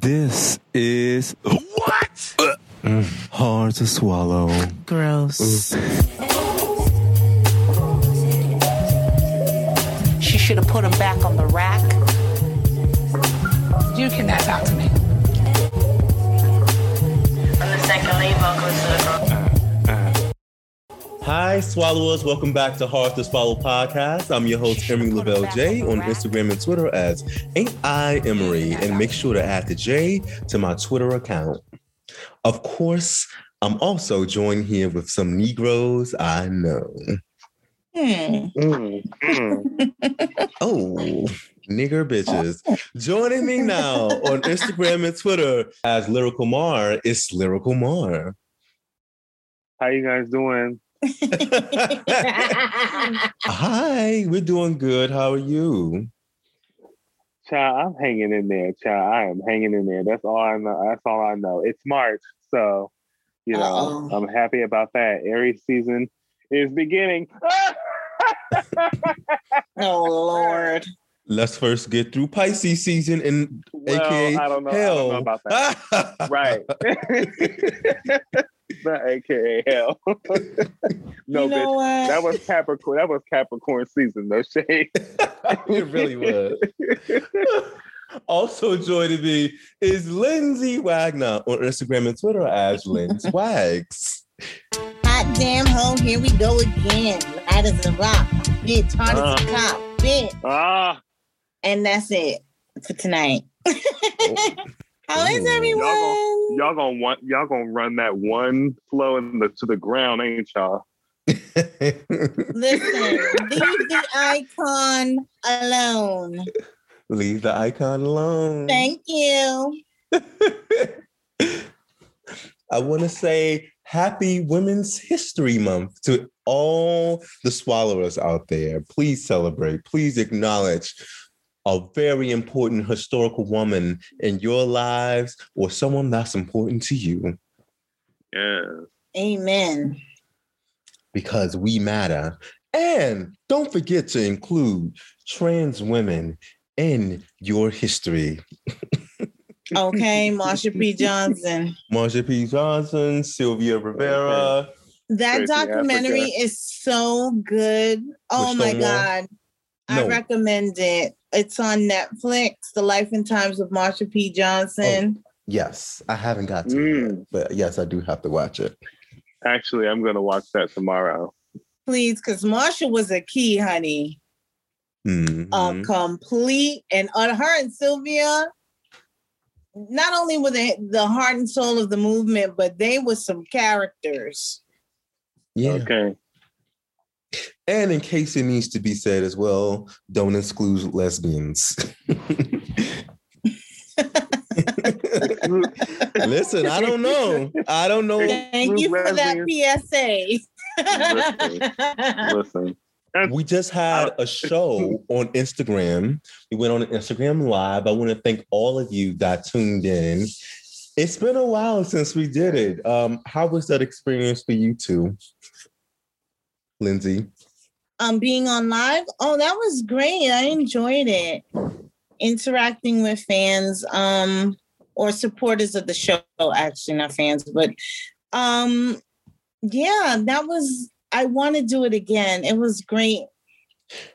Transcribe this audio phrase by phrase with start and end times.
[0.00, 2.34] This is what?
[2.82, 4.48] Uh, hard to swallow.
[4.86, 5.76] Gross.
[10.22, 11.82] She should have put him back on the rack.
[13.98, 14.84] You can cannot talk to me.
[17.60, 19.29] I'm the second lead vocalist of the group.
[21.32, 22.24] Hi, swallowers.
[22.24, 24.34] Welcome back to Hard to Swallow podcast.
[24.34, 27.22] I'm your host, Emery Lavelle J, on Instagram and Twitter as
[27.54, 28.72] Ain't I Emery.
[28.72, 31.58] And make sure to add the J to my Twitter account.
[32.42, 33.28] Of course,
[33.62, 36.92] I'm also joined here with some Negroes I know.
[37.94, 38.48] Hmm.
[40.60, 41.28] Oh,
[41.70, 42.60] nigger bitches.
[42.96, 48.34] Joining me now on Instagram and Twitter as Lyrical Mar is Lyrical Mar.
[49.78, 50.80] How you guys doing?
[53.44, 55.10] Hi, we're doing good.
[55.10, 56.08] How are you?
[57.48, 59.12] Child, I'm hanging in there, child.
[59.12, 60.04] I am hanging in there.
[60.04, 60.84] That's all I know.
[60.88, 61.62] That's all I know.
[61.64, 62.90] It's March, so
[63.46, 64.10] you know Uh-oh.
[64.16, 65.22] I'm happy about that.
[65.24, 66.08] Aries season
[66.50, 67.28] is beginning.
[69.78, 70.84] Oh Lord.
[71.26, 74.70] Let's first get through Pisces season and well, AKA I don't know.
[74.70, 74.92] hell.
[74.92, 76.28] I don't know about that.
[76.28, 76.60] right.
[78.84, 80.00] Not AKA hell.
[80.06, 80.14] no,
[81.44, 81.74] you know bitch.
[81.74, 82.08] what?
[82.08, 82.98] That was Capricorn.
[82.98, 84.28] That was Capricorn season.
[84.28, 84.90] No shade.
[84.94, 86.58] it really was.
[88.26, 94.24] also joining me is Lindsay Wagner on Instagram and Twitter as Lindsay Wags.
[95.04, 97.20] Hot damn hoe, here we go again.
[97.50, 98.26] Light as a rock,
[98.64, 100.40] bitch, hard as a cop, bitch.
[100.44, 101.00] ah,
[101.62, 102.40] And that's it
[102.86, 103.42] for tonight.
[105.10, 105.48] How is Ooh.
[105.48, 105.84] everyone?
[105.84, 109.76] y'all gonna y'all gonna want y'all gonna run that one flow in the to the
[109.76, 110.86] ground, ain't y'all?
[111.26, 111.98] Listen,
[113.50, 116.44] leave the icon alone.
[117.08, 118.68] Leave the icon alone.
[118.68, 119.82] Thank you.
[122.72, 128.84] I want to say happy Women's History Month to all the swallowers out there.
[128.88, 129.84] Please celebrate.
[129.84, 130.94] Please acknowledge
[131.66, 137.38] a very important historical woman in your lives or someone that's important to you
[138.32, 138.62] Yeah.
[139.16, 140.00] Amen.
[141.12, 142.38] because we matter.
[142.72, 146.38] And don't forget to include trans women
[146.76, 148.40] in your history.
[149.76, 150.92] Okay, Marsha P.
[150.94, 151.76] Johnson.
[151.92, 152.44] Marsha P.
[152.46, 154.68] Johnson, Sylvia Rivera.
[155.10, 156.42] That Crazy documentary Africa.
[156.42, 158.02] is so good.
[158.30, 158.90] Oh With my Stonewall?
[158.90, 159.26] God.
[159.90, 161.14] I recommend it.
[161.32, 164.30] It's on Netflix, The Life and Times of Marsha P.
[164.32, 165.22] Johnson.
[165.46, 167.20] Yes, I haven't got to Mm.
[167.22, 168.76] it, but yes, I do have to watch it.
[169.44, 171.32] Actually, I'm gonna watch that tomorrow.
[171.86, 174.20] Please, because Marsha was a key, honey.
[175.06, 175.48] Mhm.
[175.52, 178.46] A complete and on her and Sylvia.
[179.74, 183.44] Not only were they the heart and soul of the movement, but they were some
[183.44, 184.62] characters.
[185.56, 185.72] yeah.
[185.72, 186.16] Okay.
[187.70, 191.76] And in case it needs to be said as well, don't exclude lesbians.
[196.26, 197.52] Listen, I don't know.
[197.68, 198.26] I don't know.
[198.26, 200.40] Thank you for that PSA.
[202.34, 202.76] Listen.
[203.30, 206.20] We just had a show on Instagram.
[206.50, 207.86] We went on Instagram Live.
[207.86, 210.26] I want to thank all of you that tuned in.
[210.96, 212.84] It's been a while since we did it.
[212.84, 215.16] Um, how was that experience for you two,
[216.80, 217.28] Lindsay?
[218.00, 221.42] Um being on live oh that was great i enjoyed it
[222.18, 224.56] interacting with fans um
[224.94, 226.20] or supporters of the show
[226.54, 227.70] actually not fans but
[228.32, 229.00] um
[229.62, 233.22] yeah that was i want to do it again it was great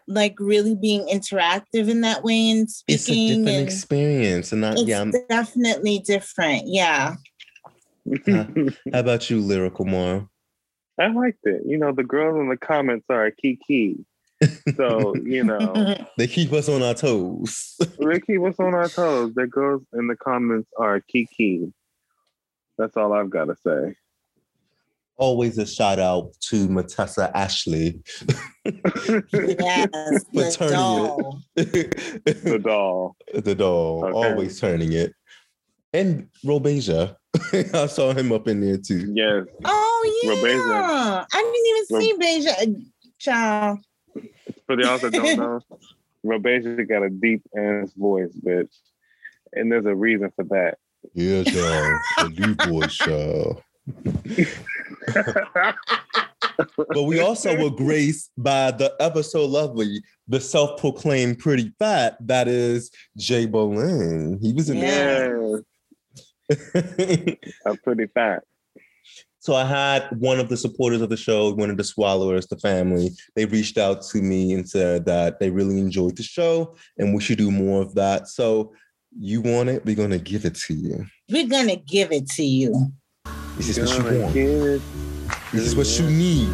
[0.07, 2.95] like really being interactive in that way and speaking.
[2.95, 5.01] It's a different and experience, and it's yeah.
[5.01, 7.16] I'm, definitely different yeah
[8.28, 8.45] how
[8.94, 10.28] about you, Lyrical Mar?
[11.00, 11.63] I liked it.
[11.66, 14.06] You know, the girls in the comments are a key key.
[14.75, 17.75] So, you know, They keep us on our toes.
[18.00, 19.33] they keep us on our toes.
[19.33, 21.71] The girls in the comments are a key key.
[22.77, 23.95] That's all I've got to say.
[25.18, 28.01] Always a shout out to Matessa Ashley.
[28.65, 28.74] yes
[29.13, 29.31] For
[30.33, 31.39] the turning doll.
[31.56, 32.44] it.
[32.44, 33.15] The doll.
[33.33, 34.13] the doll, Okay.
[34.30, 35.13] always turning it.
[35.94, 37.15] And Robeja.
[37.73, 39.11] I saw him up in there too.
[39.13, 39.45] Yes.
[39.63, 41.25] oh yeah Robeja.
[41.33, 42.79] i didn't even see beja uh,
[43.19, 43.79] child
[44.65, 45.59] For the y'all don't know,
[46.25, 48.73] Robeja got a deep ass voice, bitch.
[49.53, 50.77] And there's a reason for that.
[51.13, 51.99] Yeah, y'all.
[52.17, 53.61] The new boy show.
[56.89, 62.47] but we also were graced by the ever so lovely, the self-proclaimed pretty fat that
[62.47, 64.41] is Jay Bolin.
[64.41, 65.61] He was in there.
[66.50, 67.36] Yes.
[67.65, 68.44] I'm pretty fat.
[69.39, 72.57] So I had one of the supporters of the show, one of the swallowers, the
[72.57, 73.12] family.
[73.36, 77.21] They reached out to me and said that they really enjoyed the show and we
[77.21, 78.27] should do more of that.
[78.27, 78.74] So
[79.18, 79.86] you want it?
[79.86, 81.06] We're gonna give it to you.
[81.30, 82.92] We're gonna give it to you.
[83.57, 84.33] This is this what you want?
[84.33, 84.81] give it-
[85.53, 86.50] Is this what you need?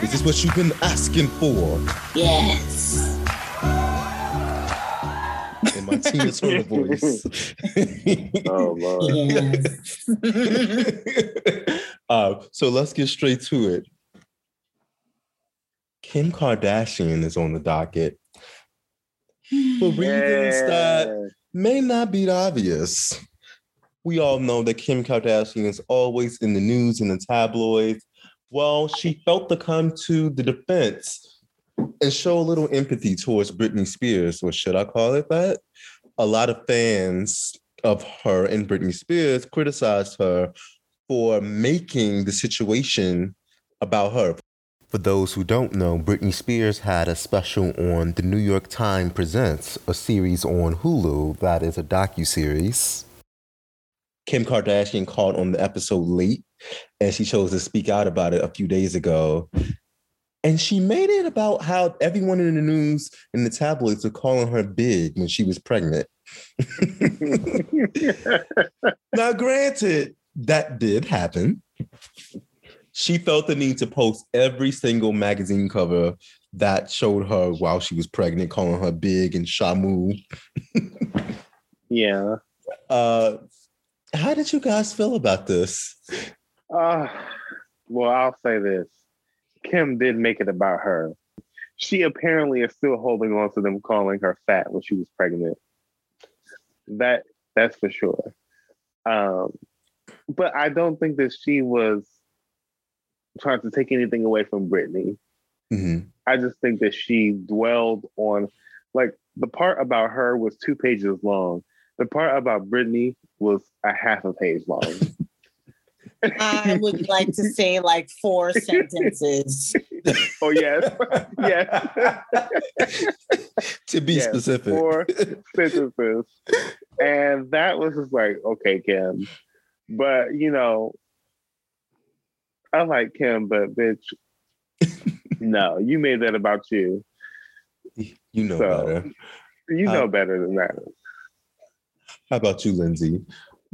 [0.00, 1.80] This is this what you've been asking for?
[2.14, 3.16] Yes.
[5.86, 7.54] My Tina Turner voice.
[8.48, 9.14] Oh Lord.
[9.14, 10.08] Yes.
[12.08, 13.86] uh, so let's get straight to it.
[16.02, 18.18] Kim Kardashian is on the docket
[19.78, 23.20] for reasons that may not be obvious.
[24.04, 28.04] We all know that Kim Kardashian is always in the news and the tabloids.
[28.50, 31.35] Well, she felt to come to the defense
[31.78, 35.60] and show a little empathy towards Britney Spears, or should I call it that?
[36.18, 40.52] A lot of fans of her and Britney Spears criticized her
[41.08, 43.34] for making the situation
[43.80, 44.36] about her.
[44.88, 49.12] For those who don't know, Britney Spears had a special on The New York Times
[49.12, 53.04] Presents, a series on Hulu that is a docu-series.
[54.26, 56.44] Kim Kardashian called on the episode late
[57.00, 59.48] and she chose to speak out about it a few days ago.
[60.46, 64.46] And she made it about how everyone in the news and the tabloids were calling
[64.46, 66.06] her big when she was pregnant.
[69.12, 71.62] now, granted, that did happen.
[72.92, 76.14] She felt the need to post every single magazine cover
[76.52, 80.16] that showed her while she was pregnant, calling her big and Shamu.
[81.88, 82.36] yeah.
[82.88, 83.38] Uh,
[84.14, 85.96] how did you guys feel about this?
[86.72, 87.08] Uh,
[87.88, 88.86] well, I'll say this.
[89.70, 91.12] Kim did make it about her.
[91.76, 95.58] She apparently is still holding on to them calling her fat when she was pregnant.
[96.88, 97.24] That
[97.54, 98.34] that's for sure.
[99.04, 99.52] Um,
[100.28, 102.06] but I don't think that she was
[103.40, 105.18] trying to take anything away from Britney.
[105.72, 106.06] Mhm.
[106.26, 108.48] I just think that she dwelled on
[108.94, 111.62] like the part about her was two pages long.
[111.98, 114.82] The part about Britney was a half a page long.
[116.40, 119.74] I would like to say like four sentences.
[120.42, 120.90] oh yes,
[121.38, 121.86] yes.
[123.88, 124.72] to be Yes, specific.
[124.74, 125.06] four
[125.54, 126.24] sentences.
[127.00, 129.26] And that was just like, okay, Kim.
[129.88, 130.92] But you know,
[132.72, 134.02] I like Kim, but bitch,
[135.40, 137.04] no, you made that about you.
[137.96, 139.10] you know So- better.
[139.68, 140.76] You know Uh, better than that.
[142.30, 143.20] How about you, Lindsay?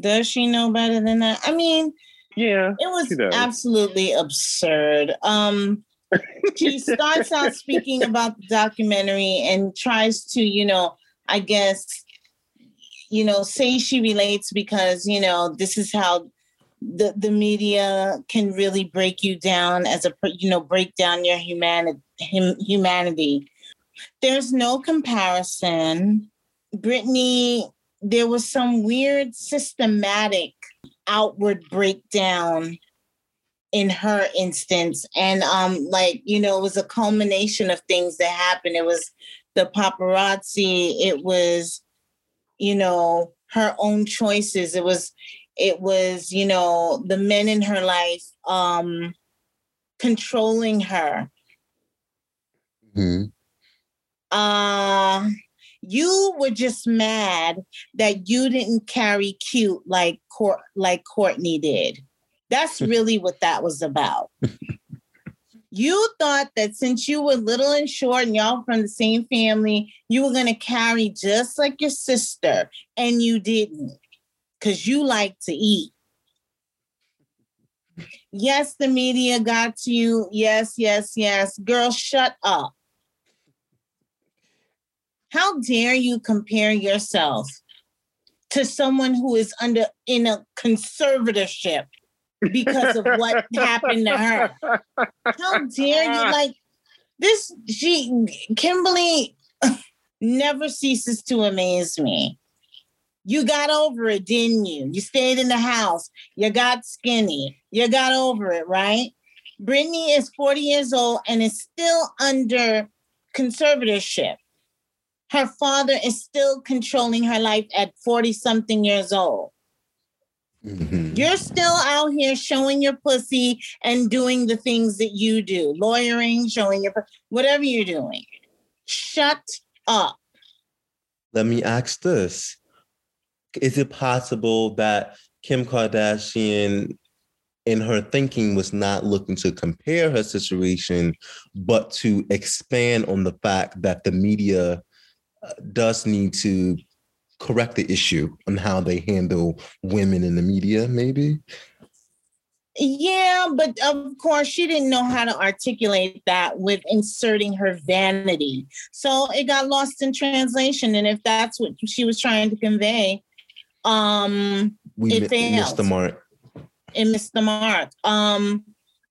[0.00, 1.40] Does she know better than that?
[1.44, 1.92] I mean,
[2.36, 2.74] Yeah.
[2.78, 5.14] it was absolutely absurd.
[5.22, 5.84] Um,
[6.56, 10.96] she starts out speaking about the documentary and tries to, you know,
[11.28, 11.86] I guess,
[13.10, 16.30] you know, say she relates because, you know, this is how
[16.80, 21.38] the, the media can really break you down as a, you know, break down your
[21.38, 23.48] humanity, hum, humanity.
[24.20, 26.30] There's no comparison.
[26.74, 27.70] Britney,
[28.00, 30.54] there was some weird systematic
[31.06, 32.78] outward breakdown
[33.72, 35.06] in her instance.
[35.16, 38.76] And um like you know it was a culmination of things that happened.
[38.76, 39.10] It was
[39.54, 41.00] the paparazzi.
[41.00, 41.82] It was
[42.58, 44.74] you know her own choices.
[44.74, 45.12] It was
[45.56, 49.14] it was you know the men in her life um
[49.98, 51.30] controlling her.
[52.96, 53.32] Mhm.
[54.30, 55.30] uh
[55.82, 61.98] you were just mad that you didn't carry cute like Court like Kourtney did.
[62.50, 64.30] That's really what that was about.
[65.70, 69.92] you thought that since you were little and short and y'all from the same family,
[70.08, 73.98] you were gonna carry just like your sister, and you didn't,
[74.58, 75.92] because you like to eat.
[78.30, 80.28] Yes, the media got to you.
[80.30, 81.58] Yes, yes, yes.
[81.58, 82.72] Girl, shut up.
[85.32, 87.48] How dare you compare yourself
[88.50, 91.86] to someone who is under in a conservatorship
[92.52, 94.50] because of what happened to her?
[95.24, 96.30] How dare you ah.
[96.30, 96.54] like
[97.18, 99.34] this she Kimberly
[100.20, 102.38] never ceases to amaze me.
[103.24, 104.90] You got over it, didn't you?
[104.92, 106.10] You stayed in the house.
[106.36, 107.56] You got skinny.
[107.70, 109.12] You got over it, right?
[109.62, 112.90] Britney is 40 years old and is still under
[113.34, 114.36] conservatorship.
[115.32, 119.50] Her father is still controlling her life at 40 something years old.
[120.62, 121.16] Mhm.
[121.16, 126.48] You're still out here showing your pussy and doing the things that you do, lawyering,
[126.48, 128.26] showing your whatever you're doing.
[128.84, 129.42] Shut
[129.86, 130.18] up.
[131.32, 132.56] Let me ask this.
[133.60, 136.96] is it possible that Kim Kardashian
[137.66, 141.14] in her thinking was not looking to compare her situation,
[141.54, 144.82] but to expand on the fact that the media
[145.72, 146.76] does need to
[147.40, 151.38] correct the issue on how they handle women in the media, maybe?
[152.78, 158.66] Yeah, but of course, she didn't know how to articulate that with inserting her vanity.
[158.92, 160.94] So it got lost in translation.
[160.94, 163.22] And if that's what she was trying to convey,
[163.84, 166.22] um, We It mi- missed the mark.
[166.94, 167.90] it missed the mark.
[168.04, 168.64] Um,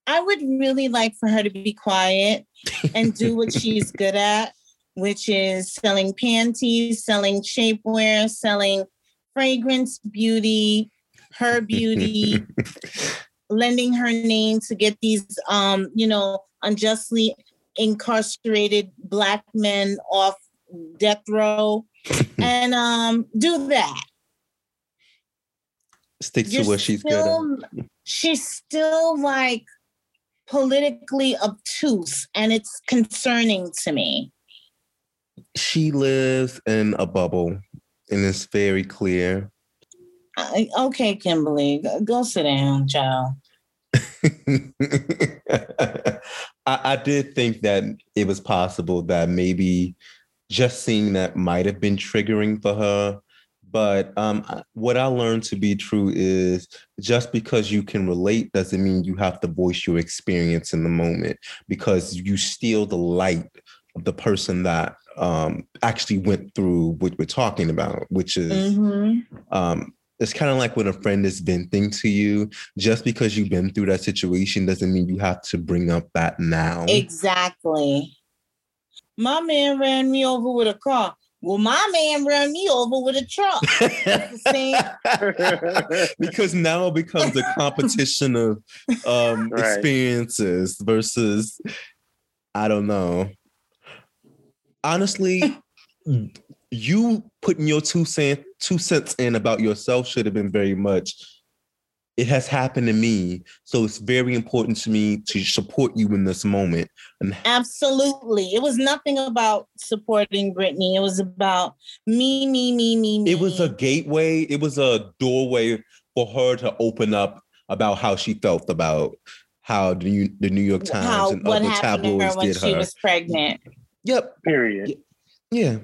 [0.07, 2.47] I would really like for her to be quiet
[2.95, 4.53] and do what she's good at,
[4.95, 8.85] which is selling panties, selling shapewear, selling
[9.33, 10.91] fragrance beauty,
[11.37, 12.43] her beauty,
[13.49, 17.35] lending her name to get these um, you know, unjustly
[17.77, 20.35] incarcerated black men off
[20.97, 21.85] death row
[22.37, 24.03] and um do that.
[26.21, 27.81] Stick to You're what she's good at.
[28.03, 29.65] She's still like
[30.47, 34.31] politically obtuse, and it's concerning to me.
[35.55, 37.49] She lives in a bubble,
[38.09, 39.51] and it's very clear.
[40.37, 43.33] I, okay, Kimberly, go- go sit down, child.
[45.51, 46.19] I,
[46.65, 47.83] I did think that
[48.15, 49.95] it was possible that maybe
[50.49, 53.19] just seeing that might have been triggering for her.
[53.69, 56.67] But um, what I learned to be true is
[56.99, 60.89] just because you can relate doesn't mean you have to voice your experience in the
[60.89, 61.39] moment
[61.69, 63.49] because you steal the light
[63.95, 69.25] of the person that um, actually went through what we're talking about, which is Mhm.
[69.51, 72.47] um, it's kind of like when a friend is venting to you.
[72.77, 76.39] Just because you've been through that situation doesn't mean you have to bring up that
[76.39, 76.85] now.
[76.87, 78.15] Exactly.
[79.17, 81.15] My man ran me over with a car.
[81.41, 83.61] Well, my man ran me over with a truck.
[83.61, 84.95] the
[86.19, 88.61] because now it becomes a competition of
[89.07, 89.59] um, Right.
[89.59, 91.59] experiences versus,
[92.53, 93.31] I don't know.
[94.83, 95.41] Honestly,
[96.71, 101.13] you putting your two cent two cents in about yourself should have been very much.
[102.17, 106.25] It has happened to me, so it's very important to me to support you in
[106.25, 106.89] this moment.
[107.19, 108.53] And Absolutely.
[108.53, 110.95] It was nothing about supporting Britney.
[110.95, 113.31] It was about me, me, me, me, me.
[113.31, 114.41] it was a gateway.
[114.41, 115.81] It was a doorway
[116.13, 119.15] for her to open up about how she felt about
[119.61, 122.47] how the New, the New York Times how and other happened to her tabloids when
[122.47, 122.77] did she her.
[122.77, 123.61] was pregnant.
[124.03, 124.43] Yep.
[124.43, 124.97] Period.
[125.51, 125.77] Yeah.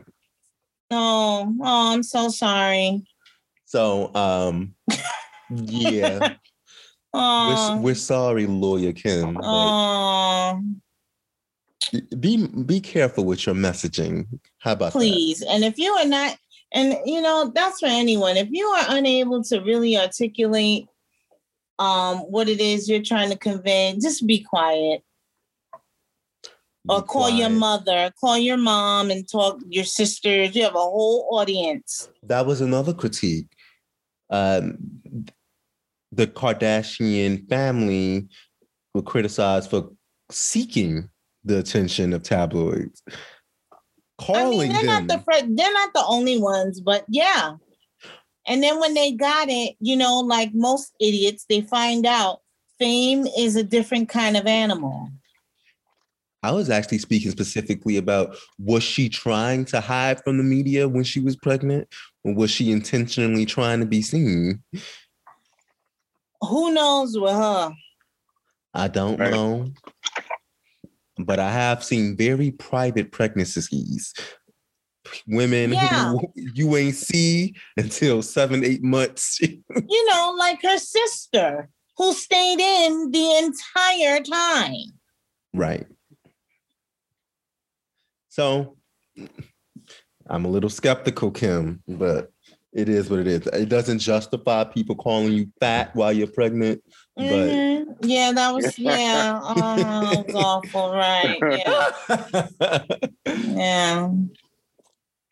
[0.90, 3.04] Oh, oh, I'm so sorry.
[3.66, 4.76] So, um,
[5.50, 6.38] yeah, we're,
[7.14, 9.38] Oh, we're sorry, lawyer Kim.
[9.44, 10.62] oh,
[12.20, 14.28] be be careful with your messaging.
[14.60, 15.42] How about please.
[15.42, 16.38] And if you are not,
[16.74, 18.38] and you know, that's for anyone.
[18.38, 20.88] If you are unable to really articulate
[21.80, 25.04] um what it is you're trying to convey, just be quiet.
[26.90, 30.56] Or Be call your mother, call your mom and talk your sisters.
[30.56, 32.10] You have a whole audience.
[32.24, 33.48] That was another critique.
[34.30, 34.78] Um,
[36.12, 38.28] the Kardashian family
[38.94, 39.92] were criticized for
[40.32, 41.10] seeking
[41.44, 43.14] the attention of tabloids, I
[44.20, 45.08] calling mean, they're them.
[45.08, 47.54] not the fir- they're not the only ones, but yeah.
[48.46, 52.42] And then when they got it, you know, like most idiots, they find out
[52.80, 55.10] fame is a different kind of animal.
[56.44, 61.04] I was actually speaking specifically about was she trying to hide from the media when
[61.04, 61.88] she was pregnant,
[62.24, 64.62] or was she intentionally trying to be seen?
[66.42, 67.74] Who knows with her?
[68.74, 69.32] I don't Right.
[69.32, 69.72] know.
[71.20, 74.14] But I have seen very private pregnancies.
[75.26, 76.10] Women Yeah.
[76.12, 79.40] who you ain't see until seven, eight months.
[79.90, 84.94] You know, like her sister who stayed in the entire time.
[85.54, 85.88] right.
[88.38, 88.78] So
[90.30, 92.32] I'm a little skeptical, Kim, but
[92.72, 93.48] it is what it is.
[93.48, 96.84] It doesn't justify people calling you fat while you're pregnant,
[97.18, 97.98] but Mhm.
[98.04, 99.40] Yeah, that was yeah.
[99.42, 101.40] Oh, that was awful, right?
[101.42, 102.86] Yeah,
[103.26, 104.12] yeah.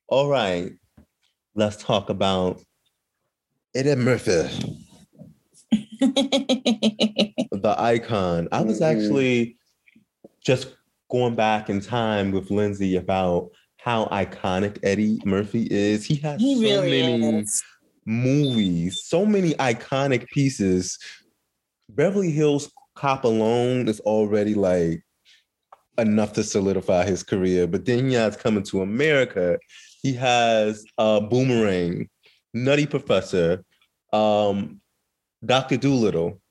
[0.07, 0.71] All right.
[1.53, 2.59] Let's talk about
[3.75, 4.47] Eddie Murphy,
[7.51, 8.47] the icon.
[8.51, 8.85] I was Mhm.
[8.95, 9.57] actually
[10.43, 10.69] just
[11.09, 16.05] going back in time with Lindsay about how iconic Eddie Murphy is.
[16.05, 17.63] He has he so really many is.
[18.05, 20.97] movies, so many iconic pieces.
[21.89, 25.03] Beverly Hills Cop alone is already like
[25.97, 27.67] enough to solidify his career.
[27.67, 29.59] But then he has Coming to America.
[30.01, 32.09] He has uh, Boomerang,
[32.53, 33.63] Nutty Professor,
[34.13, 34.81] um,
[35.45, 36.41] Doctor Dolittle,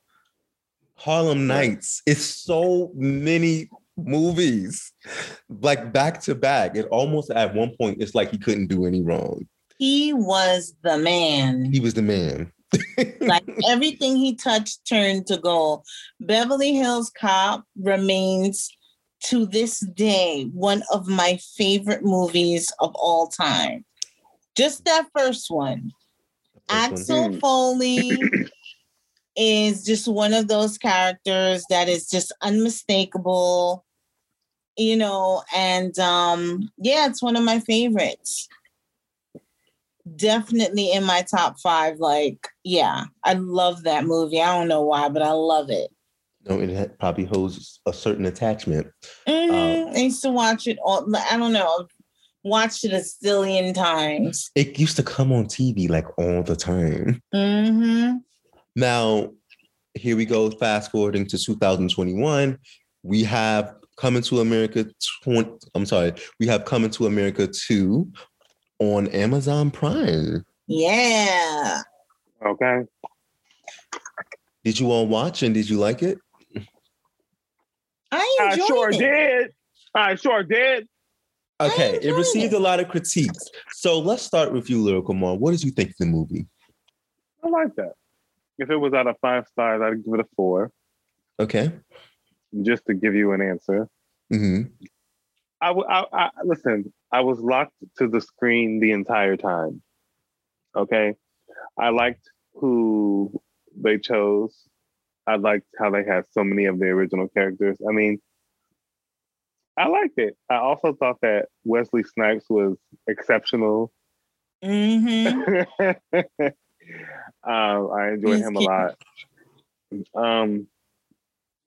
[0.95, 2.01] Harlem Nights.
[2.05, 4.91] It's so many movies,
[5.49, 6.75] like back to back.
[6.75, 9.47] It almost at one point, it's like he couldn't do any wrong.
[9.77, 11.65] He was the man.
[11.65, 12.51] He was the man.
[13.21, 15.85] like everything he touched turned to gold.
[16.19, 18.69] Beverly Hills Cop remains
[19.25, 23.85] to this day one of my favorite movies of all time.
[24.55, 25.91] Just that first one.
[26.69, 26.79] First one.
[26.79, 28.19] Axel Foley
[29.35, 33.84] is just one of those characters that is just unmistakable,
[34.77, 38.47] you know, and um yeah, it's one of my favorites.
[40.15, 44.41] Definitely in my top 5 like yeah, I love that movie.
[44.41, 45.89] I don't know why, but I love it.
[46.47, 48.87] No, it probably holds a certain attachment.
[49.27, 49.95] Mhm.
[49.95, 51.87] I used to watch it all I don't know,
[52.43, 54.51] watched it a zillion times.
[54.53, 57.21] It used to come on TV like all the time.
[57.33, 58.19] Mhm.
[58.75, 59.31] Now,
[59.95, 62.59] here we go, fast forwarding to 2021.
[63.01, 64.85] We have Coming to America
[65.23, 68.11] 20, I'm sorry, we have Coming to America 2
[68.79, 70.43] on Amazon Prime.
[70.67, 71.81] Yeah.
[72.45, 72.81] Okay.
[74.63, 76.17] Did you all watch and did you like it?
[78.11, 78.97] I I sure it.
[78.97, 79.51] did.
[79.93, 80.87] I sure did.
[81.61, 82.57] Okay, it received it.
[82.57, 83.49] a lot of critiques.
[83.71, 85.35] So let's start with you, Lyrical Mar.
[85.35, 86.47] What did you think of the movie?
[87.43, 87.93] I like that.
[88.57, 90.71] If it was out of five stars, I'd give it a four,
[91.39, 91.71] Okay.
[92.61, 93.87] Just to give you an answer.
[94.31, 94.61] hmm
[95.61, 96.93] I, w- I, I listen.
[97.11, 99.81] I was locked to the screen the entire time.
[100.75, 101.15] Okay,
[101.79, 103.41] I liked who
[103.75, 104.67] they chose.
[105.25, 107.77] I liked how they had so many of the original characters.
[107.87, 108.19] I mean,
[109.77, 110.37] I liked it.
[110.49, 113.91] I also thought that Wesley Snipes was exceptional.
[114.63, 115.65] Mhm.
[117.43, 118.95] um, I enjoyed He's him a lot.
[120.13, 120.67] Um,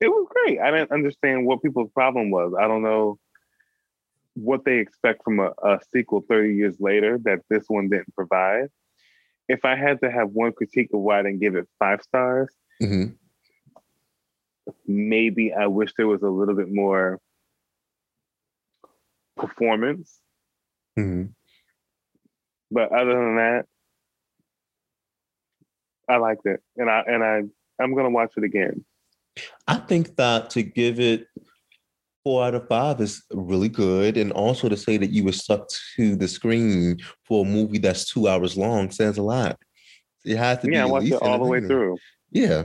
[0.01, 0.59] it was great.
[0.59, 2.53] I didn't understand what people's problem was.
[2.59, 3.19] I don't know
[4.35, 8.69] what they expect from a, a sequel 30 years later that this one didn't provide.
[9.47, 12.49] If I had to have one critique of why I didn't give it five stars,
[12.79, 13.05] hmm
[14.85, 17.19] maybe I wish there was a little bit more
[19.35, 20.19] performance.
[20.95, 21.25] hmm
[22.71, 23.65] But other than that,
[26.07, 27.41] I liked it, and I and I
[27.81, 28.83] I'm gonna watch it again.
[29.67, 31.27] I think that to give it
[32.23, 34.17] four out of five is really good.
[34.17, 38.11] And also to say that you were stuck to the screen for a movie that's
[38.11, 39.57] two hours long says a lot.
[40.25, 41.97] It has to be Yeah, I at watched least it all the way through.
[42.31, 42.63] Yeah.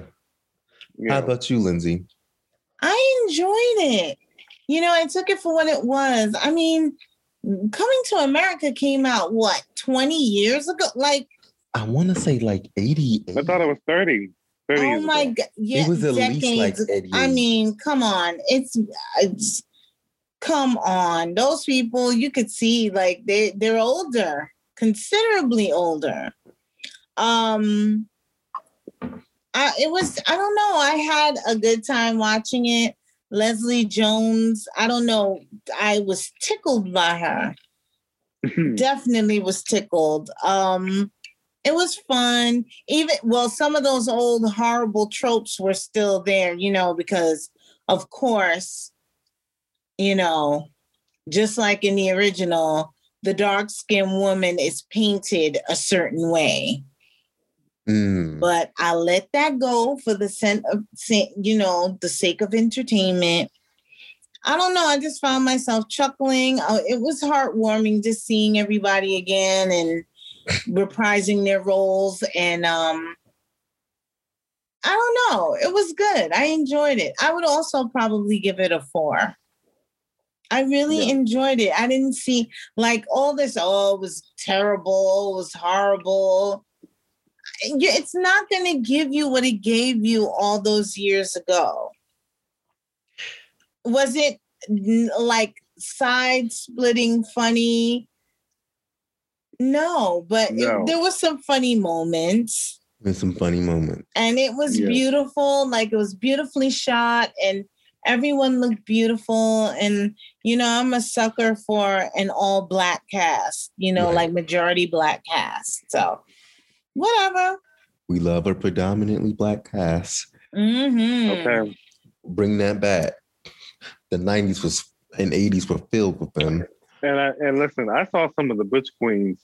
[0.97, 1.13] Yeah.
[1.13, 2.05] How about you, Lindsay?
[2.83, 4.19] I enjoyed it.
[4.69, 6.35] You know, I took it for what it was.
[6.41, 6.97] I mean,
[7.45, 10.87] Coming to America came out what 20 years ago?
[10.95, 11.29] Like,
[11.75, 13.25] I want to say like 80.
[13.37, 14.31] I thought it was 30.
[14.69, 15.35] 30 oh my ago.
[15.39, 16.43] god, yeah, it was at decades.
[16.43, 17.11] least like 88.
[17.15, 18.39] I mean, come on.
[18.47, 18.77] It's
[19.21, 19.63] it's
[20.41, 21.35] come on.
[21.35, 26.33] Those people you could see like they they're older, considerably older.
[27.17, 28.09] Um
[29.57, 30.77] I, it was I don't know.
[30.77, 32.95] I had a good time watching it.
[33.31, 35.41] Leslie Jones, I don't know.
[35.81, 37.55] I was tickled by her
[38.75, 40.31] definitely was tickled.
[40.43, 41.11] Um,
[41.65, 42.65] it was fun.
[42.89, 47.51] Even well, some of those old horrible tropes were still there, you know, because
[47.89, 48.93] of course,
[49.99, 50.69] you know,
[51.29, 56.85] just like in the original, the dark skinned woman is painted a certain way.
[57.89, 58.41] Mm.
[58.41, 60.85] But I let that go for the sen- of,
[61.37, 63.51] you know, the sake of entertainment.
[64.47, 64.87] I don't know.
[64.87, 66.61] I just found myself chuckling.
[66.61, 70.05] Uh, it was heartwarming just seeing everybody again and
[70.69, 72.23] reprising their roles.
[72.35, 73.17] And um,
[74.85, 75.55] I don't know.
[75.55, 76.33] It was good.
[76.33, 77.13] I enjoyed it.
[77.21, 79.37] I would also probably give it a four.
[80.51, 81.13] I really Yeah.
[81.13, 81.73] enjoyed it.
[81.79, 86.65] I didn't see like all this, oh, it was terrible, it was horrible.
[87.63, 91.91] It's not going to give you what it gave you all those years ago.
[93.85, 94.39] Was it
[95.19, 98.09] like side splitting funny?
[99.61, 104.09] No, but it- there was some funny moments There's some funny moments.
[104.17, 104.87] and it was Yeah.
[104.89, 107.65] beautiful like it was beautifully shot and
[108.07, 113.93] everyone looked beautiful and you know i'm a sucker for an all black cast you
[113.93, 114.15] know Right.
[114.15, 116.21] like majority black cast so
[116.95, 117.59] whatever
[118.09, 120.27] We love a predominantly black cast.
[120.55, 121.75] hmm Okay.
[122.27, 123.15] Bring that back.
[124.11, 124.85] The 90s was
[125.19, 126.67] and 80s were filled with them.
[127.05, 129.41] And I and listen, I saw some of the Butch Queens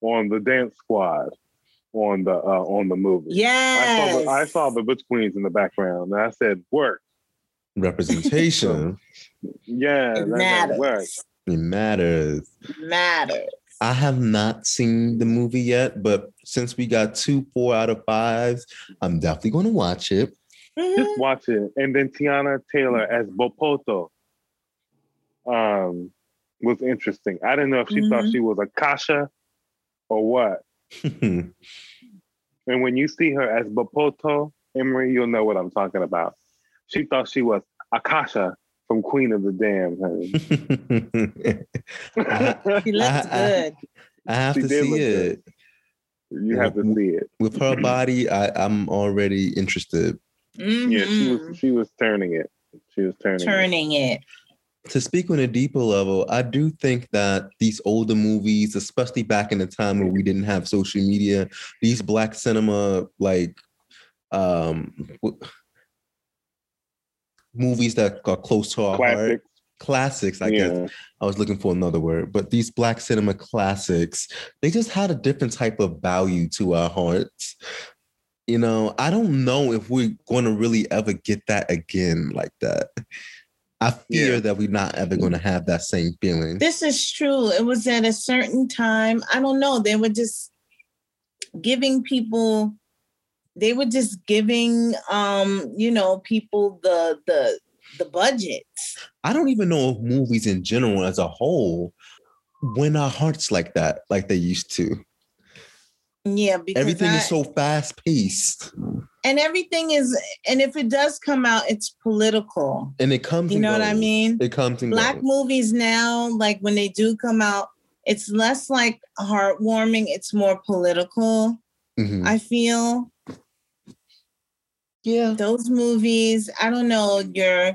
[0.00, 1.30] on the dance squad.
[1.92, 3.30] on the uh, on the movie.
[3.32, 4.12] I Yes.
[4.12, 7.02] saw the, I saw the Butch Queens in the background, and I said, "Work,
[7.76, 8.98] Representation.
[9.64, 11.24] yeah, It that- that work." matters.
[11.46, 12.50] it matters.
[12.80, 13.48] Matters.
[13.80, 18.04] I have not seen the movie yet, but since we got two four out of
[18.04, 18.66] fives,
[19.02, 20.36] I'm definitely going to watch it.
[20.78, 20.96] Mhm.
[20.96, 24.10] Just watch it, and then Teyana Taylor as Bopoto,
[25.46, 26.12] um,
[26.62, 27.38] was interesting.
[27.44, 28.32] I didn't know if she thought Mhm.
[28.32, 29.30] she was Akasha
[30.08, 30.62] or what.
[32.66, 36.36] And when you see her as Bopoto, Emery, you'll know what I'm talking about.
[36.86, 38.54] She thought she was Akasha
[38.86, 39.98] from Queen of the Damned.
[42.84, 43.74] She looks I- I- good.
[44.28, 45.42] I have She to see it.
[46.30, 46.44] good.
[46.46, 47.30] you have to see it.
[47.40, 50.18] With her body, I, I'm already interested.
[50.54, 52.50] Yeah, she was she was turning it.
[52.94, 53.40] She was turning.
[53.40, 53.44] It.
[53.44, 54.20] turning it.
[54.88, 59.52] To speak on a deeper level, I do think that these older movies, especially back
[59.52, 61.48] in the time where we didn't have social media,
[61.82, 63.56] these black cinema like
[64.32, 65.38] um w-
[67.54, 69.42] movies that are close to our heart,
[69.80, 70.68] classics, I yeah.
[70.68, 70.90] guess.
[71.20, 74.28] I was looking for another word, but these black cinema classics,
[74.62, 77.56] they just had a different type of value to our hearts.
[78.46, 82.52] You know, I don't know if we're going to really ever get that again like
[82.60, 82.90] that.
[83.80, 84.40] I fear Yeah.
[84.40, 86.58] that we're not ever going to have that same feeling.
[86.58, 87.50] This is true.
[87.50, 89.22] It was at a certain time.
[89.32, 89.78] I don't know.
[89.78, 90.52] They were just
[91.60, 92.74] giving people
[93.56, 97.58] they were just giving um, you know, people the the
[97.98, 99.08] the budgets.
[99.24, 101.92] I don't even know if movies in general as a whole
[102.62, 105.04] win our hearts like that, like they used to.
[106.24, 108.72] Yeah, because Everything I- is so fast paced
[109.24, 112.92] and everything is and if it does come out, it's political.
[112.98, 114.36] and it comes You know what I mean?
[114.40, 115.24] It comes and Black goes.
[115.24, 117.68] movies now, like when they do come out,
[118.04, 121.58] it's less like heartwarming, it's more political,
[121.98, 122.26] Mhm.
[122.26, 123.10] I feel.
[125.02, 125.32] yeah.
[125.36, 127.74] those movies i don't know your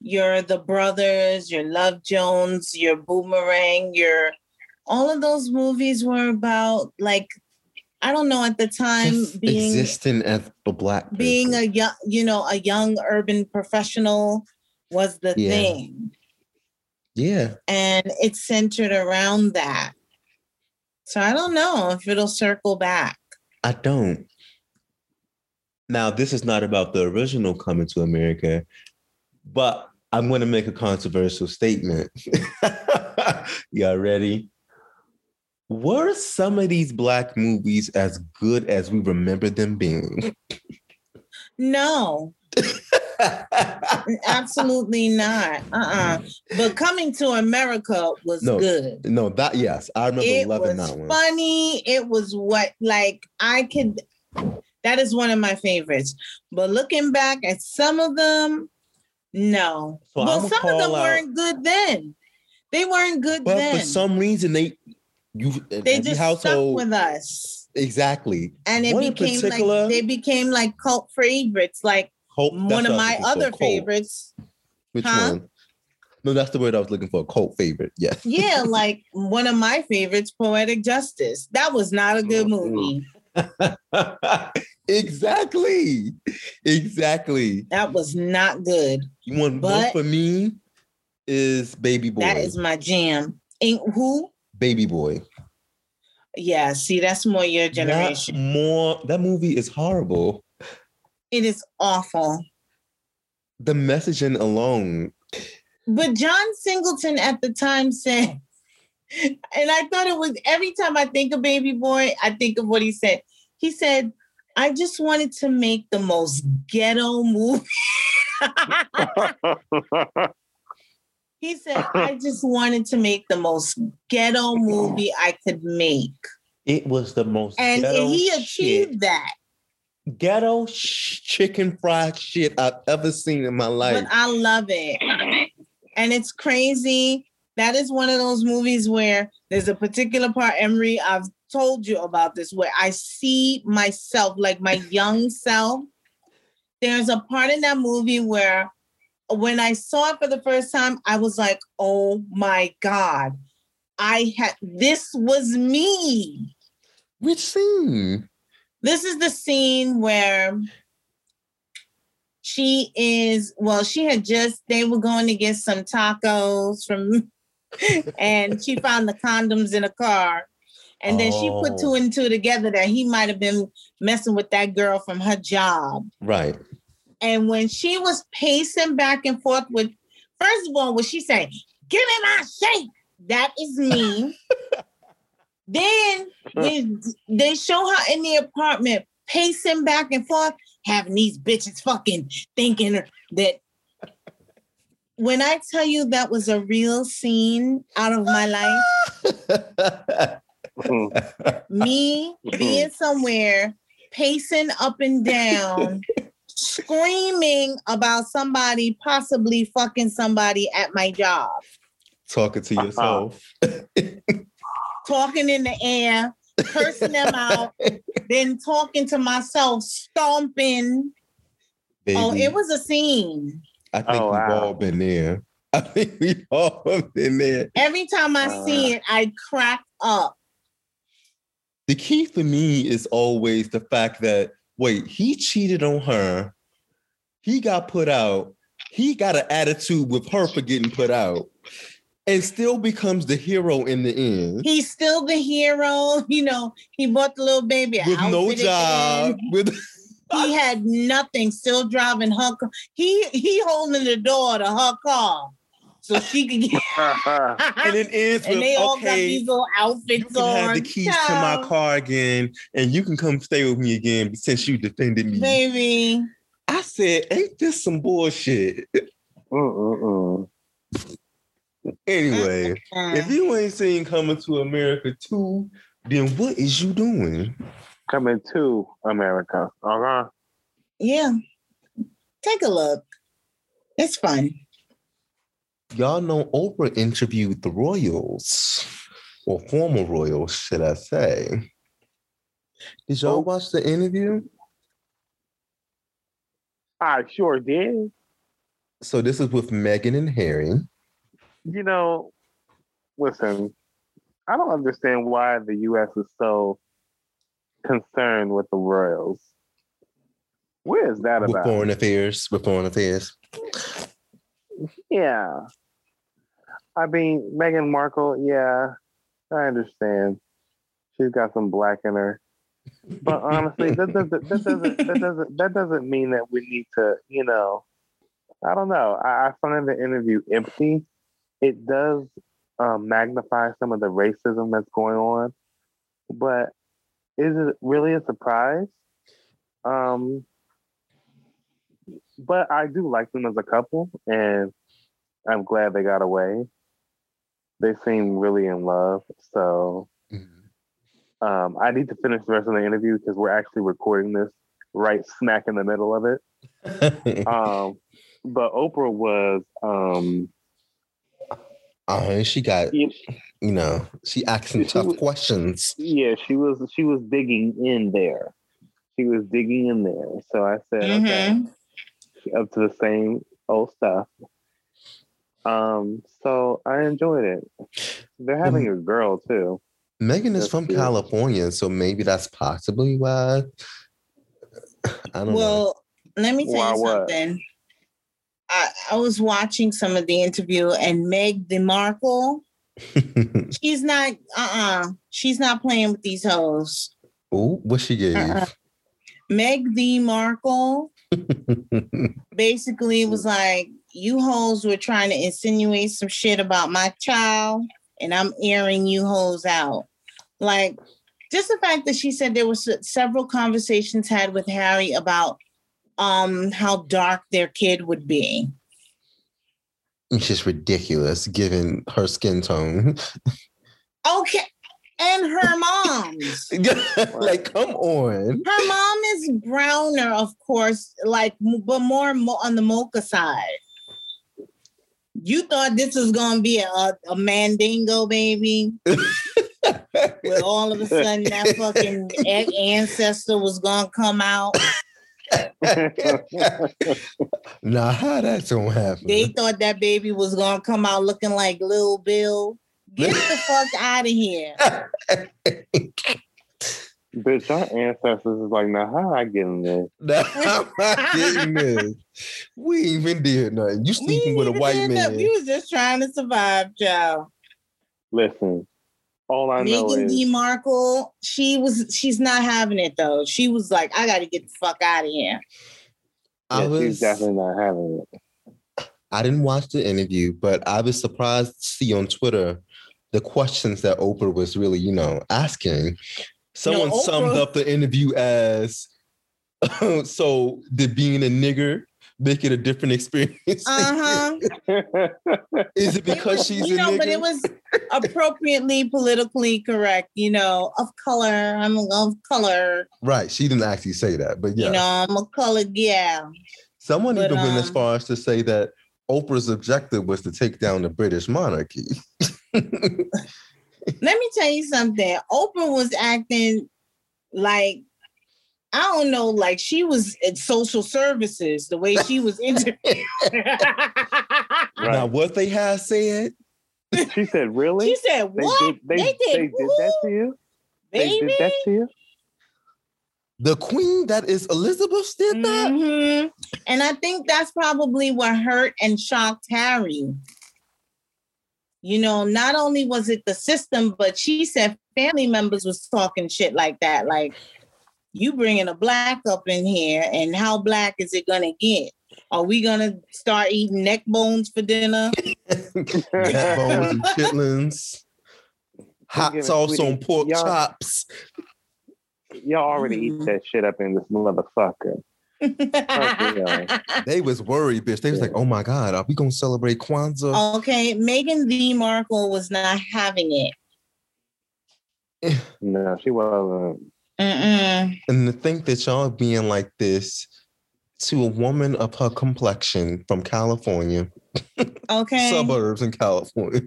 [0.00, 4.32] your the brothers your love jones your boomerang your
[4.86, 7.28] all of those movies were about like
[8.02, 11.62] i don't know at the time Just being existing as a black being person.
[11.70, 14.44] a young you know a young urban professional
[14.90, 15.50] was the Yeah.
[15.50, 16.10] thing
[17.14, 17.54] yeah.
[17.68, 19.92] and it's centered around that
[21.04, 23.16] so i don't know if it'll circle back
[23.62, 24.26] I don't.
[25.90, 28.64] Now, this is not about the original coming to America,
[29.44, 32.10] but I'm going to make a controversial statement.
[33.70, 34.48] Y'all ready?
[35.70, 40.34] Were some of these black movies as good as we remember them being?
[41.58, 42.34] no.
[44.26, 45.62] Absolutely not.
[45.72, 46.18] Uh-uh.
[46.56, 49.04] But coming to america was No, good.
[49.04, 51.08] No, that yes, I remember it loving was that one.
[51.08, 51.80] funny.
[51.86, 54.00] It was what like i could
[54.82, 56.14] that is one of my favorites.
[56.50, 58.68] But looking back at some of them
[59.32, 60.00] no.
[60.14, 62.14] So well some of them out- weren't good then.
[62.72, 63.78] They weren't good But then.
[63.80, 64.76] for some reason, they
[65.34, 68.52] you they just household stuck with us exactly.
[68.66, 73.10] and it One became like they became like cult favorites like Cult- one of my
[73.12, 74.34] looking for, other favorites
[74.92, 75.30] Which Huh?
[75.32, 75.48] one?
[76.22, 77.24] No, that's the word I was looking for.
[77.24, 77.92] Cult favorite.
[77.96, 78.20] Yes.
[78.26, 81.48] yeah, like one of my favorites, Poetic Justice.
[81.52, 82.74] That was not a good Mm-hmm.
[82.74, 84.50] movie.
[84.88, 86.12] exactly.
[86.64, 87.62] Exactly.
[87.70, 89.00] That was not good.
[89.24, 90.52] You want one But- for me
[91.26, 92.20] is Baby Boy.
[92.22, 93.40] That is my jam.
[93.62, 94.29] Ain't who?
[94.60, 95.22] Baby Boy.
[96.36, 98.52] Yeah, see, that's more your That generation.
[98.52, 100.44] more that movie is horrible.
[101.30, 102.44] It is awful.
[103.58, 105.12] The messaging alone.
[105.86, 108.40] But John Singleton at the time said,
[109.22, 109.38] and
[109.70, 112.82] I thought it was every time I think of Baby Boy, I think of what
[112.82, 113.22] he said.
[113.56, 114.12] He said,
[114.56, 117.66] I just wanted to make the most ghetto movie.
[121.40, 126.12] he said, I just wanted to make the most ghetto movie I could make.
[126.66, 128.40] It was the most ghetto And ghetto he shit.
[128.42, 129.32] achieved that.
[130.18, 133.94] ghetto sh- chicken fried shit I've ever seen in my life.
[134.04, 135.48] But I love it.
[135.96, 137.26] And it's crazy.
[137.56, 141.98] That is one of those movies where there's a particular part, Emery, I've told you
[141.98, 145.80] about this, where I see myself, like my young self.
[146.80, 148.70] There's a part in that movie where
[149.30, 153.38] when I saw it for the first time, I was like, oh my God.
[153.98, 156.56] I had this was me.
[157.18, 158.28] Which scene?
[158.82, 160.58] This is the scene where
[162.42, 167.30] she is, well, she had just, they were going to get some tacos from,
[168.18, 170.46] and she found the condoms in a car.
[171.02, 171.76] And then she put Oh.
[171.78, 175.36] two and two together that he might have been messing with that girl from her
[175.36, 176.06] job.
[176.20, 176.58] Right.
[177.20, 179.90] And when she was pacing back and forth with,
[180.38, 181.50] first of all, what she say,
[181.88, 182.90] give me my shake.
[183.26, 184.38] That is me.
[185.68, 190.54] then when they show her in the apartment pacing back and forth,
[190.84, 193.00] having these bitches fucking thinking
[193.32, 193.60] that
[195.16, 200.40] when I tell you that was a real scene out of my life,
[201.68, 203.74] me being somewhere,
[204.10, 206.00] pacing up and down,
[206.60, 211.50] screaming about somebody possibly fucking somebody at my job,
[212.28, 213.42] Talking to yourself.
[215.06, 216.34] talking in the air,
[216.66, 217.72] cursing them out,
[218.28, 221.12] then talking to myself, stomping.
[222.04, 222.18] Baby.
[222.20, 223.62] Oh, it was a scene.
[223.92, 224.60] I think Oh, we've wow.
[224.66, 225.42] all been there.
[225.72, 226.82] I think we've all
[227.14, 227.70] been there.
[227.76, 228.64] Every time I Uh.
[228.64, 230.36] see it, I crack up.
[231.88, 236.54] The key for me is always the fact that wait, he cheated on her.
[237.42, 238.54] He got put out.
[238.90, 241.48] He got an attitude with her for getting put out.
[242.26, 244.62] And still becomes the hero in the end.
[244.64, 246.24] He's still the hero.
[246.28, 249.36] You know, he bought the little baby with no job.
[249.52, 249.76] With
[250.32, 252.70] He had nothing, still driving her car.
[252.94, 255.50] He he holding the door to her car
[256.02, 259.26] so she could get and it ends and with they all got okay.
[259.26, 260.56] these little You outfits can on.
[260.56, 264.34] have the keys to my car again, and you can come stay with me again
[264.34, 265.40] since you defended me.
[265.40, 266.24] Baby.
[266.68, 268.88] I said, ain't this some bullshit?
[269.52, 270.48] Mm-mm-mm.
[272.06, 275.70] Anyway, Uh, if you ain't seen Coming to America 2,
[276.08, 277.54] then what is you doing?
[278.10, 279.70] Coming to America.
[279.82, 280.28] Okay.
[281.00, 281.32] yeah.
[282.42, 283.04] Take a look.
[283.98, 284.50] It's fun.
[285.96, 288.86] Y'all know Oprah interviewed the Royals,
[289.46, 291.70] or former Royals, should I say.
[293.08, 293.40] Did y'all Oh.
[293.40, 294.42] watch the interview?
[297.00, 298.12] I sure did.
[299.02, 300.72] So this is with Meghan and Harry.
[301.64, 302.32] You know,
[303.18, 303.74] listen,
[304.46, 306.08] I don't understand why the U.S.
[306.16, 306.78] is so
[307.86, 309.42] concerned with the Royals.
[310.84, 311.64] Where is that With about?
[311.64, 313.36] foreign affairs, with foreign affairs.
[315.10, 315.60] Yeah.
[316.96, 318.94] I mean, Meghan Markle, yeah,
[319.52, 320.38] I understand.
[321.16, 322.40] She's got some black in her.
[323.22, 327.16] But honestly, that doesn't that doesn't that doesn't that doesn't mean that we need to,
[327.28, 327.84] you know,
[328.64, 329.20] I don't know.
[329.22, 331.02] I, I find the interview empty.
[331.60, 332.24] It does
[332.78, 335.52] um, magnify some of the racism that's going on,
[336.32, 336.70] but
[337.36, 338.86] is it really a surprise?
[339.84, 340.44] Um,
[342.38, 344.72] but I do like them as a couple, and
[345.48, 346.64] I'm glad they got away.
[347.80, 349.22] They seem really in love,
[349.54, 350.46] so Mhm.
[351.40, 354.50] um, I need to finish the rest of the interview because we're actually recording this
[354.92, 356.40] right smack in the middle of it.
[357.46, 357.98] Um,
[358.44, 360.50] but Oprah was, um,
[362.08, 363.08] uh, she got, yeah,
[363.60, 365.94] you know, she asking She tough was- questions.
[365.98, 368.52] yeah, she was she was digging in there.
[369.18, 370.40] She was digging in there.
[370.52, 372.60] So I said, okay, Mhm.
[372.60, 374.28] up to the same old stuff.
[375.64, 377.70] Um, so I enjoyed it.
[378.38, 379.80] They're having a girl too.
[380.22, 380.98] Meghan is That's from cute.
[380.98, 383.62] California, so maybe that's possibly why.
[385.04, 385.54] I don't know.
[385.54, 386.02] Well,
[386.36, 387.30] let me tell Why you what?
[387.30, 387.62] something.
[388.68, 392.60] I, I was watching some of the interview and Meg DeMarco,
[393.14, 393.66] know.
[393.82, 395.08] she's not uh-uh.
[395.30, 397.10] She's not playing with these hoes.
[397.50, 398.36] Oh, what she gave?
[398.36, 398.66] Uh-uh.
[399.48, 401.08] Meg DeMarco
[402.56, 407.84] basically it was like, you hoes were trying to insinuate some shit about my child,
[408.20, 410.06] and I'm airing you hoes out.
[410.58, 410.98] Like,
[411.52, 415.58] just the fact that she said there was several conversations had with Harry about
[416.18, 418.68] um how dark their kid would be.
[420.30, 423.16] It's just ridiculous given her skin tone.
[424.28, 424.66] Okay.
[425.20, 426.72] And her mom's.
[427.34, 428.62] like, come on.
[428.64, 433.78] Her mom is browner, of course, like but more mo- on the mocha side.
[435.42, 441.44] You thought this was gonna be a, a mandingo baby, where all of a sudden
[441.44, 442.30] that fucking
[442.78, 444.74] ancestor was gonna come out.
[447.82, 449.26] Nah, how that's gonna happen?
[449.26, 452.78] They thought that baby was gonna come out looking like Lil Bill.
[453.14, 454.74] Get the fuck out of here.
[457.36, 460.06] Bitch, our ancestors is like, now how I get in there?
[460.20, 462.14] Nah, I'm not getting this.
[462.74, 464.04] We even did nothing.
[464.04, 465.14] You We sleeping with a white man.
[465.14, 465.32] that.
[465.36, 467.46] We was just trying to survive, child.
[468.32, 468.86] Listen,
[469.48, 470.44] All I know Meghan is D.
[470.44, 473.44] Markle, she was she's not having it though.
[473.44, 475.60] She was like, I gotta get the fuck out of here.
[476.68, 478.40] I yeah, was she's definitely not having it.
[479.32, 482.80] I didn't watch the interview, but I was surprised to see on Twitter
[483.32, 486.16] the questions that Oprah was really, you know, asking.
[486.74, 489.08] Someone Oprah- summed up the interview as
[490.24, 492.02] so did being a nigger
[492.38, 493.84] make it a different experience?
[493.86, 494.56] Uh-huh.
[495.94, 497.18] Is it It because was- she's you a know, nigger?
[497.18, 497.62] but it was
[498.12, 501.76] appropriately politically correct, you know, of color.
[501.78, 503.50] I'm of color, right.
[503.50, 504.86] She didn't actually say that, but yeah.
[504.86, 506.50] you know, I'm a colored gal.
[506.98, 508.90] Someone but, even went as um, far as to say that
[509.30, 512.04] Oprah's objective was to take down the British monarchy.
[512.72, 515.38] Let me tell you something.
[515.50, 516.88] Oprah was acting
[517.52, 518.02] like
[518.92, 522.98] I don't know, like she was at social services, the way she was interviewed.
[524.98, 526.52] Now, what they have said,
[527.34, 528.08] She said, "Really?
[528.08, 528.80] she said, They What?
[528.80, 530.34] did, they, They they did did that to who?
[530.34, 530.58] you?
[531.12, 531.38] They Baby?
[531.40, 532.08] did that to you?
[533.62, 535.90] the queen that is Elizabeth did that.
[535.92, 536.50] Mhm.
[536.86, 540.34] And I think that's probably what hurt and shocked Harry.
[542.02, 546.48] You know, not only was it the system, but she said family members was talking
[546.48, 547.26] shit like that.
[547.26, 547.52] Like,
[548.32, 552.10] you bringing a black up in here, and how black is it gonna get?
[552.50, 555.30] Are we gonna start eating neck bones for dinner?
[555.68, 558.22] Neck bones and chitlins,
[559.28, 561.26] hot sauce on pork y'all- chops.
[562.64, 565.22] Y'all already eat that shit up in this motherfucker.
[567.26, 568.20] They was worried, bitch.
[568.22, 572.50] They was like, "Oh my god, are we gonna celebrate Kwanzaa?" okay, Meghan the Markle
[572.50, 573.74] was not having it.
[575.80, 577.12] No, she wasn't.
[577.40, 578.18] Mm-mm.
[578.28, 580.46] And to think that y'all being like this
[581.20, 584.28] to a woman of her complexion from California,
[585.10, 585.50] Okay.
[585.54, 586.82] suburbs in California.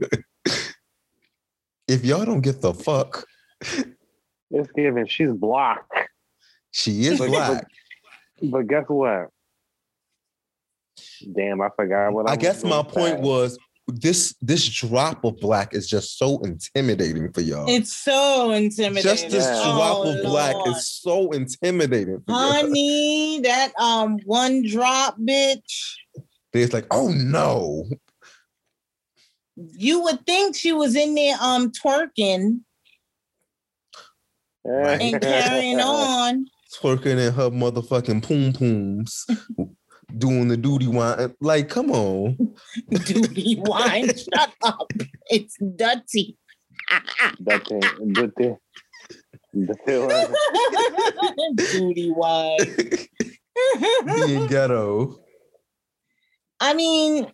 [1.87, 3.25] if y'all don't get the fuck,
[4.51, 5.07] It's given.
[5.07, 5.83] She's black.
[6.71, 7.65] she is black.
[8.41, 9.29] But guess what?
[11.33, 13.21] Damn, I forgot what I, I guess my point say.
[13.21, 17.69] was this this drop of black is just so intimidating for y'all.
[17.69, 19.03] It's so intimidating.
[19.03, 19.73] just this Yeah.
[19.75, 20.67] drop Oh, of black Lord.
[20.69, 22.53] is so intimidating for y'all.
[22.53, 25.95] honey, that um one drop, bitch.
[26.53, 27.89] It's like, oh no.
[29.55, 32.61] You would think she was in there um twerking
[34.65, 36.47] and carrying on.
[36.79, 39.25] Twerking in her motherfucking poom pooms,
[40.17, 41.35] doing the dutty wine.
[41.39, 42.37] Like, come on.
[42.91, 44.09] Dutty wine.
[44.15, 44.91] Shut up.
[45.29, 46.37] It's dirty.
[47.41, 47.81] That thing,
[48.13, 48.57] the thing.
[51.57, 52.57] Dutty wine.
[54.05, 55.19] Being ghetto.
[56.59, 57.27] I mean,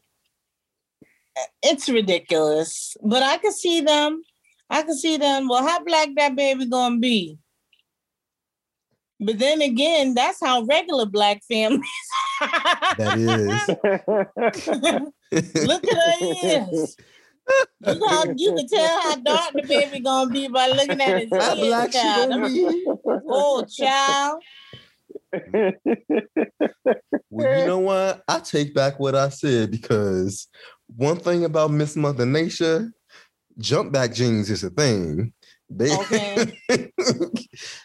[1.63, 4.21] it's ridiculous, but I can see them.
[4.69, 5.47] I can see them.
[5.47, 7.38] Well, how black that baby gonna be?
[9.19, 11.82] But then again, that's how regular black families.
[12.97, 13.17] That
[15.32, 15.67] is.
[15.67, 16.95] Look at her ears.
[17.86, 21.29] You, how, you can tell how dark the baby gonna be by looking at his
[21.32, 21.93] How ears.
[21.93, 22.32] child.
[23.27, 24.43] Oh, child.
[27.29, 28.23] Well, you know what?
[28.27, 30.47] I take back what I said because
[30.95, 32.91] one thing about Miss Mother Nature,
[33.58, 35.34] jump back genes is a thing.
[35.69, 36.53] They Okay.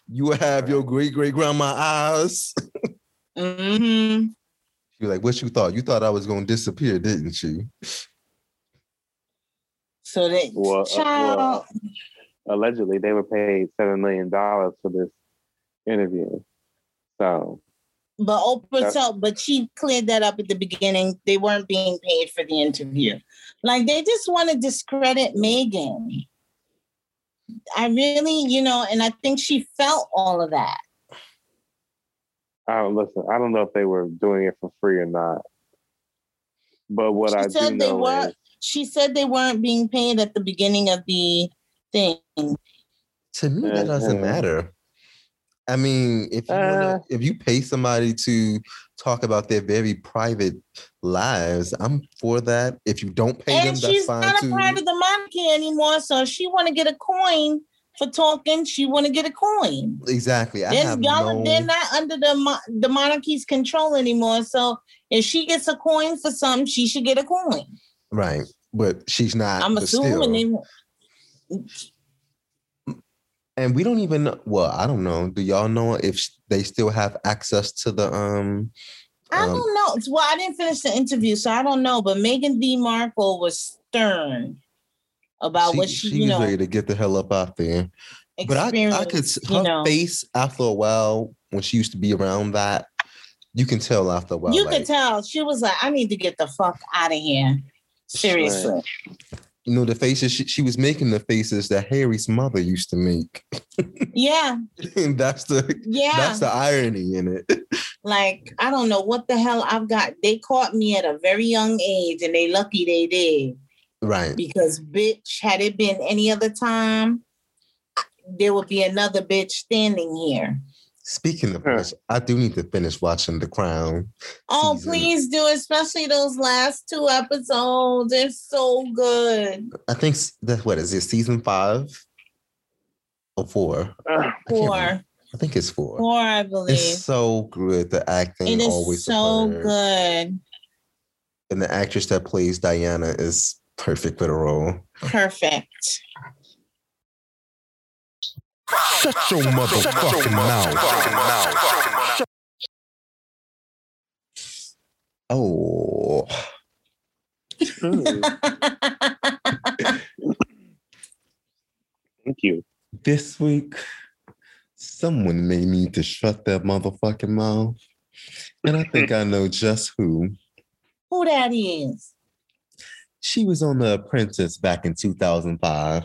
[0.09, 2.55] you will have your great great grandma eyes.
[3.37, 4.27] mm-hmm.
[5.01, 5.75] You're like, what you thought?
[5.75, 7.68] You thought I was gonna disappear, didn't you?
[10.03, 11.37] So they Well, uh, child.
[11.38, 11.66] well,
[12.49, 15.09] allegedly, they were paid seven million dollars for this
[15.87, 16.40] interview.
[17.20, 17.61] So
[18.18, 21.20] But Oprah That's- told, but she cleared that up at the beginning.
[21.27, 23.18] They weren't being paid for the interview.
[23.62, 26.27] Like they just want to discredit Meghan.
[27.76, 30.78] I really, you know, and I think she felt all of that.
[32.66, 33.24] I don't listen.
[33.30, 35.42] I don't know if they were doing it for free or not.
[36.88, 38.28] But what She I do said they know were.
[38.28, 41.50] is She said they weren't being paid at the beginning of the
[41.92, 42.19] thing.
[43.35, 44.73] To me, that doesn't matter.
[45.69, 46.58] I mean, if you Uh.
[46.58, 48.60] wanna, if you pay somebody to
[48.98, 50.54] talk about their very private
[51.02, 52.79] lives, I'm for that.
[52.85, 54.48] If you don't pay them, and that's she's fine not too.
[54.48, 56.00] a part of the monarchy anymore.
[56.00, 57.60] So if she want to get a coin
[57.98, 60.00] for talking, she want to get a coin.
[60.08, 60.65] exactly.
[60.65, 61.44] I There's- have y'all, no.
[61.44, 64.44] they're not under the the monarchy's control anymore.
[64.44, 64.79] So
[65.10, 67.65] if she gets a coin for something, she should get a coin.
[68.12, 68.42] Right,
[68.73, 69.62] but she's not.
[69.62, 70.65] I'm assuming still.
[71.50, 71.58] they.
[73.57, 74.25] And we don't even.
[74.25, 75.31] know- Well, I don't know.
[75.31, 78.71] Do y'all know if they still have access to the um?
[79.31, 79.96] I um, don't know.
[80.13, 82.02] Well, I didn't finish the interview, so I don't know.
[82.02, 82.77] But Meghan D.
[82.77, 84.59] Markle was stern
[85.40, 87.90] about what she, you was know, ready to get the hell up out there.
[88.48, 89.85] But I, I could her you know.
[89.85, 92.87] face after a while when she used to be around that.
[93.57, 94.52] You can tell after a while.
[94.52, 97.19] you like, could tell she was like, I need to get the fuck out of
[97.19, 97.61] here.
[98.09, 98.83] Seriously.
[99.65, 102.96] You know the faces she, she was making the faces that Harry's mother used to
[102.96, 103.42] make.
[104.12, 104.58] Yeah.
[104.96, 106.17] and that's the Yeah.
[106.17, 107.60] that's the irony in it.
[108.04, 110.15] like, I don't know what the hell I've got.
[110.23, 113.58] They caught me at a very young age and they lucky they did.
[114.02, 114.37] right.
[114.37, 117.23] Because bitch, had it been any other time,
[118.38, 120.60] there would be another bitch standing here.
[121.09, 124.09] Speaking of which, I do need to finish watching The Crown.
[124.48, 124.90] Oh, Season.
[124.90, 128.11] please do, especially those last two episodes.
[128.11, 129.71] They're so good.
[129.87, 131.90] I think s- that's what is it, season five
[133.37, 133.94] or four?
[134.11, 134.71] Uh, I Four.
[134.77, 135.05] remember.
[135.35, 135.98] I think it's four.
[135.98, 136.75] Four, I believe.
[136.77, 137.90] It's so good.
[137.90, 139.63] The acting It always so superb.
[139.63, 140.40] good.
[141.50, 144.81] and the actress that plays Diana is perfect for the role.
[145.02, 146.00] Perfect.
[149.05, 152.23] Shut your motherfucking mouth.
[155.29, 156.27] Oh,
[162.25, 162.65] Thank you.
[163.02, 163.75] this week
[164.77, 167.77] someone may need to shut their motherfucking mouth,
[168.67, 170.31] and I think I know just who.
[171.11, 172.15] Who that is?
[173.21, 176.05] She was on The Apprentice back in 2005.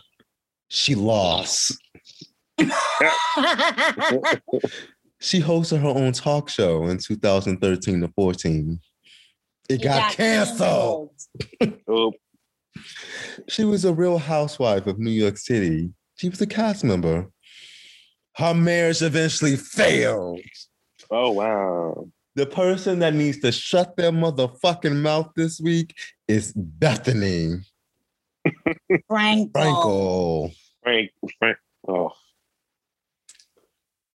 [0.67, 1.77] She lost.
[5.21, 8.79] She hosted her own talk show in 2013 to 14.
[9.69, 11.11] It, got, canceled.
[11.87, 12.13] Oh,
[13.49, 15.89] She was a real housewife of New York City.
[16.15, 17.29] She was a cast member.
[18.37, 20.39] Her marriage eventually failed.
[21.11, 22.07] oh wow.
[22.35, 25.93] The person that needs to shut their motherfucking mouth this week
[26.27, 27.65] is Bethenny
[29.07, 29.51] Franco.
[29.51, 30.51] Franco.
[30.83, 31.57] Frank, Frank.
[31.87, 32.11] Oh,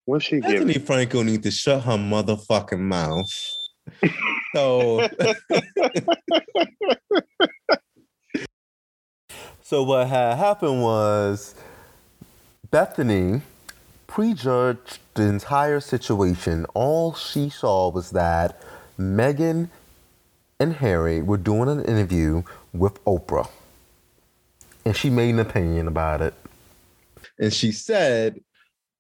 [0.05, 0.83] what's she Bethenny giving?
[0.83, 3.27] Franco needs to shut her motherfucking mouth.
[4.55, 5.09] So,
[9.63, 11.55] so what had happened was
[12.71, 13.43] Bethenny
[14.07, 16.67] prejudged the entire situation.
[16.75, 18.61] All she saw was that
[18.99, 19.71] Meghan
[20.61, 22.43] and Harry were doing an interview
[22.73, 23.49] with Oprah.
[24.85, 26.35] And she made an opinion about it.
[27.39, 28.41] And she said,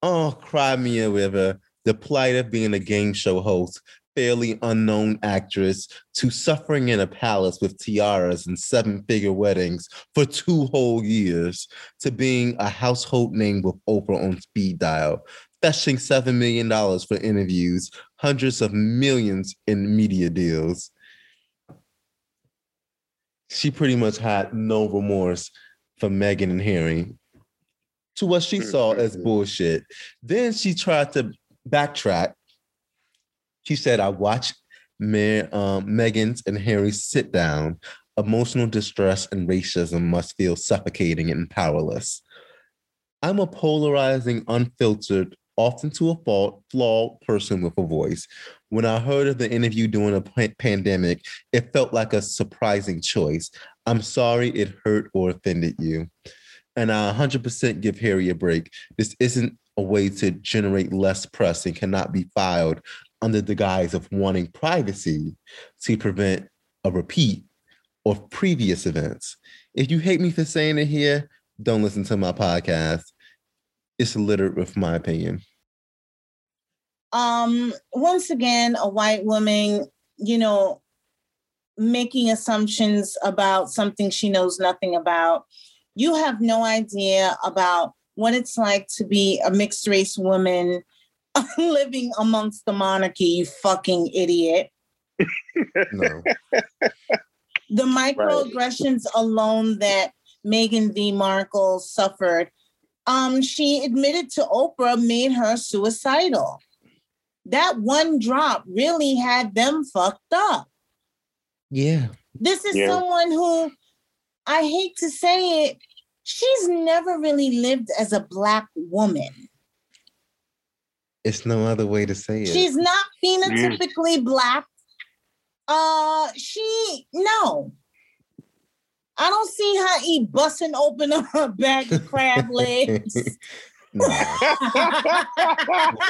[0.06, 1.58] Oh, cry me a river.
[1.86, 3.80] The plight of being a game show host,
[4.14, 10.26] fairly unknown actress, to suffering in a palace with tiaras and seven figure weddings for
[10.26, 11.68] two whole years,
[12.00, 15.24] to being a household name with Oprah on speed dial,
[15.62, 20.90] fetching $7 million for interviews, hundreds of millions in media deals.
[23.48, 25.50] She pretty much had no remorse
[25.96, 27.14] for Meghan and Harry
[28.16, 29.84] to what she saw as bullshit.
[30.22, 31.32] Then she tried to
[31.68, 32.34] backtrack.
[33.62, 34.54] She said, I watched
[35.00, 37.80] Ma- um, Meghan's and Harry's sit down.
[38.16, 42.22] Emotional distress and racism must feel suffocating and powerless.
[43.22, 48.28] I'm a polarizing, unfiltered, often to a fault, flawed person with a voice.
[48.68, 53.50] When I heard of the interview during a pandemic, it felt like a surprising choice.
[53.86, 56.08] I'm sorry it hurt or offended you.
[56.76, 58.70] And I 100% give Harry a break.
[58.98, 62.80] This isn't a way to generate less press and cannot be filed
[63.22, 65.36] under the guise of wanting privacy
[65.82, 66.48] to prevent
[66.84, 67.44] a repeat
[68.06, 69.36] of previous events.
[69.74, 71.30] If you hate me for saying it here,
[71.62, 73.04] don't listen to my podcast.
[73.98, 75.40] It's littered with my opinion.
[77.12, 79.86] um once again a white woman
[80.18, 80.82] you know
[81.78, 85.44] making assumptions about something she knows nothing about
[85.94, 90.82] you have no idea about what it's like to be a mixed race woman
[91.58, 94.70] living amongst the monarchy you fucking idiot
[95.92, 96.22] No.
[97.70, 100.12] the microaggressions alone that
[100.46, 101.10] Meghan V.
[101.12, 102.50] Markle suffered,
[103.06, 106.58] um, she admitted to Oprah made her suicidal.
[107.46, 110.68] That one drop really had them fucked up.
[111.70, 112.08] yeah.
[112.34, 112.88] This is Yeah.
[112.88, 113.70] someone who
[114.46, 115.78] I hate to say it,
[116.22, 119.48] she's never really lived as a black woman.
[121.24, 122.48] It's no other way to say it.
[122.48, 124.66] She's not phenotypically black.
[125.66, 127.72] Uh, she no.
[129.16, 133.38] I don't see her eat busting open a bag of crab legs
[133.94, 134.04] no.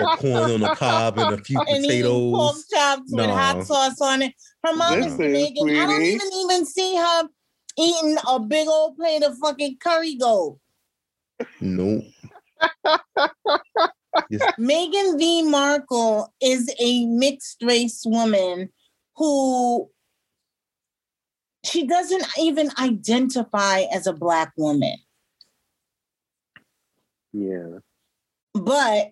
[0.00, 2.66] Or corn on the cob and a few and eating pork potatoes.
[2.72, 4.34] chops with hot sauce on it.
[4.64, 5.82] Her mom is Listen, Meghan.
[5.82, 7.28] I don't even even see her
[7.78, 10.58] eating a big old plate of fucking curry goat.
[11.60, 12.04] Nope.
[14.30, 14.42] Yes.
[14.58, 15.42] Meghan V.
[15.42, 18.70] Markle is a mixed race woman
[19.16, 19.90] who
[21.64, 24.96] she doesn't even identify as a black woman.
[27.32, 27.78] Yeah.
[28.52, 29.10] But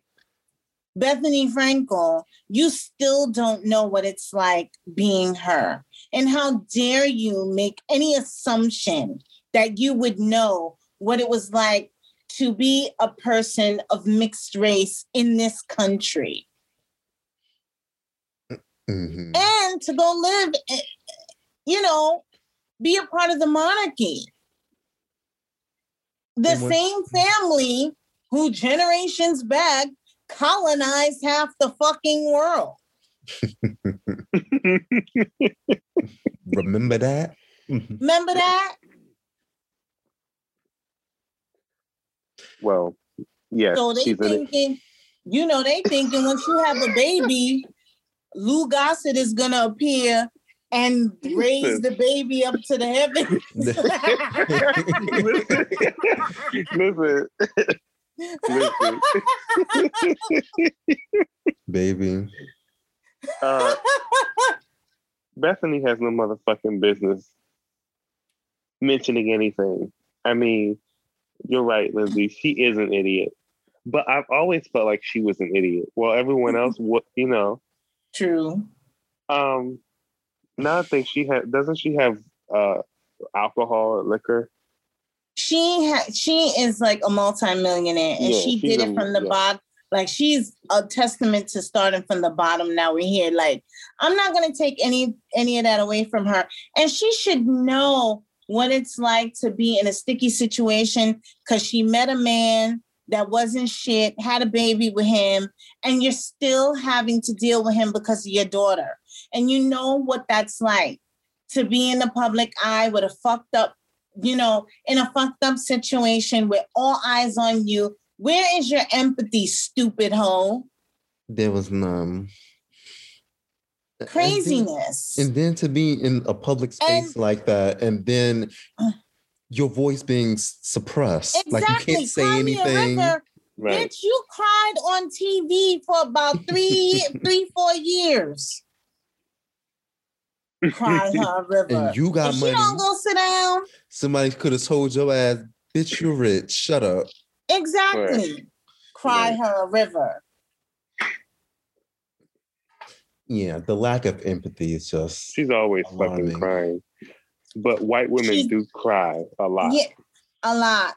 [0.99, 5.85] Bethenny Frankel, you still don't know what it's like being her.
[6.13, 9.21] And how dare you make any assumption
[9.53, 11.91] that you would know what it was like
[12.37, 16.47] to be a person of mixed race in this country
[18.89, 19.37] Mhm.
[19.37, 20.81] and to go live, eh,
[21.67, 22.25] you know,
[22.81, 24.27] be a part of the monarchy.
[26.37, 27.93] The same family
[28.31, 29.89] who generations back
[30.29, 32.77] colonized half the fucking world.
[36.47, 37.35] Remember that?
[37.69, 38.77] Remember that?
[42.63, 42.97] well,
[43.51, 43.77] yes.
[43.77, 44.21] So they she's it.
[44.21, 44.79] thinking,
[45.25, 47.65] you know, they thinking once you have a baby,
[48.35, 50.29] Lou Gossett is gonna appear
[50.71, 53.43] and raise the baby up to the heavens.
[56.73, 57.29] Listen.
[58.49, 59.01] Listen.
[61.71, 62.29] Baby.
[63.41, 63.75] Uh,
[65.39, 67.29] Bethenny has no motherfucking business
[68.81, 69.93] mentioning anything.
[70.25, 70.79] I mean,
[71.49, 72.29] you're right, Lindsay.
[72.29, 73.33] She is an idiot.
[73.85, 75.87] But I've always felt like she was an idiot.
[75.97, 77.61] Well, everyone else, what you know.
[78.15, 78.65] True.
[79.29, 79.79] Um,
[80.57, 81.51] now I think she had.
[81.51, 82.19] Doesn't she have
[82.55, 82.79] uh
[83.35, 84.51] alcohol or liquor?
[85.35, 89.23] She ha- she is like a multimillionaire and Yeah, she she's did it from the
[89.23, 89.29] yeah.
[89.29, 89.61] bottom.
[89.93, 92.75] Like she's a testament to starting from the bottom.
[92.75, 93.31] Now we're here.
[93.31, 93.63] Like
[94.01, 96.49] I'm not gonna take any any of that away from her.
[96.77, 101.83] And she should know what it's like to be in a sticky situation because she
[101.83, 105.49] met a man that wasn't shit, had a baby with him,
[105.85, 108.99] and you're still having to deal with him because of your daughter.
[109.35, 111.01] And you know what that's like
[111.51, 113.75] to be in the public eye with a fucked up,
[114.23, 117.97] you know, in a fucked up situation with all eyes on you.
[118.23, 120.65] Where is your empathy, stupid hoe?
[121.29, 122.09] There was none.
[122.09, 122.29] And
[123.99, 125.19] then- Craziness.
[125.19, 128.93] And then to be in a public space And- like that, and then uh.
[129.51, 132.97] your voice being s- suppressed, like you can't say Cry anything.
[132.97, 133.25] river.
[133.59, 133.91] Right.
[133.91, 138.63] Bitch, you cried on TV for about three, three, four years.
[140.73, 141.67] Cry her a river.
[141.89, 142.53] And you got if she money.
[142.55, 145.39] don't go sit down, Somebody could have told your ass,
[145.75, 146.53] "Bitch, you're rich.
[146.53, 147.07] Shut up."
[147.59, 148.47] Exactly.
[148.95, 149.39] Cry Right.
[149.39, 150.23] her a river.
[153.27, 155.33] Yeah, the lack of empathy is just.
[155.33, 156.27] She's always Alarming.
[156.27, 156.83] fucking crying.
[157.57, 159.87] But white women She- do cry a lot Yeah,
[160.43, 160.95] a lot.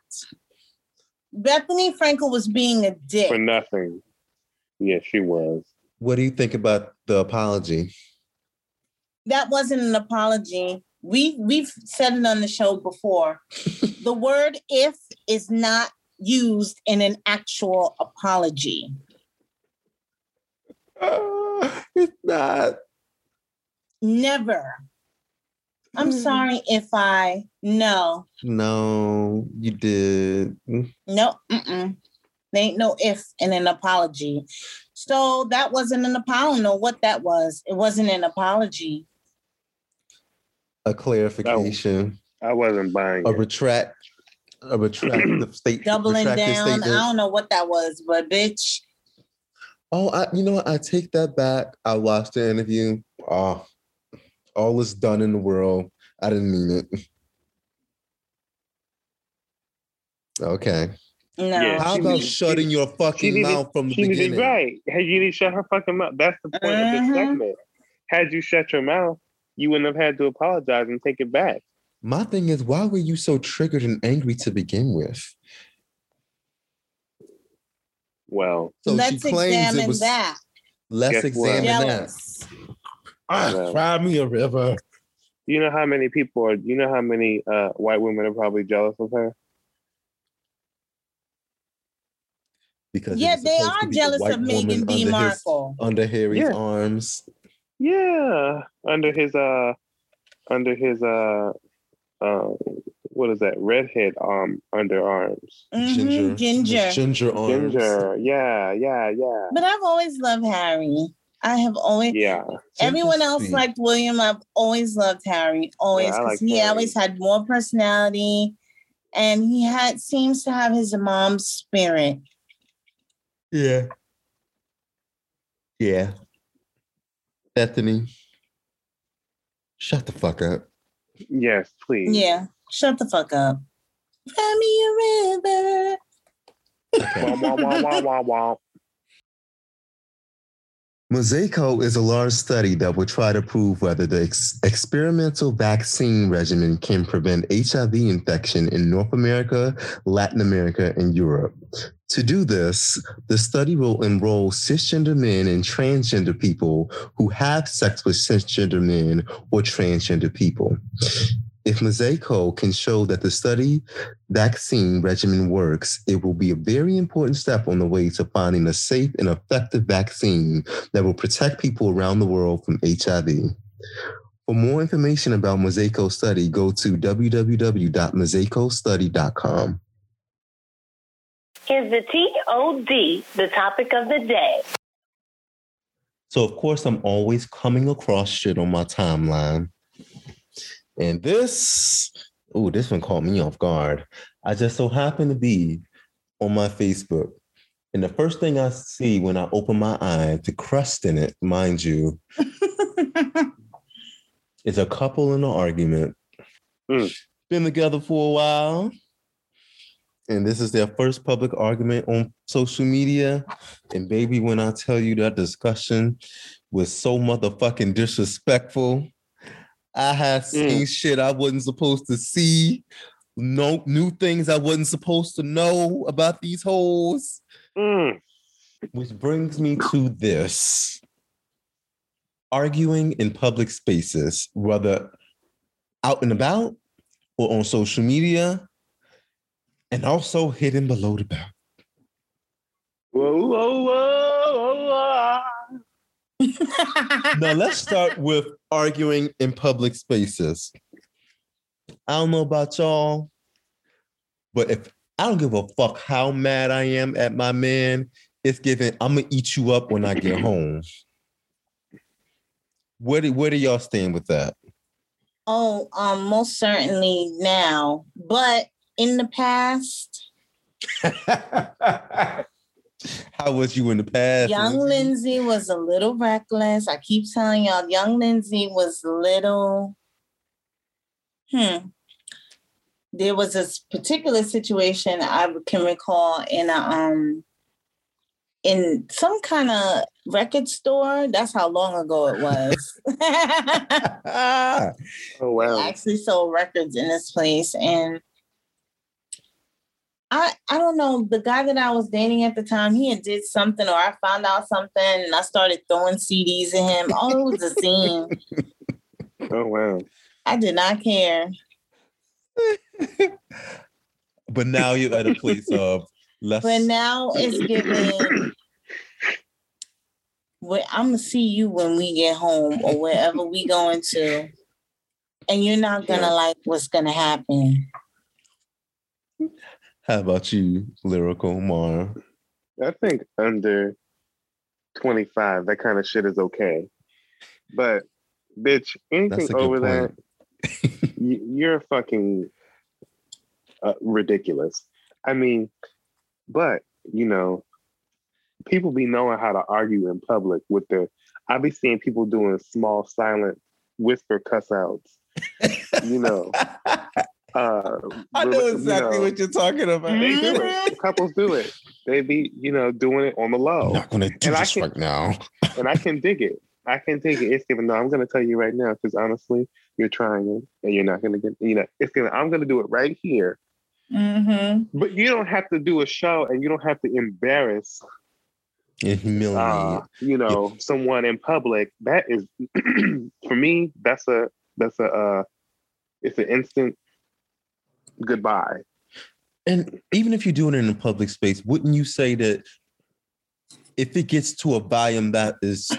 [1.36, 3.28] Bethenny Frankel was being a dick.
[3.28, 4.02] for nothing.
[4.80, 5.64] Yeah, she was.
[6.00, 7.94] What do you think about the apology?
[9.28, 10.84] that wasn't an apology.
[11.02, 13.42] We we've said it on the show before.
[14.04, 14.96] the word if
[15.28, 18.92] is not used in an actual apology.
[21.00, 22.76] Uh, it's not.
[24.02, 24.76] Never.
[25.96, 26.18] I'm hmm.
[26.18, 30.58] sorry if I no No, you did.
[31.08, 31.96] no mm-mm.
[32.52, 34.46] There ain't no if in an apology.
[34.94, 36.50] So that wasn't an apology.
[36.50, 37.62] I don't know what that was.
[37.66, 39.06] It wasn't an apology.
[40.86, 43.38] A clarification, I wasn't buying a it.
[43.38, 43.96] retract,
[44.62, 46.84] a retractive state, Doubling retracted down.
[46.84, 48.82] I don't know what that was, but bitch.
[49.92, 50.68] Oh, I, you know what?
[50.68, 51.68] I take that back.
[51.86, 53.02] I watched the interview.
[53.30, 53.66] Oh,
[54.56, 55.92] all is done in the world.
[56.22, 57.08] I didn't mean it.
[60.42, 60.90] Okay.
[61.38, 61.46] No.
[61.48, 64.40] Yeah, How about needed- shutting your She fucking needed, mouth from the beginning?
[64.40, 64.76] right.
[64.86, 66.14] Hey, you need to shut her fucking mouth.
[66.18, 67.14] That's the point of this Mhm.
[67.14, 67.56] segment.
[68.10, 69.18] Had you shut your mouth,
[69.56, 71.62] you wouldn't have had to apologize and take it back.
[72.06, 75.34] My thing is, why were you so triggered and angry to begin with?
[78.28, 80.00] Well, So Let's she claims examine it was.
[80.02, 80.38] that.
[80.92, 81.48] Let's Guess what?
[81.50, 81.98] examine that.
[81.98, 82.48] Jealous.
[83.28, 83.72] Ah, Well.
[83.72, 84.76] cry me a river.
[85.48, 86.54] you know how many people are.
[86.54, 89.34] You know how many uh, white women are probably jealous of her.
[92.94, 94.94] Because Yeah, they are jealous of woman Meghan D.
[94.94, 95.76] under his- Markle.
[95.80, 96.54] under Harry's Yeah.
[96.54, 97.28] arms.
[97.80, 99.74] Yeah, under his uh,
[100.52, 101.52] under his uh,
[102.22, 102.50] uh,
[103.12, 103.54] what is that?
[103.58, 105.66] Redhead um underarms.
[105.74, 106.92] Mhm, Ginger.
[106.92, 107.74] Ginger arms.
[107.74, 108.18] Ginger.
[108.20, 109.48] Yeah, yeah, yeah.
[109.54, 111.08] But I've always loved Harry.
[111.42, 112.44] I have always Yeah.
[112.80, 113.56] everyone else Interesting.
[113.56, 114.20] liked William.
[114.20, 116.70] I've always loved Harry, always Yeah, because like he Harry.
[116.70, 118.56] always had more personality,
[119.14, 122.20] and he had seems to have his mom's spirit.
[123.52, 123.88] Yeah.
[125.80, 126.12] Yeah.
[127.56, 128.10] Bethenny,
[129.78, 130.68] shut the fuck up.
[131.30, 132.16] Yes, please.
[132.16, 133.60] Yeah, shut the fuck up.
[134.36, 134.92] Find me a
[135.38, 135.98] river.
[137.22, 138.56] Wah, wah, wah, wah, wah, wah.
[141.16, 146.30] Mosaico is a large study that will try to prove whether the ex- experimental vaccine
[146.30, 151.56] regimen can prevent HIV infection in North America, Latin America, and Europe.
[152.10, 158.04] To do this, the study will enroll cisgender men and transgender people who have sex
[158.04, 160.78] with cisgender men or transgender people.
[161.66, 163.82] If Mosaico can show that the study
[164.30, 168.68] vaccine regimen works, it will be a very important step on the way to finding
[168.68, 170.64] a safe and effective vaccine
[170.94, 173.30] that will protect people around the world from HIV.
[174.46, 179.82] For more information about Mosaico study, go to www.mosaicostudy.com.
[181.68, 184.62] Is the TOD the topic of the day?
[186.30, 189.70] So, of course, I'm always coming across shit on my timeline.
[190.98, 192.12] And this,
[192.54, 194.06] oh, this one caught me off guard.
[194.44, 195.82] I just so happened to be
[196.40, 197.32] on my Facebook.
[197.94, 201.34] And the first thing I see when I open my eye, the crust in it,
[201.42, 202.20] mind you,
[204.66, 206.16] is a couple in an argument.
[206.92, 207.16] Mm.
[207.50, 208.92] Been together for a while.
[210.28, 213.46] And this is their first public argument on social media.
[213.94, 216.18] And baby, when I tell you that discussion
[216.72, 219.08] was so motherfucking disrespectful,
[219.96, 222.84] I had seen shit I wasn't supposed to see,
[223.38, 227.42] no new things I wasn't supposed to know about these hoes.
[227.78, 228.20] Mm.
[228.92, 231.02] Which brings me to this
[232.52, 235.12] arguing in public spaces, whether
[236.04, 236.76] out and about
[237.38, 238.68] or on social media,
[239.92, 241.50] and also hidden below the belt.
[243.12, 244.15] Whoa, whoa, whoa.
[246.40, 250.72] Now let's start with arguing in public spaces.
[252.08, 253.30] I don't know about y'all,
[254.54, 258.10] but if I don't give a fuck how mad I am at my man,
[258.44, 260.82] it's given I'm gonna eat you up when I get home.
[263.00, 264.56] Where do where do y'all stand with that?
[265.48, 268.68] oh, um, most certainly now, but
[268.98, 270.32] in the past,
[273.34, 274.50] How was you in the past?
[274.50, 276.88] young Lindsay was a little reckless.
[276.88, 279.96] I keep telling y'all, young Lindsay was little.
[281.52, 281.88] Hmm.
[283.14, 287.44] There was this particular situation I can recall in a um
[288.64, 291.28] in some kind of record store.
[291.28, 293.02] That's how long ago it was.
[295.40, 295.80] Oh, wow.
[295.80, 298.22] actually sold records in this place and
[300.38, 303.22] I I don't know the guy that I was dating at the time he had
[303.24, 304.92] did something or I found out something
[305.24, 308.28] and I started throwing CDs at him oh it was a scene
[309.52, 310.00] Oh, wow.
[310.46, 311.52] I did not care
[314.50, 316.04] but now you're at a place of
[316.42, 316.64] less.
[316.64, 318.52] but now it's giving
[320.60, 324.50] where I'm gonna see you when we get home or wherever we going to
[325.48, 326.34] and you're not gonna Yeah.
[326.34, 327.88] like what's gonna happen
[330.08, 332.14] How about you, lyrical Mar?
[332.84, 333.96] I think under
[335.02, 336.88] 25, that kind of shit is okay.
[337.74, 338.04] But,
[338.60, 341.14] bitch, anything over that, point.
[341.18, 342.50] y- you're fucking
[343.82, 344.84] uh, ridiculous.
[345.26, 345.72] I mean,
[346.48, 347.64] but, you know,
[348.68, 351.10] people be knowing how to argue in public with the,
[351.50, 353.60] I be seeing people doing small, silent
[353.98, 355.18] whisper cuss outs,
[356.04, 356.52] you know.
[357.56, 358.00] Uh,
[358.34, 360.12] I know you exactly know, what you're talking about.
[360.12, 361.00] They do it.
[361.02, 361.74] Couples do it.
[362.06, 363.88] They be, you know, doing it on the low.
[363.88, 365.34] I'm not gonna do And I this can- right now.
[365.78, 366.62] and I can dig it.
[366.86, 367.52] I can dig it.
[367.52, 367.88] It's given.
[367.88, 371.04] No, I'm going to tell you right now because honestly, you're trying it, and you're
[371.04, 371.56] not going to get.
[371.60, 372.30] You know, it's gonna.
[372.30, 373.58] I'm going to do it right here.
[374.14, 374.84] mm-hmm.
[375.00, 378.02] But you don't have to do a show, and you don't have to embarrass,
[379.04, 379.58] And humiliate.
[379.58, 381.92] uh, you know, someone in public.
[382.02, 382.46] That is,
[383.48, 385.06] for me, that's a that's a.
[385.06, 385.44] Uh,
[386.22, 386.98] it's an instant
[388.24, 388.78] goodbye.
[389.68, 392.64] And even if you're doing it in a public space, wouldn't you say that
[393.98, 395.90] if it gets to a volume that is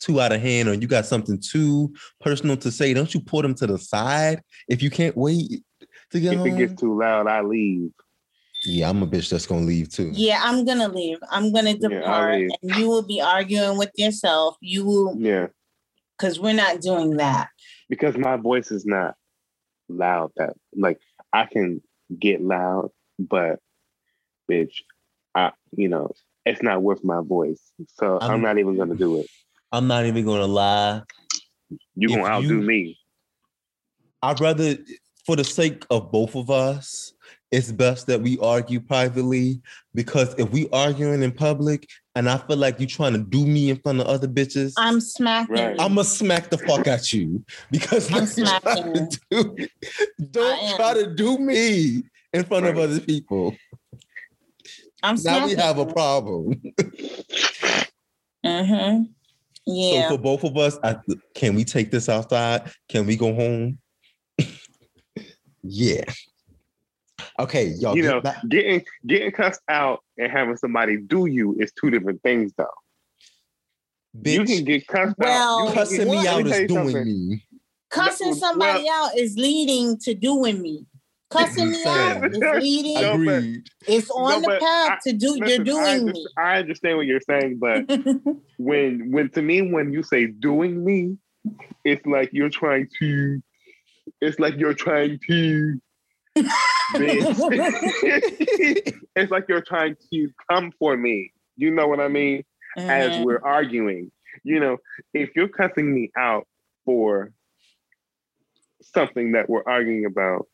[0.00, 3.42] too out of hand or you got something too personal to say, don't you put
[3.42, 5.64] them to the side if you can't wait
[6.12, 6.46] to get If home?
[6.48, 7.90] it gets too loud, I leave.
[8.64, 10.10] Yeah, I'm a bitch that's gonna leave too.
[10.12, 11.18] Yeah, I'm gonna leave.
[11.30, 12.50] I'm gonna depart, leave.
[12.62, 14.56] and you will be arguing with yourself.
[14.60, 15.46] You will, Yeah,
[16.16, 17.48] because we're not doing that.
[17.88, 19.14] because my voice is not
[19.88, 20.32] loud.
[20.36, 21.00] That like
[21.32, 21.82] I can
[22.18, 23.60] get loud, but
[24.50, 24.82] bitch,
[25.34, 26.12] I you know
[26.46, 27.60] it's not worth my voice.
[27.96, 29.26] So I'm, I'm- not even gonna do it.
[29.70, 31.02] I'm not even gonna lie.
[31.94, 32.98] You gonna outdo you- me?
[34.22, 34.76] I'd rather,
[35.26, 37.12] for the sake of both of us,
[37.52, 39.60] it's best that we argue privately
[39.94, 41.88] because if we arguing in public
[42.18, 45.00] and I feel like you're trying to do me in front of other bitches, I'm
[45.00, 45.54] smacking.
[45.54, 45.76] Right.
[45.78, 49.68] I'm gonna smack the fuck at you because I'm what you trying smacking to Do,
[50.32, 50.76] don't am.
[50.76, 52.02] try to do me
[52.32, 53.54] in front of other people.
[55.00, 55.46] I'm Now smacking.
[55.56, 56.60] we have a problem.
[58.44, 59.02] Mm-hmm.
[59.66, 60.08] Yeah.
[60.08, 60.96] So for both of us, I,
[61.34, 62.70] can we take this outside?
[62.88, 63.78] Can we go home?
[65.62, 66.04] yeah.
[67.38, 67.96] Okay, y'all.
[67.96, 71.90] you get know, back- getting getting cussed out and having somebody do you is two
[71.90, 72.66] different things, though.
[74.24, 75.68] You can get cussed Well, out.
[75.68, 77.28] You cussing get- me out is doing something.
[77.28, 77.44] me.
[77.90, 80.84] Cussing well- somebody out is leading to doing me.
[81.30, 82.94] Cussing me out is leading.
[82.94, 83.68] No, but- Agreed.
[83.86, 85.36] It's on No, the path I- to do.
[85.38, 86.26] Listen, you're I, doing underst- me.
[86.38, 87.84] I understand what you're saying, but
[88.58, 91.18] when when to me when you say doing me,
[91.84, 93.40] it's like you're trying to.
[94.20, 95.80] It's like you're trying to.
[99.14, 101.32] it's like you're trying to come for me.
[101.56, 102.44] You know what I mean?
[102.76, 103.24] As Mhm.
[103.24, 104.10] we're arguing,
[104.42, 104.78] you know,
[105.12, 106.46] if you're cussing me out
[106.84, 107.32] for
[108.82, 110.46] something that we're arguing about,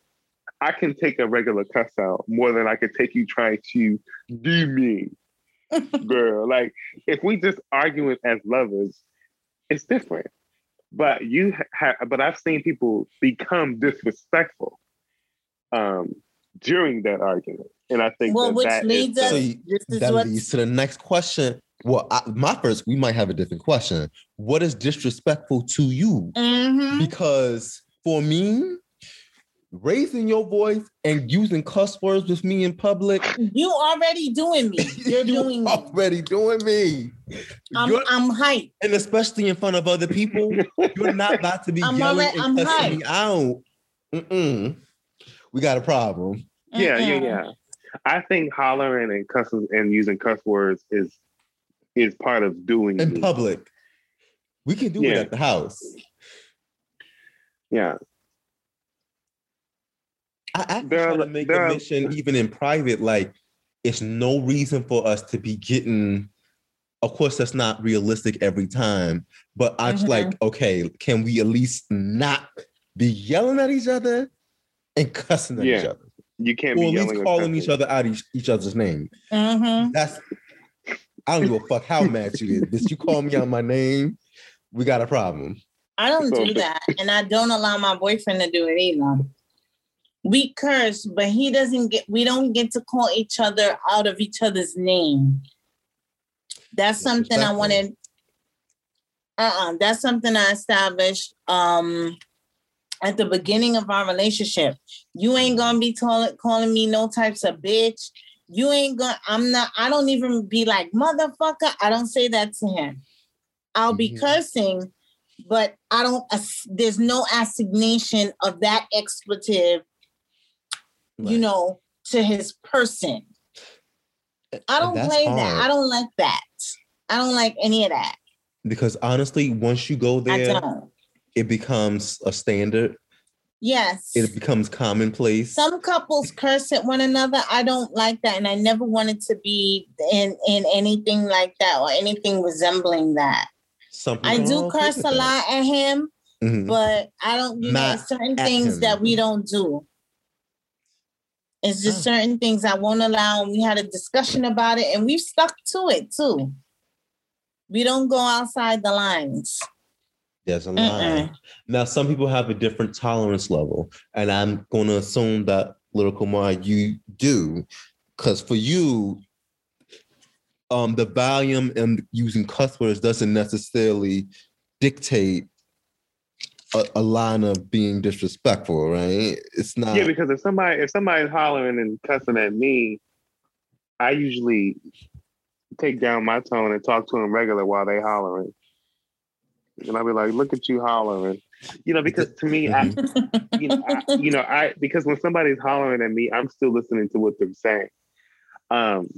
[0.60, 4.00] I can take a regular cuss out more than I could take you trying to
[4.40, 5.10] do me,
[6.06, 6.48] girl.
[6.48, 6.72] Like
[7.06, 8.98] if we just arguing as lovers,
[9.70, 10.28] it's different.
[10.90, 14.80] But you have, but I've seen people become disrespectful
[15.74, 16.14] um,
[16.60, 19.36] during that argument, and I think Well, that which that is leads the- us- So
[19.36, 21.60] you- This is that leads to the next question.
[21.84, 24.08] Well, I, my first, we might have a different question.
[24.36, 26.32] What is disrespectful to you?
[26.36, 26.98] Mhm.
[26.98, 28.76] Because for me,
[29.72, 34.76] raising your voice and using cuss words with me in public, You already doing me.
[35.04, 35.70] You're you doing me.
[35.70, 37.10] already doing me.
[37.74, 38.70] I'm, You're- I'm hyped.
[38.82, 40.54] and especially in front of other people,
[40.96, 43.62] you're not about to be I'm yelling already- and I'm cussing me out.
[44.14, 44.76] Mm-mm.
[45.54, 46.44] We got a problem.
[46.72, 47.50] Yeah, yeah, yeah.
[48.04, 51.16] I think hollering and cussing and using cuss words is
[51.94, 53.20] is part of doing In me.
[53.20, 53.70] public.
[54.66, 55.80] We can do it at the house.
[57.70, 57.98] Yeah,
[60.56, 63.00] I actually There try to make there a are- mission even in private.
[63.00, 63.32] Like,
[63.84, 66.30] it's no reason for us to be getting.
[67.00, 69.24] Of course, that's not realistic every time,
[69.54, 70.08] but I just Mhm.
[70.08, 72.48] like, okay, can we at least not
[72.96, 74.30] be yelling at each other
[74.96, 75.90] and cussing at each Yeah.
[75.90, 78.74] other, you can't or be at least or calling each other out each, each other's
[78.74, 79.10] name?
[79.32, 79.92] Mhm.
[79.92, 80.20] That's
[81.26, 82.62] I don't give a fuck how mad you is.
[82.64, 84.18] Bitch, you call me out my name,
[84.72, 85.56] we got a problem.
[85.96, 89.20] I don't do that, and I don't allow my boyfriend to do it either.
[90.22, 92.04] We curse, but he doesn't get.
[92.08, 95.42] We don't get to call each other out of each other's name.
[96.72, 97.58] That's something I Disrespectful.
[97.58, 97.96] wanted.
[99.38, 102.16] Uh-uh, that's something I established um
[103.04, 104.76] at the beginning of our relationship.
[105.12, 108.10] You ain't gonna be tall, calling me no types of bitch.
[108.48, 109.20] You ain't gonna.
[109.28, 109.70] I'm not.
[109.76, 111.74] I don't even be like motherfucker.
[111.80, 113.02] I don't say that to him.
[113.74, 114.20] I'll be Mhm.
[114.20, 114.92] cursing,
[115.46, 116.24] but I don't.
[116.66, 119.82] There's no assignation of that expletive,
[121.18, 123.26] you know, to his person.
[124.68, 125.62] I don't play that.
[125.64, 126.40] I don't like that.
[127.08, 128.16] I don't like any of that.
[128.66, 130.62] because honestly, once you go there.
[131.34, 132.96] It becomes a standard.
[133.60, 134.10] Yes.
[134.14, 135.54] It becomes commonplace.
[135.54, 137.40] Some couples curse at one another.
[137.50, 141.78] I don't like that, and I never wanted to be in in anything like that
[141.80, 143.48] or anything resembling that.
[143.90, 146.10] Some I do curse a lot at him,
[146.42, 146.66] Mhm.
[146.66, 147.62] but I don't.
[147.62, 148.80] You know, Not certain things him.
[148.80, 149.86] that we don't do.
[151.62, 152.12] It's just Oh.
[152.12, 153.42] certain things I won't allow.
[153.42, 156.52] and We had a discussion about it, and we've stuck to it too.
[157.70, 159.58] We don't go outside the lines.
[160.46, 161.30] There's a line.
[161.68, 166.26] Now, some people have a different tolerance level, and I'm going to assume that, Lyrical
[166.26, 167.66] Mar, you do,
[168.16, 169.20] because for you,
[170.70, 174.26] um, the volume and using cuss words doesn't necessarily
[174.80, 175.46] dictate
[176.74, 179.38] a, a line of being disrespectful, right?
[179.52, 179.96] It's not.
[179.96, 182.98] Yeah, because if somebody if somebody's hollering and cussing at me,
[184.00, 184.76] I usually
[185.78, 188.52] take down my tone and talk to them regular while they hollering.
[189.80, 191.40] And I'll be like, "Look at you hollering,"
[191.84, 192.84] you know, because to me, I,
[193.58, 197.08] you know, I, you know, I because when somebody's hollering at me, I'm still listening
[197.10, 197.88] to what they're saying.
[198.70, 199.08] Um,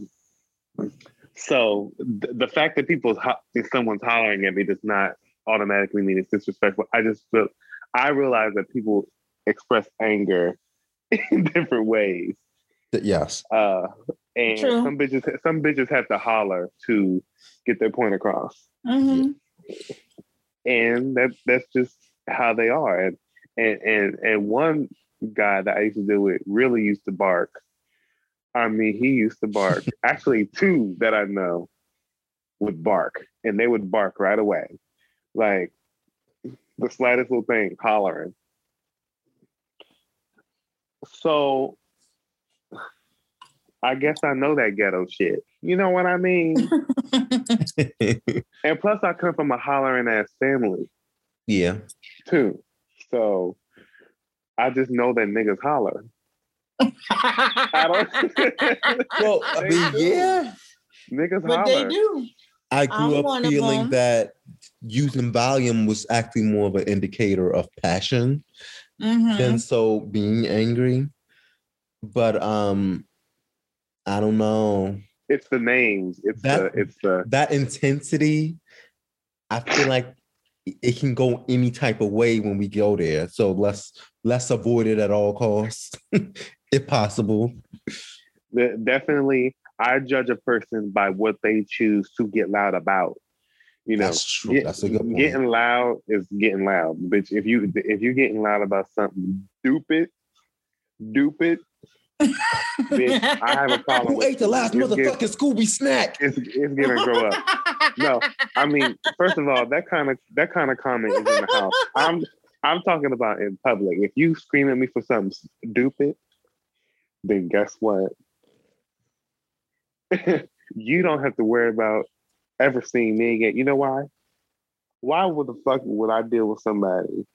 [1.35, 5.13] so th- the fact that people's ho- if someone's hollering at me does not
[5.47, 6.85] automatically mean it's disrespectful.
[6.93, 7.49] I just feel
[7.95, 9.07] I realize that people
[9.47, 10.59] express anger
[11.31, 12.35] in different ways.
[12.93, 13.45] Yes.
[13.51, 13.89] Uh,
[14.35, 14.83] and True.
[14.83, 17.23] some bitches some bitches have to holler to
[17.67, 18.67] get their point across.
[18.87, 19.35] Mhm.
[20.67, 21.97] And that that's just
[22.29, 22.99] how they are.
[22.99, 23.19] And
[23.57, 24.89] and and and one
[25.33, 27.51] guy that I used to deal with really used to bark.
[28.55, 29.85] I mean, he used to bark.
[30.03, 31.69] Actually, two that I know
[32.59, 34.79] would bark, and they would bark right away,
[35.35, 35.73] like
[36.79, 38.35] the slightest little thing, hollering.
[41.21, 41.77] So,
[43.87, 45.45] I guess I know that ghetto shit.
[45.63, 46.57] You know what I mean?
[48.65, 50.91] and plus, I come from a hollering ass family
[51.47, 51.77] yeah.
[52.29, 52.61] too.
[53.13, 53.57] So,
[54.59, 56.05] I just know that niggas holler.
[56.81, 58.99] I don't.
[59.21, 59.99] Well, I mean, do.
[59.99, 60.55] yeah.
[61.13, 61.65] Niggas but holler.
[61.65, 62.27] they do.
[62.73, 64.33] I I'm grew one up feeling that
[64.83, 68.43] using volume was actually more of an indicator of passion
[69.01, 69.39] Mhm.
[69.39, 71.09] than so being angry.
[72.03, 73.05] But um,
[74.07, 74.99] I don't know.
[75.29, 76.21] It's the names.
[76.25, 76.81] It's That- the.
[76.81, 77.25] It's the.
[77.29, 78.57] That intensity,
[79.51, 80.07] I feel like
[80.65, 83.29] it- can go any type of way when we go there.
[83.29, 83.93] So let's
[84.25, 85.93] let's avoid it at all costs,
[86.73, 87.53] if possible.
[88.53, 89.57] the definitely.
[89.79, 93.19] I judge a person by what they choose to get loud about.
[93.85, 94.55] You know, That's true.
[94.55, 95.17] get- That's a good point.
[95.19, 97.31] getting loud is getting loud, bitch.
[97.31, 100.09] If you if you're getting loud about something stupid,
[101.11, 101.59] stupid,
[102.21, 104.15] bitch, I have a problem.
[104.15, 106.17] Who ate the last It's motherfucking Scooby snack?
[106.21, 107.45] It's it's gonna grow up.
[107.99, 108.21] No,
[108.57, 111.49] I mean, first of all, that kind of that kind of comment is in the
[111.53, 111.73] house.
[111.95, 112.25] I'm
[112.63, 113.99] I'm talking about in public.
[114.01, 115.33] If you scream at me for something
[115.65, 116.17] stupid,
[117.25, 118.13] then guess what?
[120.75, 122.07] you don't have to worry about
[122.61, 123.57] ever seeing me again.
[123.57, 124.05] You know why?
[125.01, 127.27] Why would the fuck would I deal with somebody?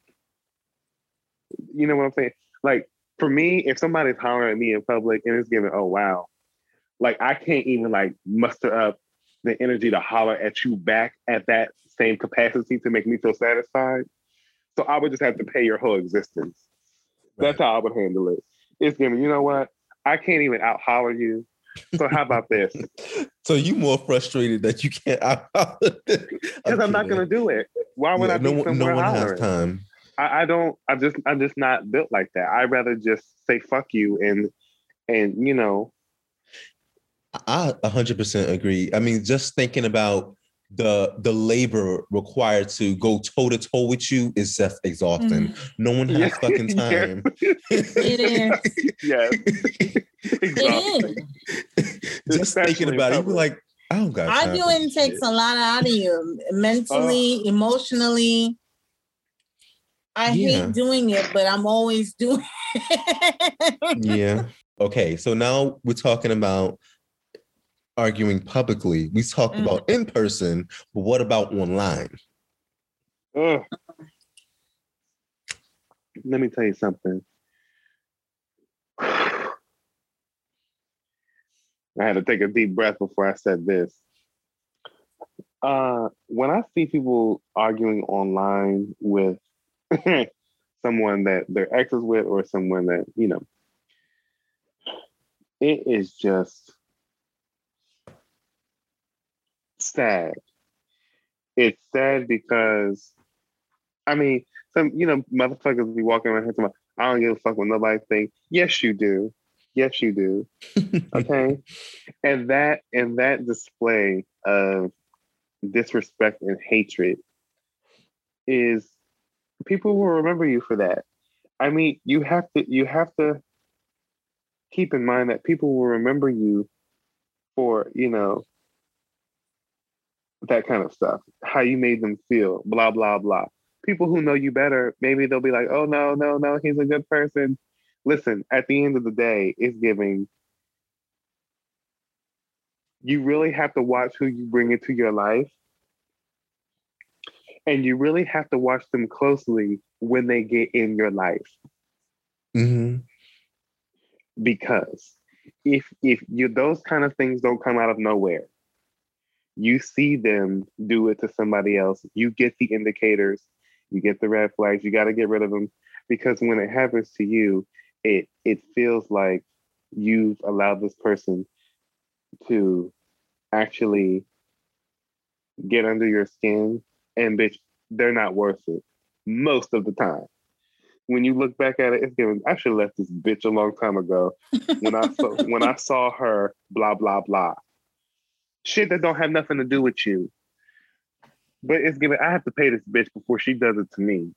[1.73, 2.31] You know what I'm saying?
[2.63, 2.89] Like
[3.21, 6.25] for me, if somebody's hollering at me in public and it's giving, oh wow,
[6.99, 8.97] like I can't even like muster up
[9.43, 11.69] the energy to holler at you back at that
[11.99, 14.05] same capacity to make me feel satisfied.
[14.75, 16.57] So I would just have to pay your whole existence.
[17.37, 18.43] That's how I would handle it.
[18.79, 19.69] It's giving, you know what?
[20.03, 21.45] I can't even out holler you.
[21.97, 22.73] So how about this?
[23.43, 27.67] So you more frustrated that you can't out holler Because I'm not gonna do it.
[27.95, 29.81] Why would I be no, somewhere no one has time.
[30.17, 30.75] I, I don't.
[30.89, 31.15] I just.
[31.25, 32.49] I'm just not built like that.
[32.49, 34.49] I'd rather just say fuck you and
[35.07, 35.91] and you know.
[37.47, 38.89] I 100% agree.
[38.93, 40.35] I mean, just thinking about
[40.73, 45.49] the the labor required to go toe to toe with you is just exhausting.
[45.49, 45.83] Mm-hmm.
[45.83, 46.27] No one has Yeah.
[46.41, 46.75] fucking Yeah.
[47.05, 47.23] time.
[47.69, 48.95] It is.
[49.03, 49.33] Yes.
[50.23, 51.15] It Exhausting.
[51.77, 51.99] is.
[52.29, 53.57] just Especially thinking in about it, you be like,
[53.89, 55.23] I don't got Arguing takes shit.
[55.23, 58.55] a lot out of you mentally, uh, emotionally.
[60.15, 60.65] I Yeah.
[60.65, 62.43] hate doing it, but I'm always doing
[62.75, 63.79] it.
[63.97, 64.45] yeah.
[64.79, 65.15] Okay.
[65.15, 66.79] So now we're talking about
[67.97, 69.11] arguing publicly.
[69.13, 69.65] We talked Mhm.
[69.65, 72.09] about in person, but what about online?
[73.37, 73.61] Ugh.
[76.25, 77.23] Let me tell you something.
[78.99, 79.53] I
[81.99, 83.93] had to take a deep breath before I said this.
[85.61, 89.37] Uh, when I see people arguing online with
[90.85, 93.43] someone that their ex is with or someone that, you know,
[95.59, 96.73] it is just
[99.79, 100.33] sad.
[101.55, 103.11] It's sad because,
[104.07, 107.31] I mean, some, you know, motherfuckers be walking around here talking about, I don't give
[107.31, 108.31] a fuck what nobody think.
[108.49, 109.33] Yes, you do.
[109.73, 110.47] Yes, you do.
[111.13, 111.57] Okay.
[112.23, 114.91] and that and that display of
[115.69, 117.17] disrespect and hatred
[118.47, 118.89] is
[119.65, 121.05] people will remember you for that.
[121.59, 123.41] I mean, you have to you have to
[124.71, 126.67] keep in mind that people will remember you
[127.55, 128.43] for, you know,
[130.43, 131.21] that kind of stuff.
[131.43, 133.45] How you made them feel, blah blah blah.
[133.85, 136.85] People who know you better, maybe they'll be like, "Oh no, no, no, he's a
[136.85, 137.57] good person."
[138.05, 140.27] Listen, at the end of the day, it's giving
[143.03, 145.49] you really have to watch who you bring into your life.
[147.65, 151.47] And you really have to watch them closely when they get in your life.
[152.53, 152.97] hmm
[154.41, 155.15] Because
[155.65, 158.47] if if you those kind of things don't come out of nowhere,
[159.55, 163.41] you see them do it to somebody else, you get the indicators,
[163.91, 165.71] you get the red flags, you got to get rid of them.
[166.09, 167.67] Because when it happens to you,
[168.03, 169.43] it it feels like
[169.91, 171.45] you've allowed this person
[172.47, 172.91] to
[173.51, 174.25] actually
[175.67, 176.81] get under your skin
[177.17, 177.55] and bitch,
[177.89, 178.83] they're not worth it
[179.25, 180.25] most of the time.
[181.07, 183.49] When you look back at it, it's given I should have left this bitch a
[183.49, 184.31] long time ago
[184.79, 187.55] when I saw when I saw her blah blah blah.
[188.63, 190.31] Shit that don't have nothing to do with you.
[191.63, 194.33] But it's given I have to pay this bitch before she does it to me.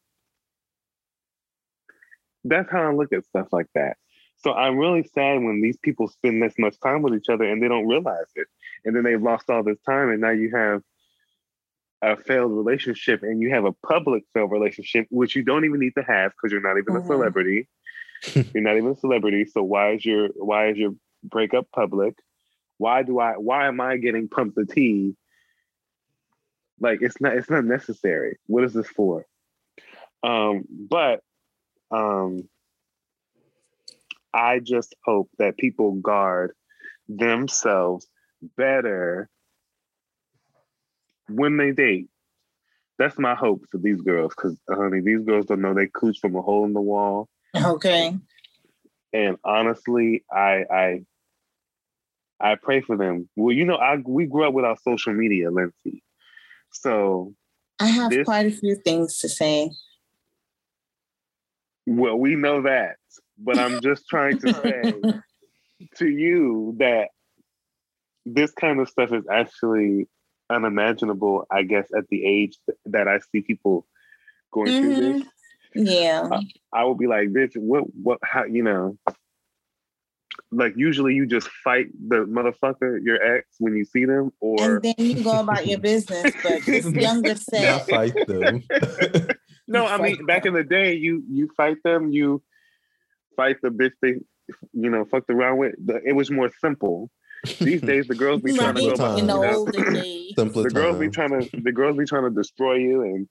[2.44, 3.96] That's how I look at stuff like that.
[4.36, 7.62] So I'm really sad when these people spend this much time with each other and
[7.62, 8.46] they don't realize it.
[8.84, 10.82] And then they've lost all this time and now you have
[12.12, 15.94] a failed relationship and you have a public failed relationship, which you don't even need
[15.96, 17.04] to have because you're not even Mhm.
[17.04, 17.68] a celebrity.
[18.54, 19.44] you're not even a celebrity.
[19.44, 22.14] So why is your why is your breakup public?
[22.78, 25.16] Why do I why am I getting pumped the tea?
[26.80, 28.38] Like it's not it's not necessary.
[28.46, 29.26] What is this for?
[30.22, 31.20] Um, but
[31.90, 32.48] um
[34.32, 36.54] I just hope that people guard
[37.08, 38.08] themselves
[38.56, 39.28] better
[41.28, 42.08] when they date.
[42.98, 46.18] That's my hope for these girls, because uh, honey, these girls don't know they cooch
[46.20, 47.28] from a hole in the wall.
[47.56, 48.16] Okay.
[49.12, 51.00] And honestly, I I
[52.40, 53.28] I pray for them.
[53.36, 56.02] Well, you know, I we grew up without social media, Lindsay.
[56.70, 57.34] So
[57.80, 59.70] I have This- quite a few things to say.
[61.86, 62.96] well, we know that.
[63.38, 64.92] But I'm just trying to say
[65.96, 67.08] to you that
[68.24, 70.08] this kind of stuff is actually
[70.50, 73.86] unimaginable, I guess, at the age that I see people
[74.52, 75.22] going through this.
[75.22, 75.28] Mhm.
[75.76, 76.40] Yeah.
[76.72, 78.96] I would be like, bitch, what, what, how, you know,
[80.52, 84.82] like usually you just fight the motherfucker, your ex, when you see them, or and
[84.82, 86.32] then you go about your business.
[86.42, 88.62] But this younger Not set, fight them.
[89.66, 92.40] no, you I mean, fight back in the day, you you fight them, you
[93.36, 94.20] fight the bitch they,
[94.72, 95.74] you know, fucked around with.
[95.84, 97.10] The- It was more simple.
[97.60, 100.32] These days, the girls be trying to go about, in the you know, older days.
[100.36, 103.28] The girls be trying to the girls be trying to destroy you and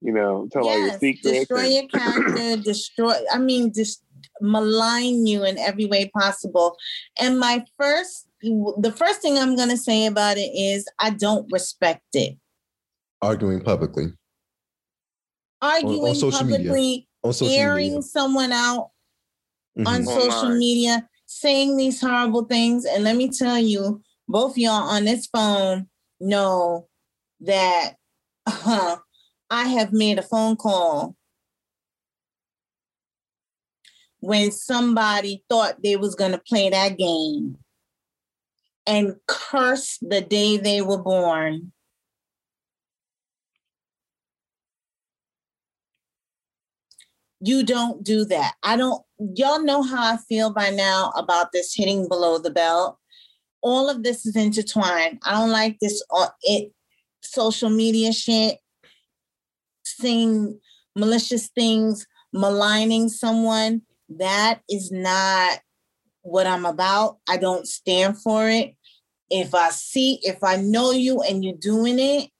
[0.00, 1.38] you know tell all your secrets.
[1.40, 3.14] destroy and- your character, destroy.
[3.32, 4.02] I mean, just
[4.40, 6.76] malign you in every way possible.
[7.20, 12.04] And my first, the first thing I'm gonna say about it is I don't respect
[12.14, 12.36] it.
[13.22, 14.12] Arguing publicly
[15.62, 16.58] Arguing social media.
[16.70, 18.02] publicly, on social airing media.
[18.02, 18.90] someone out
[19.86, 20.04] on Mhm.
[20.06, 22.84] social media, saying these horrible things.
[22.84, 25.88] And let me tell you, both y'all on this phone
[26.20, 26.86] know
[27.40, 27.94] that
[28.46, 28.96] uh,
[29.50, 31.16] I have made a phone call
[34.20, 37.58] when somebody thought they was going to play that game
[38.86, 41.72] and curse the day they were born.
[47.46, 48.54] You don't do that.
[48.62, 52.96] I don't, y'all know how I feel by now about this hitting below the belt.
[53.60, 55.18] All of this is intertwined.
[55.24, 56.72] I don't like this uh, it
[57.20, 58.56] social media shit,
[59.84, 60.58] saying
[60.96, 63.82] malicious things, maligning someone.
[64.08, 65.60] That is not
[66.22, 67.18] what I'm about.
[67.28, 68.74] I don't stand for it.
[69.28, 72.30] If I see, if I know you and you're doing it,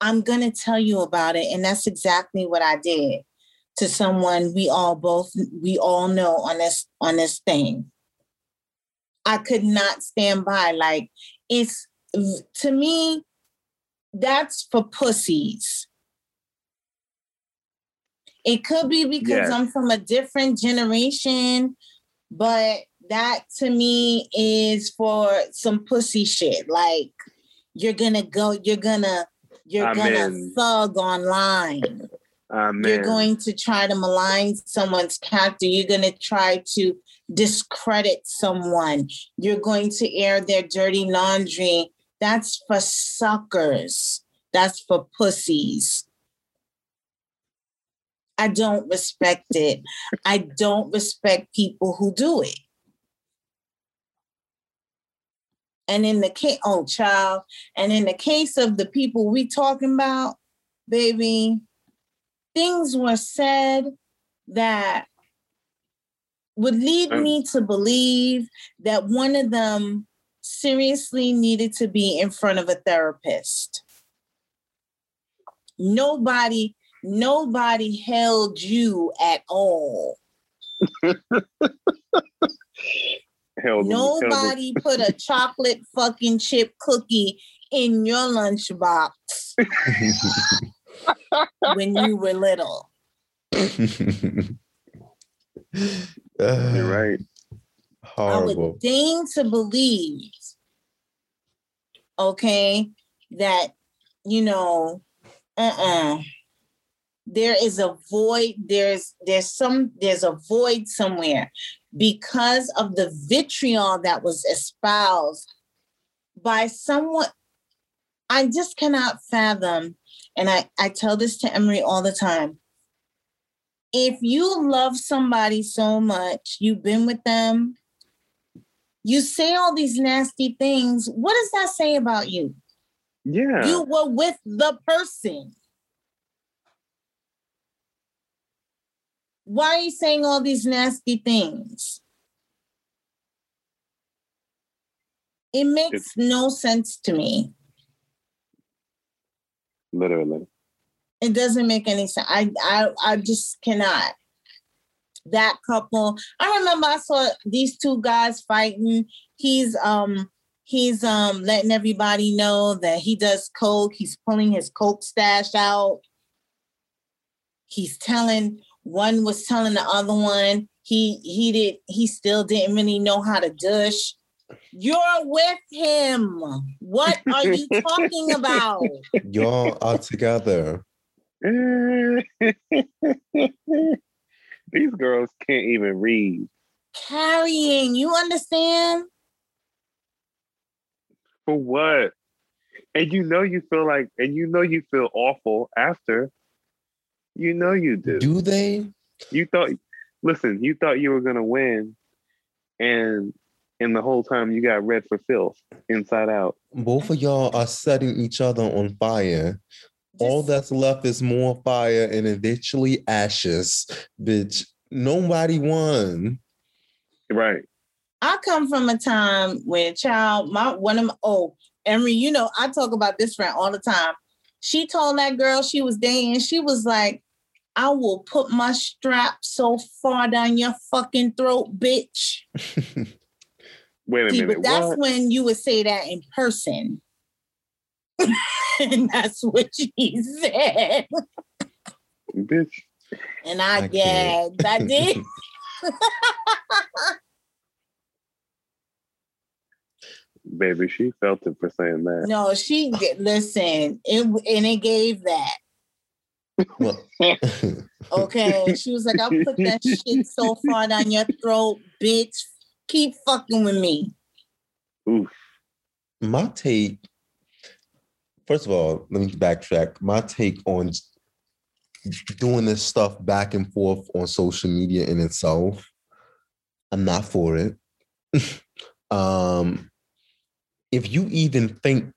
[0.00, 1.52] I'm gonna tell you about it.
[1.52, 3.22] And that's exactly what I did
[3.76, 7.90] to someone we all both we all know on this on this thing.
[9.24, 10.72] I could not stand by.
[10.72, 11.10] Like
[11.48, 11.86] it's
[12.56, 13.24] to me,
[14.12, 15.88] that's for pussies.
[18.44, 19.50] It could be because Yes.
[19.50, 21.76] I'm from a different generation,
[22.30, 26.68] but that to me is for some pussy shit.
[26.68, 27.12] Like
[27.72, 29.26] you're gonna go, you're gonna,
[29.64, 30.52] you're gonna Amen.
[30.54, 32.08] thug online.
[32.52, 32.88] Amen.
[32.88, 35.66] You're going to try to malign someone's character.
[35.66, 36.94] You're going to try to
[37.32, 39.08] discredit someone.
[39.36, 41.90] You're going to air their dirty laundry.
[42.20, 44.24] That's for suckers.
[44.52, 46.04] That's for pussies.
[48.36, 49.80] I don't respect it.
[50.24, 52.58] I don't respect people who do it.
[55.86, 57.42] And in the case, oh, child,
[57.76, 60.36] and in the case of the people we talking about,
[60.88, 61.60] baby,
[62.54, 63.84] things were said
[64.48, 65.06] that
[66.56, 68.48] would lead me to believe
[68.80, 70.06] that one of them
[70.40, 73.82] seriously needed to be in front of a therapist.
[75.78, 80.18] Nobody, nobody held you at all.
[81.02, 81.14] Held-
[83.62, 87.40] held- Nobody put a chocolate fucking chip cookie
[87.70, 89.10] in your lunchbox
[91.74, 92.90] when you were little.
[93.52, 93.68] You're
[96.38, 97.18] right.
[98.02, 98.16] Horrible.
[98.16, 98.70] I Horrible.
[98.72, 100.30] would deign to believe
[102.18, 102.90] okay,
[103.32, 103.68] that
[104.24, 105.02] you know,
[105.56, 106.20] uh-uh.
[107.26, 111.50] There is a void, there's there's some there's a void somewhere
[111.96, 115.50] because of the vitriol that was espoused
[116.42, 117.28] by someone
[118.28, 119.96] I just cannot fathom,
[120.36, 122.58] and I, I tell this to Emery all the time.
[123.92, 127.76] If you love somebody so much, you've been with them,
[129.04, 131.08] you say all these nasty things.
[131.08, 132.54] What does that say about you?
[133.24, 133.66] Yeah.
[133.66, 135.54] You were with the person.
[139.44, 142.00] Why are you saying all these nasty things?
[145.52, 147.52] It makes It's- no sense to me.
[149.94, 150.46] Literally.
[151.20, 152.26] It doesn't make any sense.
[152.28, 154.12] I I I just cannot.
[155.26, 156.18] That couple.
[156.38, 159.06] I remember I saw these two guys fighting.
[159.36, 160.28] He's um
[160.64, 163.92] he's um letting everybody know that he does coke.
[163.94, 166.00] He's pulling his coke stash out.
[167.66, 172.98] He's telling one was telling the other one he he did he still didn't really
[172.98, 174.14] know how to dush.
[174.72, 176.42] You're with him.
[176.80, 178.82] What are you talking about?
[179.24, 180.82] Y'all are together.
[181.42, 182.24] These
[184.98, 186.48] girls can't even read.
[187.08, 189.04] Carrying, you understand?
[191.44, 192.12] For what?
[192.94, 196.30] And you know you feel like, and you know you feel awful after.
[197.34, 198.20] You know you do.
[198.20, 198.86] Do they?
[199.30, 199.70] You thought,
[200.22, 201.96] listen, you thought you were gonna win,
[202.78, 203.32] and
[203.80, 205.56] and the whole time you got read for filth,
[205.88, 206.56] inside out.
[206.72, 209.60] Both of y'all are setting each other on fire.
[210.20, 213.86] All that's left is more fire and eventually ashes.
[214.22, 216.38] Bitch, nobody won.
[217.32, 217.62] Right.
[218.22, 222.48] I come from a time when child, my one of my oh, Emery, you know,
[222.58, 224.14] I talk about this friend all the time.
[224.60, 227.22] She told that girl she was dating, she was like,
[227.76, 232.38] I will put my strap so far down your fucking throat, bitch.
[234.06, 234.56] Wait a See, minute.
[234.56, 234.98] but that's what?
[234.98, 237.00] when you would say that in person.
[238.80, 241.06] and that's what she said.
[242.34, 242.82] Bitch.
[243.44, 244.64] And I, I gagged.
[244.64, 245.24] I did.
[250.56, 252.26] Baby, she felt it for saying that.
[252.28, 255.56] no, she listen, it and it gave that.
[258.12, 258.74] Okay.
[258.76, 262.44] she was like, I'll put that shit so far down your throat, bitch.
[262.88, 264.14] Keep fucking with me.
[265.08, 265.28] Oof.
[266.20, 266.98] my take,
[268.46, 270.00] first of all, let me backtrack.
[270.00, 270.90] My take on
[272.38, 275.86] doing this stuff back and forth on social media in itself,
[276.92, 277.76] I'm not for it.
[279.10, 279.90] um,
[280.92, 282.12] if you even think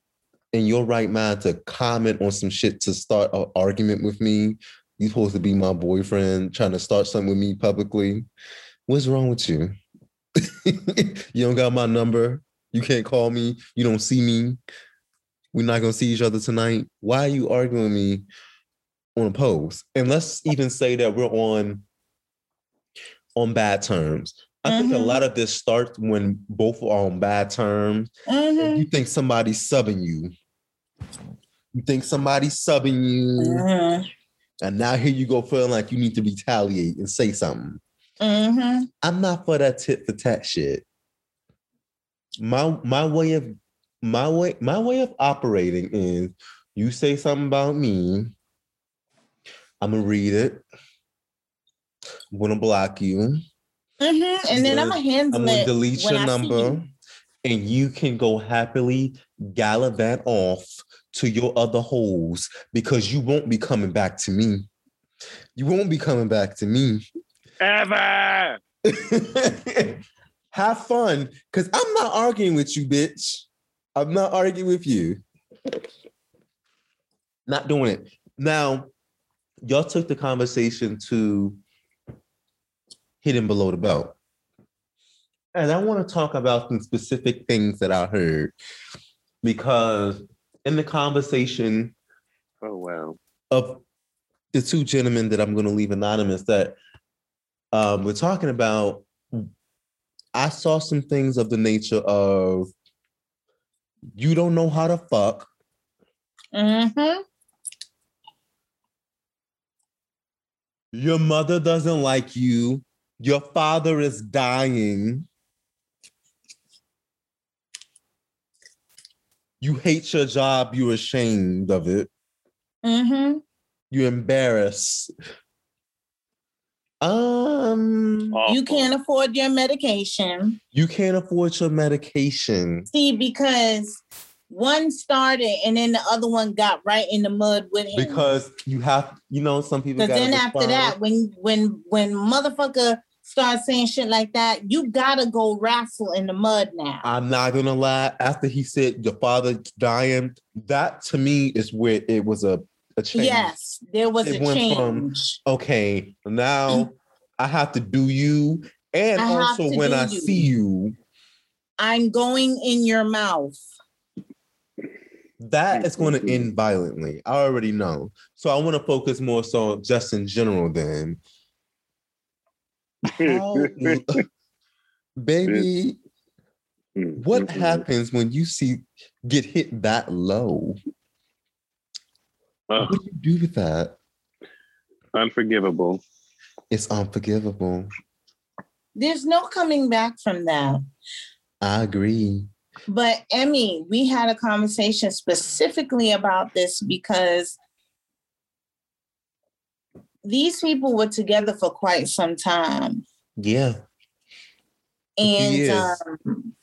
[0.53, 4.57] in your right mind to comment on some shit to start an argument with me,
[4.97, 8.25] you're supposed to be my boyfriend trying to start something with me publicly.
[8.85, 9.73] What's wrong with you?
[11.33, 12.41] you don't got my number.
[12.71, 13.57] You can't call me.
[13.75, 14.57] You don't see me.
[15.53, 16.85] We're not gonna see each other tonight.
[16.99, 18.23] Why are you arguing with me
[19.15, 19.85] on a post?
[19.95, 21.83] And let's even say that we're on
[23.35, 24.33] on bad terms.
[24.63, 25.05] I think a Mhm.
[25.05, 28.09] lot of this starts when both are on bad terms.
[28.27, 28.79] Mhm.
[28.79, 30.31] You think somebody's subbing you.
[31.73, 34.09] You think somebody's subbing you, Mhm.
[34.63, 37.79] and now here you go feeling like you need to retaliate and say something.
[38.21, 38.89] Mhm.
[39.03, 40.85] I'm not for that tit for tat shit.
[42.39, 43.45] My my way of
[44.01, 46.29] my way my way of operating is
[46.75, 48.25] you say something about me,
[49.81, 50.63] I'm gonna read it.
[52.31, 53.39] I'm gonna block you.
[54.01, 54.39] Mhm.
[54.49, 56.83] And then I'm gonna handle I'm gonna delete your I number, you.
[57.43, 59.19] and you can go happily
[59.53, 60.65] gallivant off
[61.13, 64.67] to your other holes because you won't be coming back to me.
[65.55, 67.07] You won't be coming back to me.
[67.59, 68.59] Ever.
[70.51, 73.43] Have fun, because I'm not arguing with you, bitch.
[73.95, 75.21] I'm not arguing with you.
[77.45, 78.09] Not doing it.
[78.37, 78.85] Now,
[79.65, 81.55] y'all took the conversation to
[83.21, 84.15] hidden below the belt.
[85.53, 88.51] And I want to talk about some specific things that I heard
[89.43, 90.21] because
[90.65, 91.95] in the conversation
[92.61, 93.15] Oh wow.
[93.51, 93.81] of
[94.53, 96.75] the two gentlemen that I'm going to leave anonymous that
[97.71, 99.03] um, we're talking about,
[100.33, 102.67] I saw some things of the nature of
[104.15, 105.47] you don't know how to fuck.
[106.53, 107.23] Mhm.
[110.91, 112.83] Your mother doesn't like you.
[113.19, 115.27] Your father is dying.
[119.59, 122.09] You hate your job, you're ashamed of it.
[122.85, 123.39] Mm-hmm.
[123.89, 125.11] You're embarrassed.
[127.01, 130.59] Um You can't afford your medication.
[130.71, 132.85] you can't afford your medication.
[132.85, 134.01] See, because
[134.49, 138.05] one started and then the other one got right in the mud with him.
[138.07, 140.71] Because you have, you know, some people Because gotta then after respond.
[140.71, 146.27] that, when when when motherfucker starts saying shit like that, you gotta go wrestle in
[146.27, 147.01] the mud now.
[147.03, 148.13] I'm not gonna lie.
[148.19, 152.61] After he said your father dying, that to me is where it was a,
[152.97, 153.25] a change.
[153.25, 154.75] yes, there was It a went change.
[155.45, 156.93] from- Okay, now mm.
[157.39, 158.63] I have to do you,
[158.93, 160.19] and I also when I you.
[160.19, 160.95] see you,
[161.79, 163.55] I'm going in your mouth.
[165.39, 167.21] that is going to end violently.
[167.23, 168.11] I already know.
[168.35, 170.71] So I want to focus more so just in general.
[170.73, 171.17] Then,
[173.05, 173.67] How- oh.
[175.23, 175.97] baby,
[176.97, 177.59] mm, what Mm-hmm.
[177.59, 178.77] happens when you see
[179.27, 180.73] get hit that low?
[182.69, 183.97] Uh, What do you do with that?
[185.13, 185.99] unforgivable.
[186.69, 187.87] It's unforgivable.
[188.93, 190.81] There's no coming back from that.
[191.61, 192.45] I agree.
[192.87, 197.57] But Emmy, we had a conversation specifically about this because
[200.23, 203.05] these people were together for quite some time.
[203.35, 203.75] Yeah.
[205.17, 206.53] And um,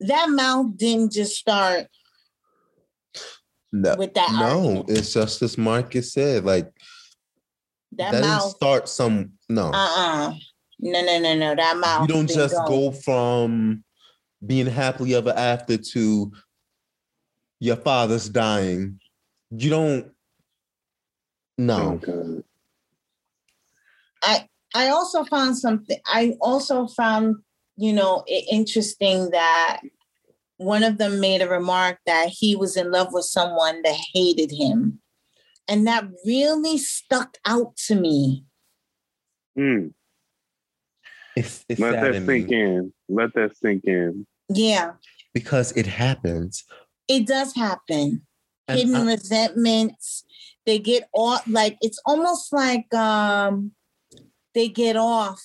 [0.00, 1.88] that mouth didn't just start
[3.74, 4.90] No, with that no, argument.
[4.90, 6.44] it's just as Marcus said.
[6.44, 6.72] Like
[7.96, 9.32] That, that, didn't start some.
[9.48, 10.34] No, uh-uh.
[10.78, 11.54] No, no, no, no.
[11.56, 12.08] That mouth.
[12.08, 12.68] you don't just going.
[12.68, 13.84] go from
[14.46, 16.32] being happily ever after to
[17.58, 19.00] your father's dying.
[19.50, 20.12] You don't.
[21.58, 22.42] No, oh, Okay.
[24.76, 25.98] I also found something.
[26.06, 27.36] I also found,
[27.76, 29.80] you know, interesting that
[30.64, 34.50] one of them made a remark that he was in love with someone that hated
[34.50, 35.00] him,
[35.68, 38.44] and that really stuck out to me.
[39.58, 39.92] Mm,
[41.36, 42.92] it's, it's let that saddening sink in.
[43.08, 44.26] Let that sink in.
[44.48, 44.92] Yeah,
[45.32, 46.64] because it happens.
[47.08, 48.26] it does happen.
[48.66, 50.24] And Hidden I- resentments.
[50.66, 51.46] They get off.
[51.46, 53.72] Like it's almost like um,
[54.54, 55.42] they get off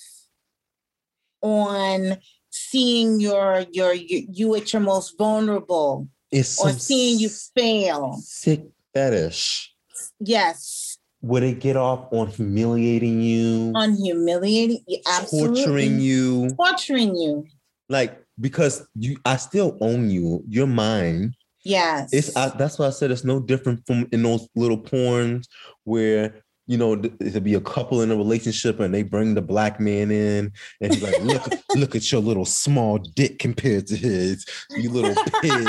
[1.42, 2.18] on
[2.52, 8.20] seeing your your you, you at your most vulnerable it's or seeing you fail.
[8.24, 8.64] sick
[8.94, 9.74] fetish.
[10.20, 15.64] Yes, Would it get off on humiliating you, on humiliating, you- absolutely.
[15.64, 16.50] torturing you?
[16.56, 17.46] torturing you.
[17.90, 21.34] like because you i still own you you're mine
[21.66, 25.46] Yes, it's I, that's why i said it's no different from in those little porns
[25.84, 29.80] where you know it'll be a couple in a relationship and they bring the black
[29.80, 30.52] man in
[30.82, 31.42] and he's like look
[31.76, 34.46] look at your little small dick compared to his
[34.78, 35.68] you little pig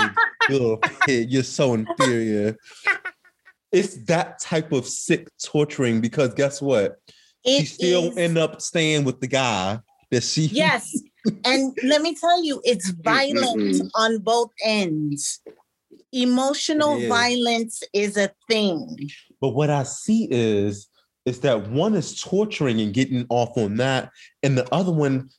[0.51, 2.55] you little pig you're so inferior
[3.73, 6.97] it's that type of sick torturing because guess what
[7.47, 11.01] she It still is- end up staying with the guy that she Yes,
[11.45, 13.91] and let me tell you, it's violent Mm-mm.
[13.95, 15.41] on both ends.
[16.13, 18.97] Emotional violence is a thing.
[19.41, 20.89] But what I see is
[21.27, 24.11] is that one is torturing and getting off on that,
[24.43, 25.31] and the other one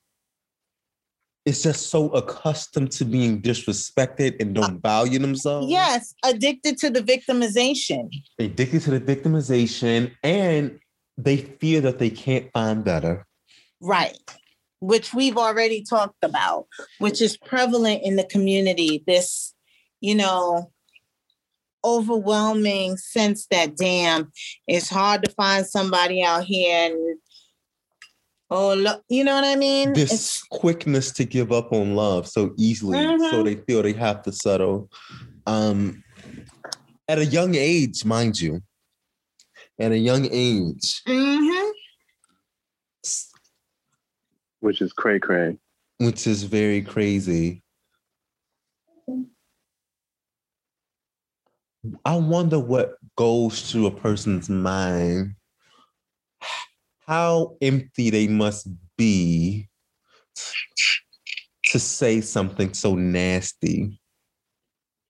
[1.46, 5.70] is just so accustomed to being disrespected and don't value themselves.
[5.70, 8.10] Yes, addicted to the victimization.
[8.40, 10.80] addicted to the victimization, and
[11.18, 13.26] they fear that they can't find better.
[13.80, 14.18] Right.
[14.80, 16.68] Which we've already talked about,
[17.00, 19.04] which is prevalent in the community.
[19.06, 19.54] This,
[20.00, 20.72] you know,
[21.84, 24.32] overwhelming sense that, damn,
[24.68, 26.92] it's hard to find somebody out here.
[26.92, 27.18] And,
[28.50, 29.94] oh, look, you know what I mean?
[29.94, 33.46] This It's, quickness to give up on love so easily, so Mhm.
[33.46, 34.90] they feel they have to settle.
[35.48, 36.04] Um,
[37.08, 38.62] at a young age, mind you,
[39.80, 41.72] at a young age, Mhm.
[44.60, 45.58] Which is cray cray.
[45.98, 47.61] which is very crazy.
[52.06, 55.36] I wonder what goes through a person's mind,
[57.08, 58.68] how empty they must
[58.98, 59.68] be
[61.66, 64.00] to say something so nasty,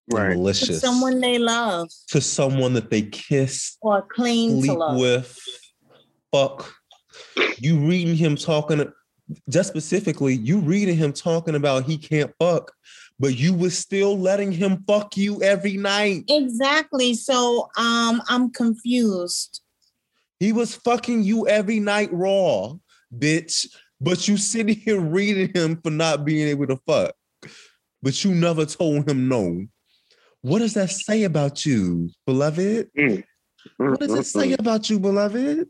[0.10, 0.30] and Right.
[0.30, 4.98] To malicious someone they love to someone that they kiss, or claim to sleep love.
[4.98, 5.38] with,
[6.31, 6.73] fuck.
[7.60, 8.91] You reading him talking,
[9.49, 12.72] just specifically, you reading him talking about he can't fuck,
[13.22, 16.23] but you was still letting him fuck you every night.
[16.27, 17.14] Exactly.
[17.14, 19.61] So um I'm confused.
[20.39, 22.73] He was fucking you every night raw,
[23.15, 23.68] bitch.
[24.02, 27.14] But you sitting here reading him for not being able to fuck.
[28.02, 29.68] but you never told him no.
[30.41, 32.89] What does that say about you, beloved?
[32.98, 33.23] Mm.
[33.77, 35.68] What does it say about you, beloved?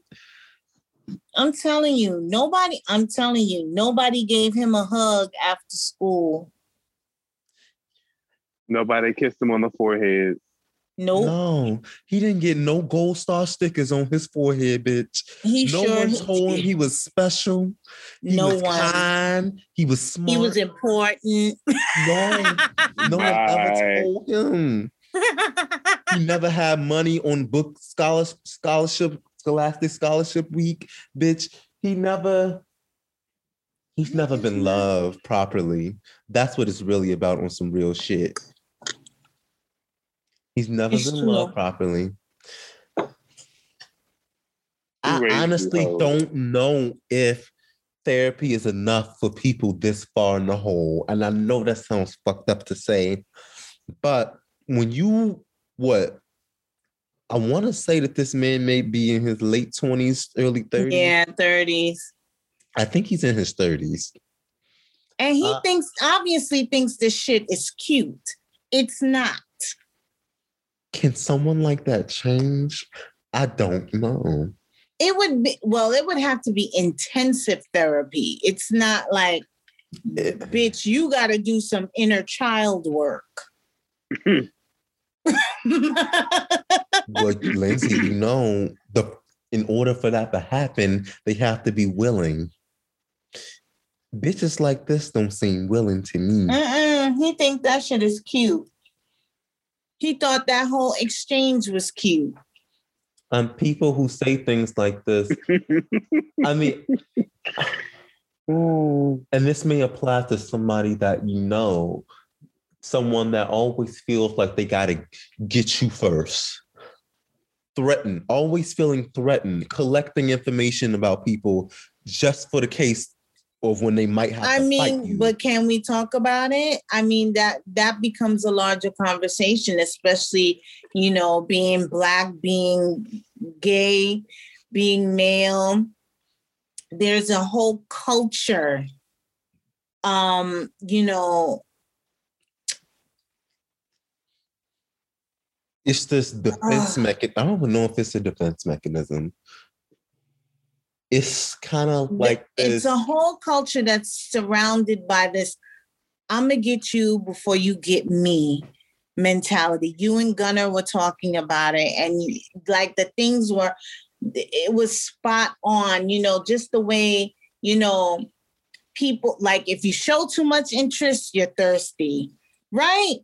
[1.35, 6.53] I'm telling you, nobody, I'm telling you, nobody gave him a hug after school.
[8.71, 10.37] Nobody kissed him on the forehead.
[10.97, 11.25] Nope.
[11.25, 15.23] No, he didn't get no gold star stickers on his forehead, bitch.
[15.43, 17.73] He no sure one told him he was special.
[18.21, 18.79] He no was one.
[18.79, 19.61] kind.
[19.73, 20.29] He was smart.
[20.29, 21.59] He was important.
[22.07, 22.55] no,
[23.09, 24.91] no one ever told him.
[26.13, 31.53] He never had money on book scholarship, scholarship, scholastic scholarship week, bitch.
[31.81, 32.63] He never.
[33.97, 35.97] He's never been loved properly.
[36.29, 38.39] That's what it's really about on some real shit.
[40.61, 41.29] He's never It's been true.
[41.31, 42.11] loved properly.
[45.03, 47.49] I honestly don't know if
[48.05, 51.05] therapy is enough for people this far in the hole.
[51.09, 53.23] And I know that sounds fucked up to say,
[54.03, 55.43] but when you
[55.77, 56.19] what
[57.31, 60.91] I want to say that this man may be in his late 20s, early 30s.
[60.91, 61.97] yeah, 30s.
[62.77, 64.11] I think he's in his 30s.
[65.17, 68.19] And he Uh, thinks, obviously, thinks this shit is cute.
[68.71, 69.39] It's not.
[70.93, 72.85] Can someone like that change?
[73.33, 74.53] I don't know.
[74.99, 78.39] It would be, well, it would have to be intensive therapy.
[78.43, 79.43] It's not like,
[80.07, 83.23] bitch, you got to do some inner child work.
[87.07, 89.17] But Lindsay, you know, the
[89.51, 92.49] in order for that to happen, they have to be willing.
[94.15, 96.53] Bitches like this don't seem willing to me.
[97.17, 98.67] He think that shit is cute.
[100.01, 102.33] He thought that whole exchange was cute.
[103.29, 105.31] Um, people who say things like this,
[106.43, 106.83] I mean,
[108.49, 109.23] Mm.
[109.31, 112.03] and this may apply to somebody that you know,
[112.81, 115.05] someone that always feels like they got to
[115.47, 116.59] get you first.
[117.75, 121.71] Threatened, always feeling threatened, collecting information about people
[122.05, 123.15] just for the case
[123.63, 126.81] of when they might have I mean, but can we talk about it?
[126.91, 130.61] I mean that that becomes a larger conversation, especially
[130.95, 133.23] you know being black, being
[133.59, 134.23] gay,
[134.71, 135.85] being male.
[136.91, 138.85] There's a whole culture,
[140.03, 141.63] um, you know,
[145.85, 147.33] it's this defense mechanism.
[147.37, 149.33] I don't even know if it's a defense mechanism.
[151.11, 152.85] It's kind of like it's this.
[152.85, 155.57] a whole culture that's surrounded by this
[156.29, 158.63] i'm gonna get you before you get me
[159.17, 163.75] mentality you and gunner were talking about it and you, like the things were
[164.33, 168.23] it was spot on you know just the way you know
[168.95, 172.31] people like if you show too much interest you're thirsty
[172.71, 173.17] right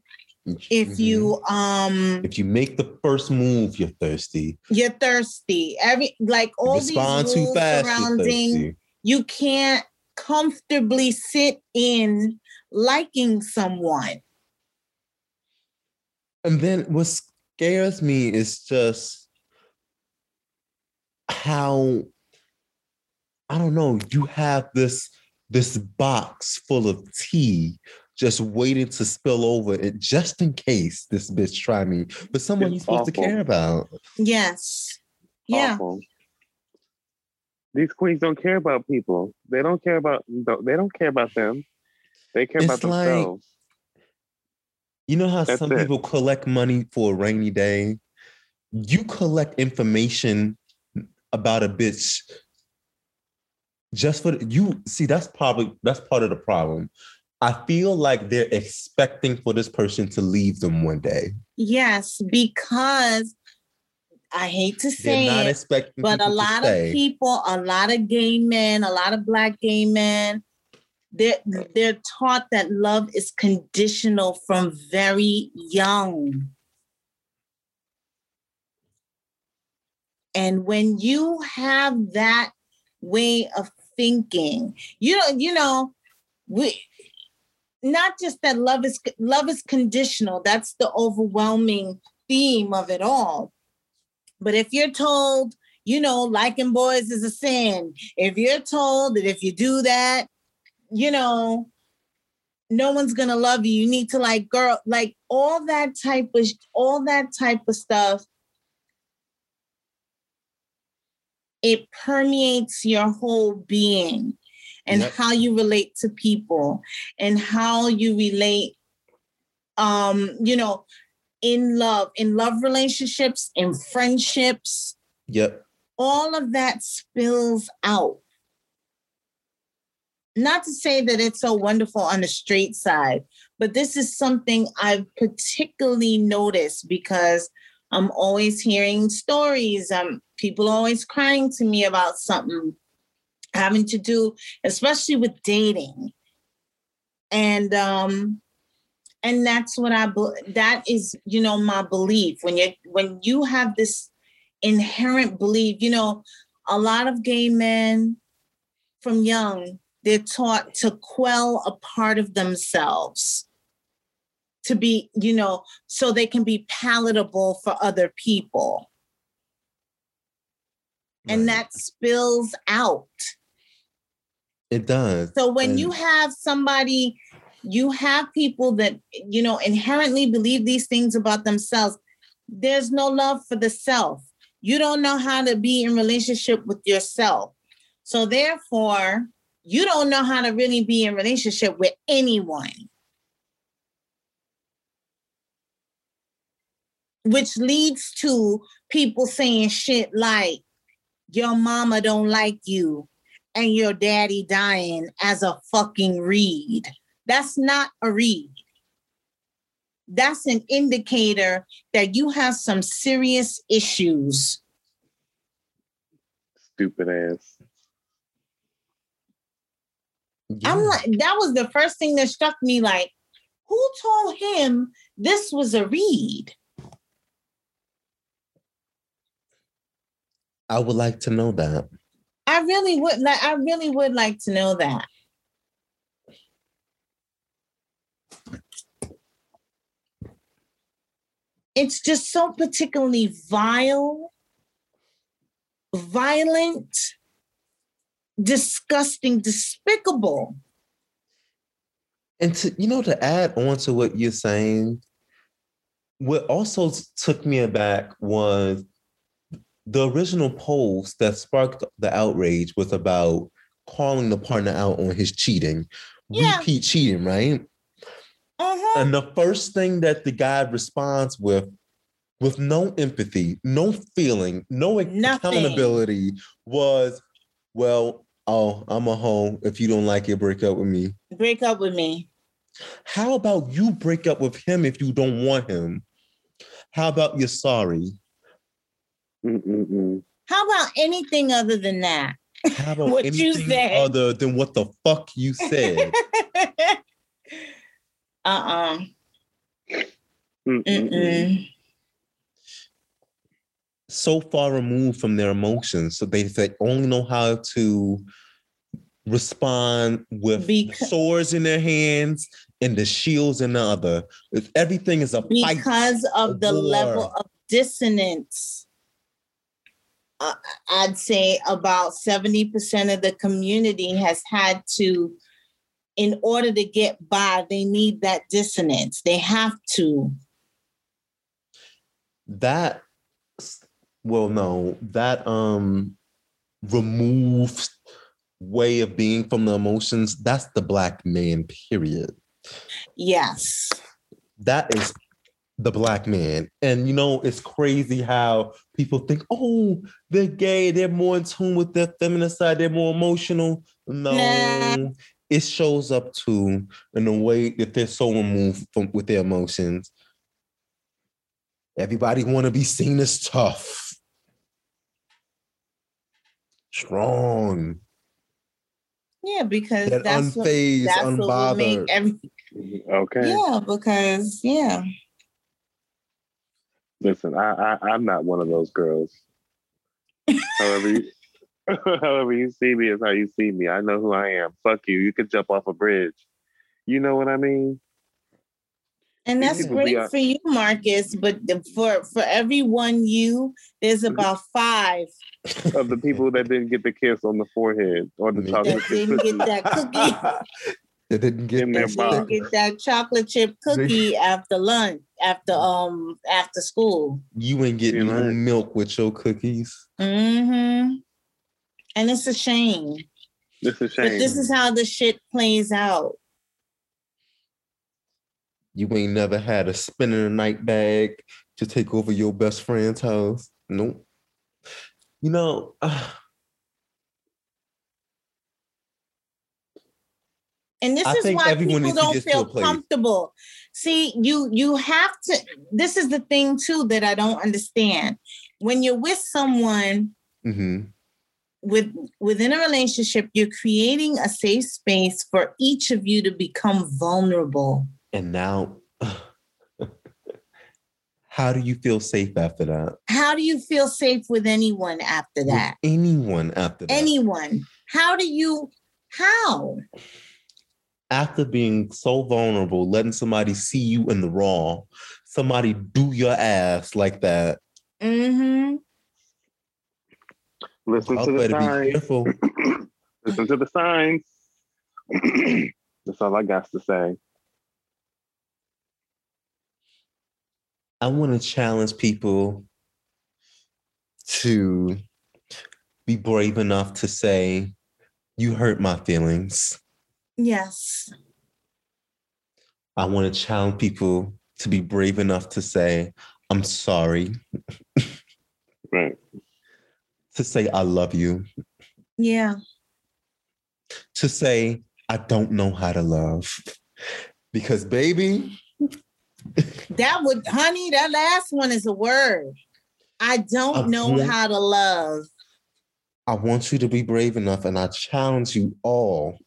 [0.69, 0.99] if Mhm.
[0.99, 4.57] you um if you make the first move, you're thirsty.
[4.69, 11.61] you're thirsty every like all these respond too rules fast, surrounding you can't comfortably sit
[11.73, 12.39] in
[12.71, 14.21] liking someone.
[16.43, 19.27] And then what scares me is just
[21.29, 22.03] how
[23.49, 25.09] I don't know, you have this
[25.49, 27.79] this box full of tea
[28.17, 32.05] just waiting to spill over it just in case this bitch try me.
[32.31, 33.89] But someone It's you're supposed to care about.
[34.17, 34.99] Yes.
[35.47, 35.73] Yeah.
[35.75, 36.01] Awful.
[37.73, 39.33] These queens don't care about people.
[39.49, 40.25] They don't care about.
[40.27, 41.63] They don't care about them.
[42.33, 43.45] They care It's about like- themselves.
[45.07, 45.77] You know how That's some it.
[45.79, 47.97] people collect money for a rainy day?
[48.73, 50.57] You collect information
[51.31, 52.21] about a bitch
[53.93, 56.89] just for you see that's probably that's part of the problem.
[57.41, 61.33] I feel like they're expecting for this person to leave them one day.
[61.55, 63.35] Yes, because
[64.33, 65.65] I hate to say it,
[65.97, 69.85] but a lot of people, a lot of gay men, a lot of black gay
[69.85, 70.43] men,
[71.11, 71.39] they're
[71.73, 76.49] they're taught that love is conditional from very young.
[80.35, 82.51] And when you have that
[83.01, 85.93] way of thinking, you know, you know,
[86.47, 86.79] we
[87.91, 90.41] not just that love is love is conditional.
[90.43, 93.51] That's the overwhelming theme of it all.
[94.39, 95.55] But if you're told,
[95.85, 100.27] you know, liking boys is a sin, if you're told that if you do that,
[100.91, 101.69] you know,
[102.69, 103.81] no one's gonna love you.
[103.81, 108.25] You need to like girl, like all that type of all that type of stuff.
[111.61, 114.36] It permeates your whole being
[114.87, 115.13] and Yep.
[115.13, 116.81] how you relate to people
[117.19, 118.77] and how you relate
[119.77, 120.85] um, you know,
[121.41, 124.97] in love, in love relationships, in friendships,
[125.27, 125.63] Yep.
[125.97, 128.17] all of that spills out.
[130.35, 133.23] Not to say that it's so wonderful on the straight side,
[133.57, 137.49] but this is something I've particularly noticed because
[137.91, 139.91] I'm always hearing stories.
[139.91, 142.75] Um, people always crying to me about something
[143.57, 146.11] having to do, especially with dating.
[147.31, 148.41] And um,
[149.23, 150.07] and that's what I
[150.47, 152.39] that is, you know, my belief.
[152.41, 154.09] When you when you have this
[154.61, 156.23] inherent belief, you know,
[156.67, 158.17] a lot of gay men
[159.01, 163.47] from young, they're taught to quell a part of themselves
[164.65, 168.89] to be, you know, so they can be palatable for other people.
[171.29, 173.07] And that spills out.
[174.69, 175.31] It does.
[175.35, 177.19] So when you have somebody,
[177.63, 181.97] you have people that, you know, inherently believe these things about themselves,
[182.49, 184.23] there's no love for the self.
[184.61, 187.53] You don't know how to be in relationship with yourself.
[188.03, 189.27] So therefore,
[189.63, 192.89] you don't know how to really be in relationship with anyone.
[197.23, 200.59] Which leads to people saying shit like,
[201.29, 203.09] your mama don't like you
[203.57, 206.83] and your daddy dying as a fucking read.
[207.25, 208.51] That's not a read.
[210.07, 214.61] That's an indicator that you have some serious issues.
[216.55, 217.57] Stupid ass.
[220.63, 223.11] I'm like, that was the first thing that struck me like,
[223.67, 226.53] who told him this was a read?
[230.69, 231.89] I would like to know that.
[232.47, 235.05] I really would like I really would like to know that.
[241.75, 244.31] It's just so particularly vile,
[245.93, 246.97] violent,
[248.41, 250.55] disgusting, despicable.
[252.39, 255.03] And to you know, to add on to what you're saying,
[256.19, 258.85] what also took me aback was
[259.89, 263.49] the original post that sparked the outrage was about
[263.87, 265.87] calling the partner out on his cheating,
[266.29, 266.57] Yeah.
[266.57, 267.65] repeat cheating, right?
[268.59, 268.99] Uh-huh.
[268.99, 271.69] And the first thing that the guy responds with,
[272.41, 275.53] with no empathy, no feeling, no Nothing.
[275.59, 276.33] accountability,
[276.65, 277.21] was,
[277.73, 279.57] "Well, oh, I'm a hoe.
[279.63, 282.29] If you don't like it, break up with me." Break up with me.
[283.05, 286.03] How about you break up with him if you don't want him?
[286.91, 288.11] How about you're sorry?
[289.47, 290.23] Mm-mm-mm.
[290.47, 292.35] How about anything other than that?
[292.77, 293.97] How about What you anything said.
[293.97, 296.11] other than what the fuck you said?
[298.45, 298.99] uh-uh.
[300.67, 300.83] Mm-mm-mm.
[300.85, 301.69] Mm-mm.
[304.09, 308.19] so far removed from their emotions, so they, they only know how to
[309.25, 312.47] respond with Bec- swords in their hands
[312.81, 314.23] and the shields in the other.
[314.51, 315.77] If everything is a fight.
[315.77, 316.81] because of the war.
[316.83, 318.86] level of dissonance.
[320.39, 320.53] Uh,
[320.89, 325.33] I'd say about 70% of the community has had to,
[326.15, 329.21] in order to get by, they need that dissonance.
[329.23, 330.31] They have to.
[332.47, 333.01] That
[334.23, 336.17] well, no, that um
[336.83, 337.89] removes
[338.59, 340.37] way of being from the emotions.
[340.37, 342.35] That's the black man, period.
[343.15, 343.89] Yes.
[344.59, 345.13] that is
[345.77, 346.69] the black man.
[346.81, 351.75] And you know, it's crazy how people think, oh, they're gay, they're more in tune
[351.75, 353.83] with their feminist side, they're more emotional.
[354.07, 355.09] No, Nah.
[355.49, 360.11] it shows up too in the way that they're so removed from with their emotions.
[361.97, 364.13] Everybody want to be seen as tough,
[366.91, 367.99] strong,
[369.43, 372.05] Yeah, because that that's what, unfazed, that's what will make unbothered.
[372.09, 372.33] every,
[373.11, 373.49] Okay.
[373.49, 375.03] yeah, because yeah.
[377.21, 379.31] Listen, I, I I'm not one of those girls.
[380.79, 381.31] however, you,
[382.21, 383.87] however you see me is how you see me.
[383.87, 384.71] I know who I am.
[384.83, 385.19] Fuck you.
[385.19, 386.35] You could jump off a bridge.
[387.05, 387.99] You know what I mean?
[389.45, 391.33] And that's great for you, Marcus.
[391.35, 391.59] But
[391.95, 394.33] for for every one you, there's Mm-hmm.
[394.33, 395.27] about five
[395.95, 399.09] Of the people that didn't get the kiss on the forehead or the chocolate that
[399.09, 400.97] didn't get that cookie.
[401.29, 406.39] They didn't get In that didn't get that chocolate chip cookie after lunch, after um
[406.49, 407.41] after school.
[407.55, 409.93] You ain't getting Yeah, no milk with your cookies.
[410.21, 411.15] Mm-hmm.
[412.15, 413.17] And it's a shame.
[413.81, 416.37] It's a But this is how the shit plays out.
[418.95, 421.35] You ain't never had a spin in a night bag
[421.77, 423.69] to take over your best friend's house.
[423.89, 424.25] Nope.
[425.41, 425.95] You know,
[431.01, 433.53] And this I is why people don't feel comfortable.
[433.93, 435.57] See, you you have to.
[435.91, 438.37] This is the thing too that I don't understand.
[438.79, 441.07] When you're with someone mhm.
[441.81, 447.09] with within a relationship, you're creating a safe space for each of you to become
[447.17, 448.07] vulnerable.
[448.33, 448.97] and now,
[451.49, 453.17] how do you feel safe after that?
[453.29, 455.97] How do you feel safe with anyone after With that?
[456.03, 457.13] anyone after that?
[457.13, 457.85] Anyone?
[458.09, 458.89] How do you?
[459.29, 459.97] How?
[461.29, 464.99] After being so vulnerable, letting somebody see you in the raw,
[465.45, 467.79] somebody do your ass like that.
[468.21, 468.95] Mm-hmm.
[471.05, 472.29] Listen Y'all to the signs.
[473.45, 474.43] Listen to the signs.
[476.25, 477.37] That's all I got to say.
[481.19, 482.85] I want to challenge people
[484.47, 485.17] to
[486.25, 487.93] be brave enough to say,
[488.57, 489.99] You hurt my feelings.
[490.57, 491.29] Yes.
[493.15, 496.33] I want to challenge people to be brave enough to say,
[496.69, 497.55] I'm sorry,
[499.11, 499.35] Right.
[500.55, 501.65] to say, I love you,
[502.37, 502.75] Yeah.
[504.35, 506.69] to say, I don't know how to love.
[507.73, 508.79] Because, baby,
[510.11, 512.73] That would, honey, that last one is a word.
[513.39, 515.45] I don't I know want- how to love.
[516.47, 519.57] I want you to be brave enough, and I challenge you all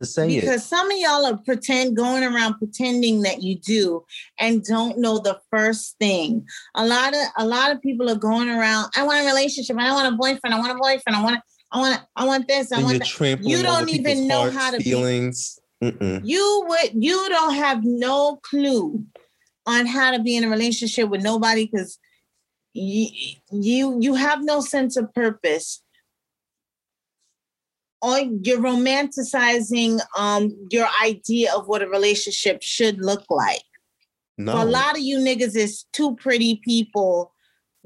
[0.00, 0.40] to say it.
[0.40, 4.04] because some of y'all are pretend going around pretending that you do
[4.38, 6.46] and don't know the first thing.
[6.74, 8.90] A lot of a lot of people are going around.
[8.96, 9.76] I want a relationship.
[9.78, 10.54] I want a boyfriend.
[10.54, 11.16] I want a boyfriend.
[11.16, 11.40] I want.
[11.72, 12.00] I want.
[12.16, 12.72] I want this.
[12.72, 13.38] I and want that.
[13.42, 15.58] You don't even know hearts, how to be- feelings.
[15.82, 16.20] Mm-mm.
[16.24, 16.90] You would.
[16.94, 19.04] You don't have no clue
[19.66, 21.98] on how to be in a relationship with nobody because
[22.72, 23.06] you
[23.50, 25.82] you you have no sense of purpose
[28.02, 33.62] or you're romanticizing um your idea of what a relationship should look like.
[34.38, 37.34] No, For a lot of you niggas is two pretty people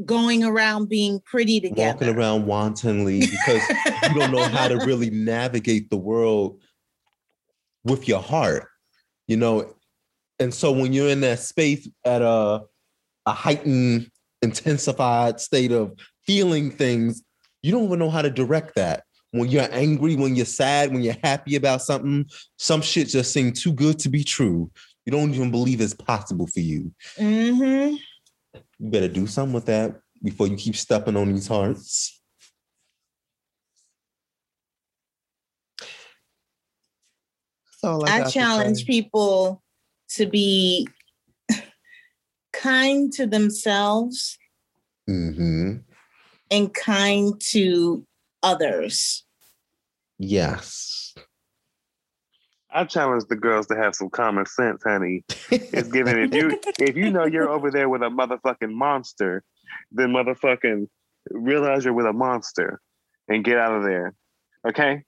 [0.04, 1.92] going around being pretty together.
[2.06, 3.62] walking around wantonly because
[4.02, 6.60] you don't know how to really navigate the world
[7.84, 8.68] with your heart,
[9.28, 9.74] you know.
[10.40, 12.62] And so when you're in that space at a
[13.26, 14.10] a heightened,
[14.42, 15.94] intensified state of
[16.26, 17.22] feeling things,
[17.62, 19.03] you don't even know how to direct that.
[19.34, 22.24] When you're angry, when you're sad, when you're happy about something,
[22.56, 24.70] some shit just seems too good to be true.
[25.04, 26.92] You don't even believe it's possible for you.
[27.18, 27.96] hmm
[28.52, 32.22] You better do something with that before you keep stepping on these hearts.
[37.72, 38.84] That's all I got to challenge say.
[38.84, 39.60] people
[40.10, 40.86] to be
[42.52, 44.38] kind to themselves
[45.10, 45.82] Mhm.
[46.52, 48.06] and kind to
[48.44, 49.24] others.
[50.18, 51.14] Yes.
[52.70, 55.24] I challenge the girls to have some common sense, honey.
[55.50, 59.42] It's given if you if you know you're over there with a motherfucking monster,
[59.92, 60.88] then motherfucking
[61.30, 62.80] realize you're with a monster
[63.28, 64.14] and get out of there.
[64.68, 65.02] Okay?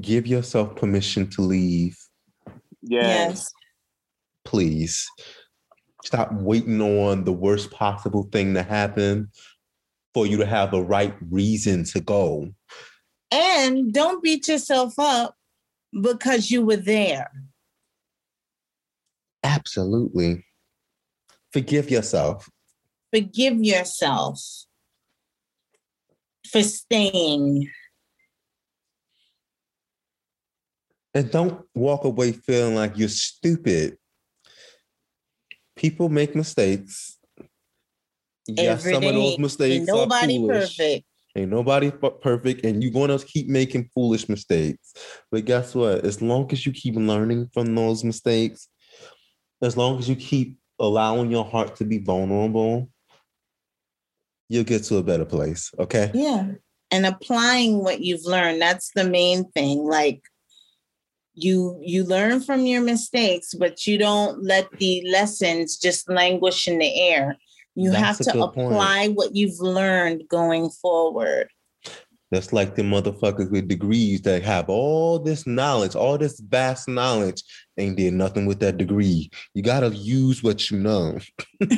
[0.00, 1.96] Give yourself permission to leave,
[2.82, 3.50] Yes.
[4.44, 5.06] please.
[6.04, 9.28] Stop waiting on the worst possible thing to happen
[10.18, 12.52] for you to have the right reason to go.
[13.30, 15.36] And don't beat yourself up
[15.92, 17.30] because you were there.
[19.44, 20.44] Absolutely.
[21.52, 22.50] Forgive yourself.
[23.14, 24.42] Forgive yourself
[26.50, 27.70] for staying.
[31.14, 33.98] And don't walk away feeling like you're stupid.
[35.76, 37.17] People make mistakes.
[38.56, 41.04] Every some of those mistakes Ain't nobody perfect.
[41.36, 44.94] Ain't nobody perfect, and you're gonna keep making foolish mistakes.
[45.30, 46.04] But guess what?
[46.04, 48.68] As long as you keep learning from those mistakes,
[49.60, 52.88] as long as you keep allowing your heart to be vulnerable,
[54.48, 55.70] you'll get to a better place.
[55.78, 56.10] Okay.
[56.14, 56.52] Yeah.
[56.90, 58.62] And applying what you've learned.
[58.62, 59.84] That's the main thing.
[59.84, 60.22] Like
[61.34, 66.78] you you learn from your mistakes, but you don't let the lessons just languish in
[66.78, 67.36] the air.
[67.78, 68.72] You That's have to good point.
[68.72, 71.46] apply what you've learned going forward.
[72.32, 77.40] That's like the motherfuckers with degrees that have all this knowledge, all this vast knowledge,
[77.78, 79.30] ain't did nothing with that degree.
[79.54, 81.18] You gotta use what you know.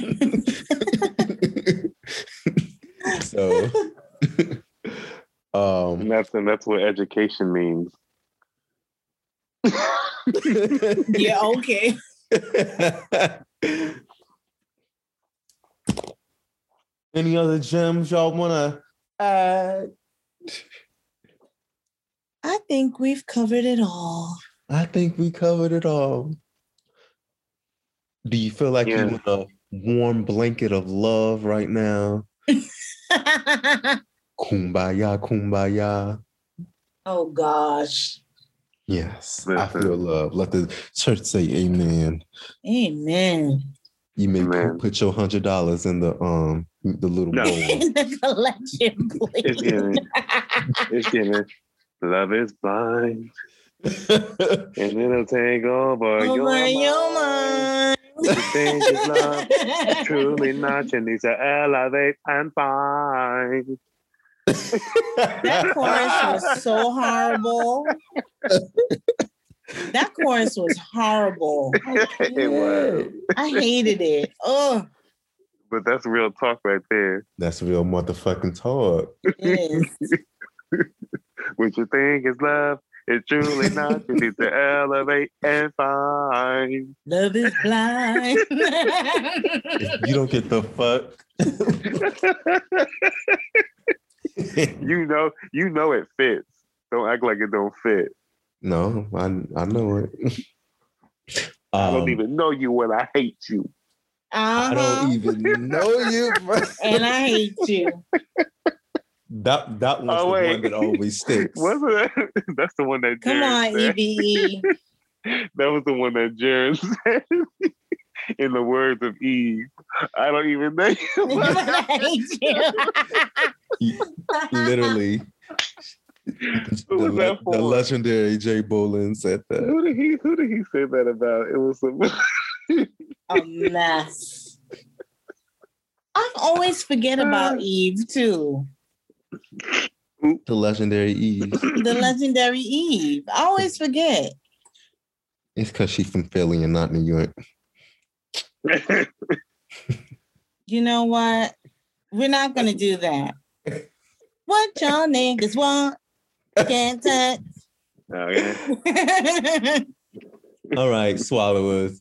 [3.20, 3.66] so
[5.52, 7.92] um And that's and that's what education means.
[11.08, 11.98] Yeah, okay.
[17.14, 18.80] Any other gems y'all wanna
[19.18, 19.90] add?
[22.42, 24.36] I think we've covered it all.
[24.68, 26.34] I think we covered it all.
[28.26, 28.98] Do you feel like Yeah.
[28.98, 32.24] you're in a warm blanket of love right now?
[34.40, 36.22] Kumbaya, kumbaya.
[37.06, 38.20] oh gosh.
[38.86, 40.32] Yes, I feel love.
[40.34, 42.24] Let the church say amen.
[42.66, 43.62] Amen.
[44.16, 44.78] You may Amen.
[44.78, 47.44] put your hundred dollars in the um the little No.
[47.44, 47.52] bowl.
[47.52, 49.70] In the collection, It's please.
[49.70, 49.98] giving.
[50.90, 51.44] It's giving.
[52.02, 53.30] Love is blind,
[53.84, 56.80] and it'll take over your Over mind.
[56.80, 57.96] your mind.
[58.22, 60.90] You think it's love, truly not.
[60.92, 63.78] You need to elevate and find.
[64.46, 67.84] That chorus was so horrible.
[69.92, 71.72] That chorus was horrible.
[72.20, 74.32] it was, I hated it.
[74.42, 74.86] Oh,
[75.70, 77.24] but that's real talk right there.
[77.38, 79.14] That's real motherfucking talk.
[79.24, 80.12] it is.
[81.56, 82.78] What you think is love,
[83.08, 84.02] it's truly not.
[84.08, 86.94] You need to elevate and find.
[87.06, 88.38] Love is blind.
[90.06, 91.04] You don't get the fuck.
[94.80, 96.46] you know, you know it fits.
[96.92, 98.08] Don't act like it don't fit.
[98.62, 99.24] no, I
[99.60, 100.10] I know it.
[101.72, 103.70] I Um, don't even know you when I hate you.
[104.32, 104.74] I uh-huh.
[104.74, 106.32] don't even know you.
[106.82, 108.04] And I hate you.
[109.30, 110.50] That that was Oh, the wait.
[110.50, 111.52] one that always sticks.
[111.56, 112.12] Wasn't that?
[112.56, 114.64] That's the one that Come Jaron on, E said.
[115.24, 115.50] EBE.
[115.54, 117.24] That was the one that Jaron said.
[118.38, 119.66] In the words of Eve,
[120.16, 120.96] I don't even know you.
[121.42, 122.72] I hate
[123.80, 124.00] you.
[124.52, 125.22] Literally.
[126.88, 129.62] Who was the, that the legendary Jay Bolin said that.
[129.62, 130.16] Who did he?
[130.22, 131.48] Who did he say that about?
[131.48, 132.00] It was some.
[133.30, 134.58] A mess.
[136.14, 137.26] I always forget uh.
[137.26, 138.66] about Eve too.
[140.46, 141.50] The legendary Eve.
[141.60, 143.22] The legendary Eve.
[143.32, 144.32] I always forget.
[145.56, 147.32] It's because she's from Philly and not New York.
[150.66, 151.54] You know what?
[152.12, 153.34] We're not gonna do that.
[154.46, 155.96] What y'all niggas want?
[156.56, 157.40] Can't touch.
[158.12, 159.86] Oh, okay.
[160.76, 162.00] All right, swallowers.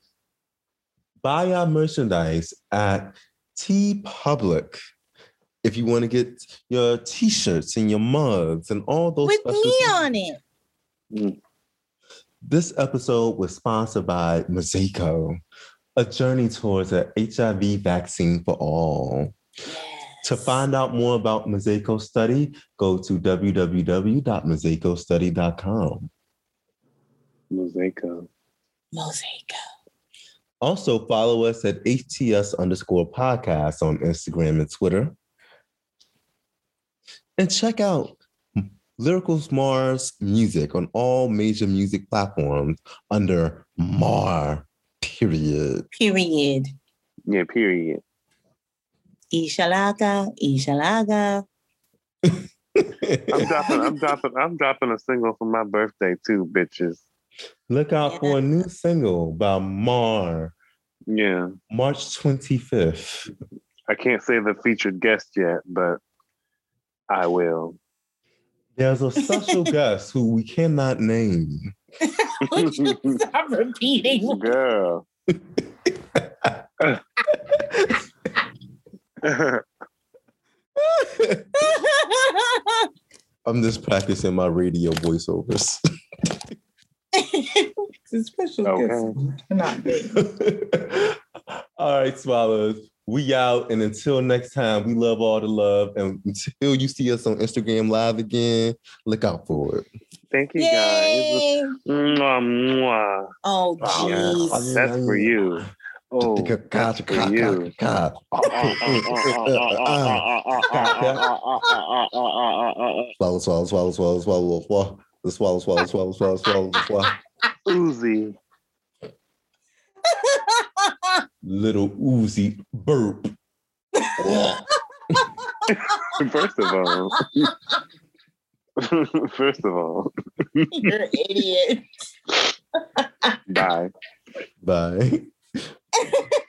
[1.21, 3.15] Buy our merchandise at
[3.57, 4.77] TeePublic.
[5.63, 9.61] If you want to get your t-shirts and your mugs and all those With special
[9.61, 9.91] me things.
[9.93, 10.37] on it.
[11.13, 11.41] Mm.
[12.41, 15.37] This episode was sponsored by Mosaico,
[15.97, 19.33] a journey towards a HIV vaccine for all.
[20.25, 26.09] To find out more about Mosaico Study, go to www.mosaicostudy.com.
[27.51, 28.27] Mosaico.
[28.93, 29.51] Mosaic.
[30.61, 35.15] Also, follow us at HTS underscore podcast on Instagram and Twitter.
[37.37, 38.17] And check out
[38.97, 42.77] Lyrical Mar's music on all major music platforms
[43.09, 44.65] under Mar,
[45.01, 45.89] period.
[45.91, 46.67] Period.
[47.25, 47.45] Yeah.
[47.45, 48.01] Period.
[49.33, 51.45] Ishalaga, Ishalaga.
[52.25, 53.81] I'm dropping.
[53.81, 54.31] I'm dropping.
[54.37, 56.97] I'm dropping a single for my birthday too, bitches.
[57.69, 60.53] Look out for a new single by Mar,
[61.05, 61.49] Yeah.
[61.71, 63.29] March 25th.
[63.87, 65.99] I can't say the featured guest yet, but
[67.09, 67.77] I will.
[68.75, 71.73] There's a special guest who we cannot name.
[72.51, 74.39] Would you stop repeating?
[74.39, 75.07] Girl.
[83.45, 85.79] I'm just practicing my radio voiceovers.
[87.13, 88.87] It's a special Okay.
[88.87, 89.43] guest.
[89.49, 91.13] Not me.
[91.77, 92.89] all right, swallows.
[93.07, 93.71] We out.
[93.71, 95.95] And until next time, we love all the love.
[95.95, 98.75] And until you see us on Instagram Live again,
[99.05, 99.87] look out for it.
[100.31, 101.63] Thank you guys.
[101.87, 103.27] Mwah, mwah.
[103.43, 103.77] Oh,
[104.07, 104.73] Yeah, jeez.
[104.75, 105.61] that's for you.
[106.11, 106.35] Oh,
[106.69, 107.71] that's for you.
[113.17, 114.99] Swallow, swallow, swallow, swallow, swallow, swallow.
[115.27, 117.09] Swallow, swallow, swallow, swallow, swallow, swallow.
[117.67, 118.35] Uzi.
[121.43, 123.27] Little oozy burp.
[126.31, 127.09] First of all,
[129.31, 130.13] first of all,
[130.53, 131.83] You're an idiot.
[133.49, 133.89] bye.
[134.63, 135.21] Bye.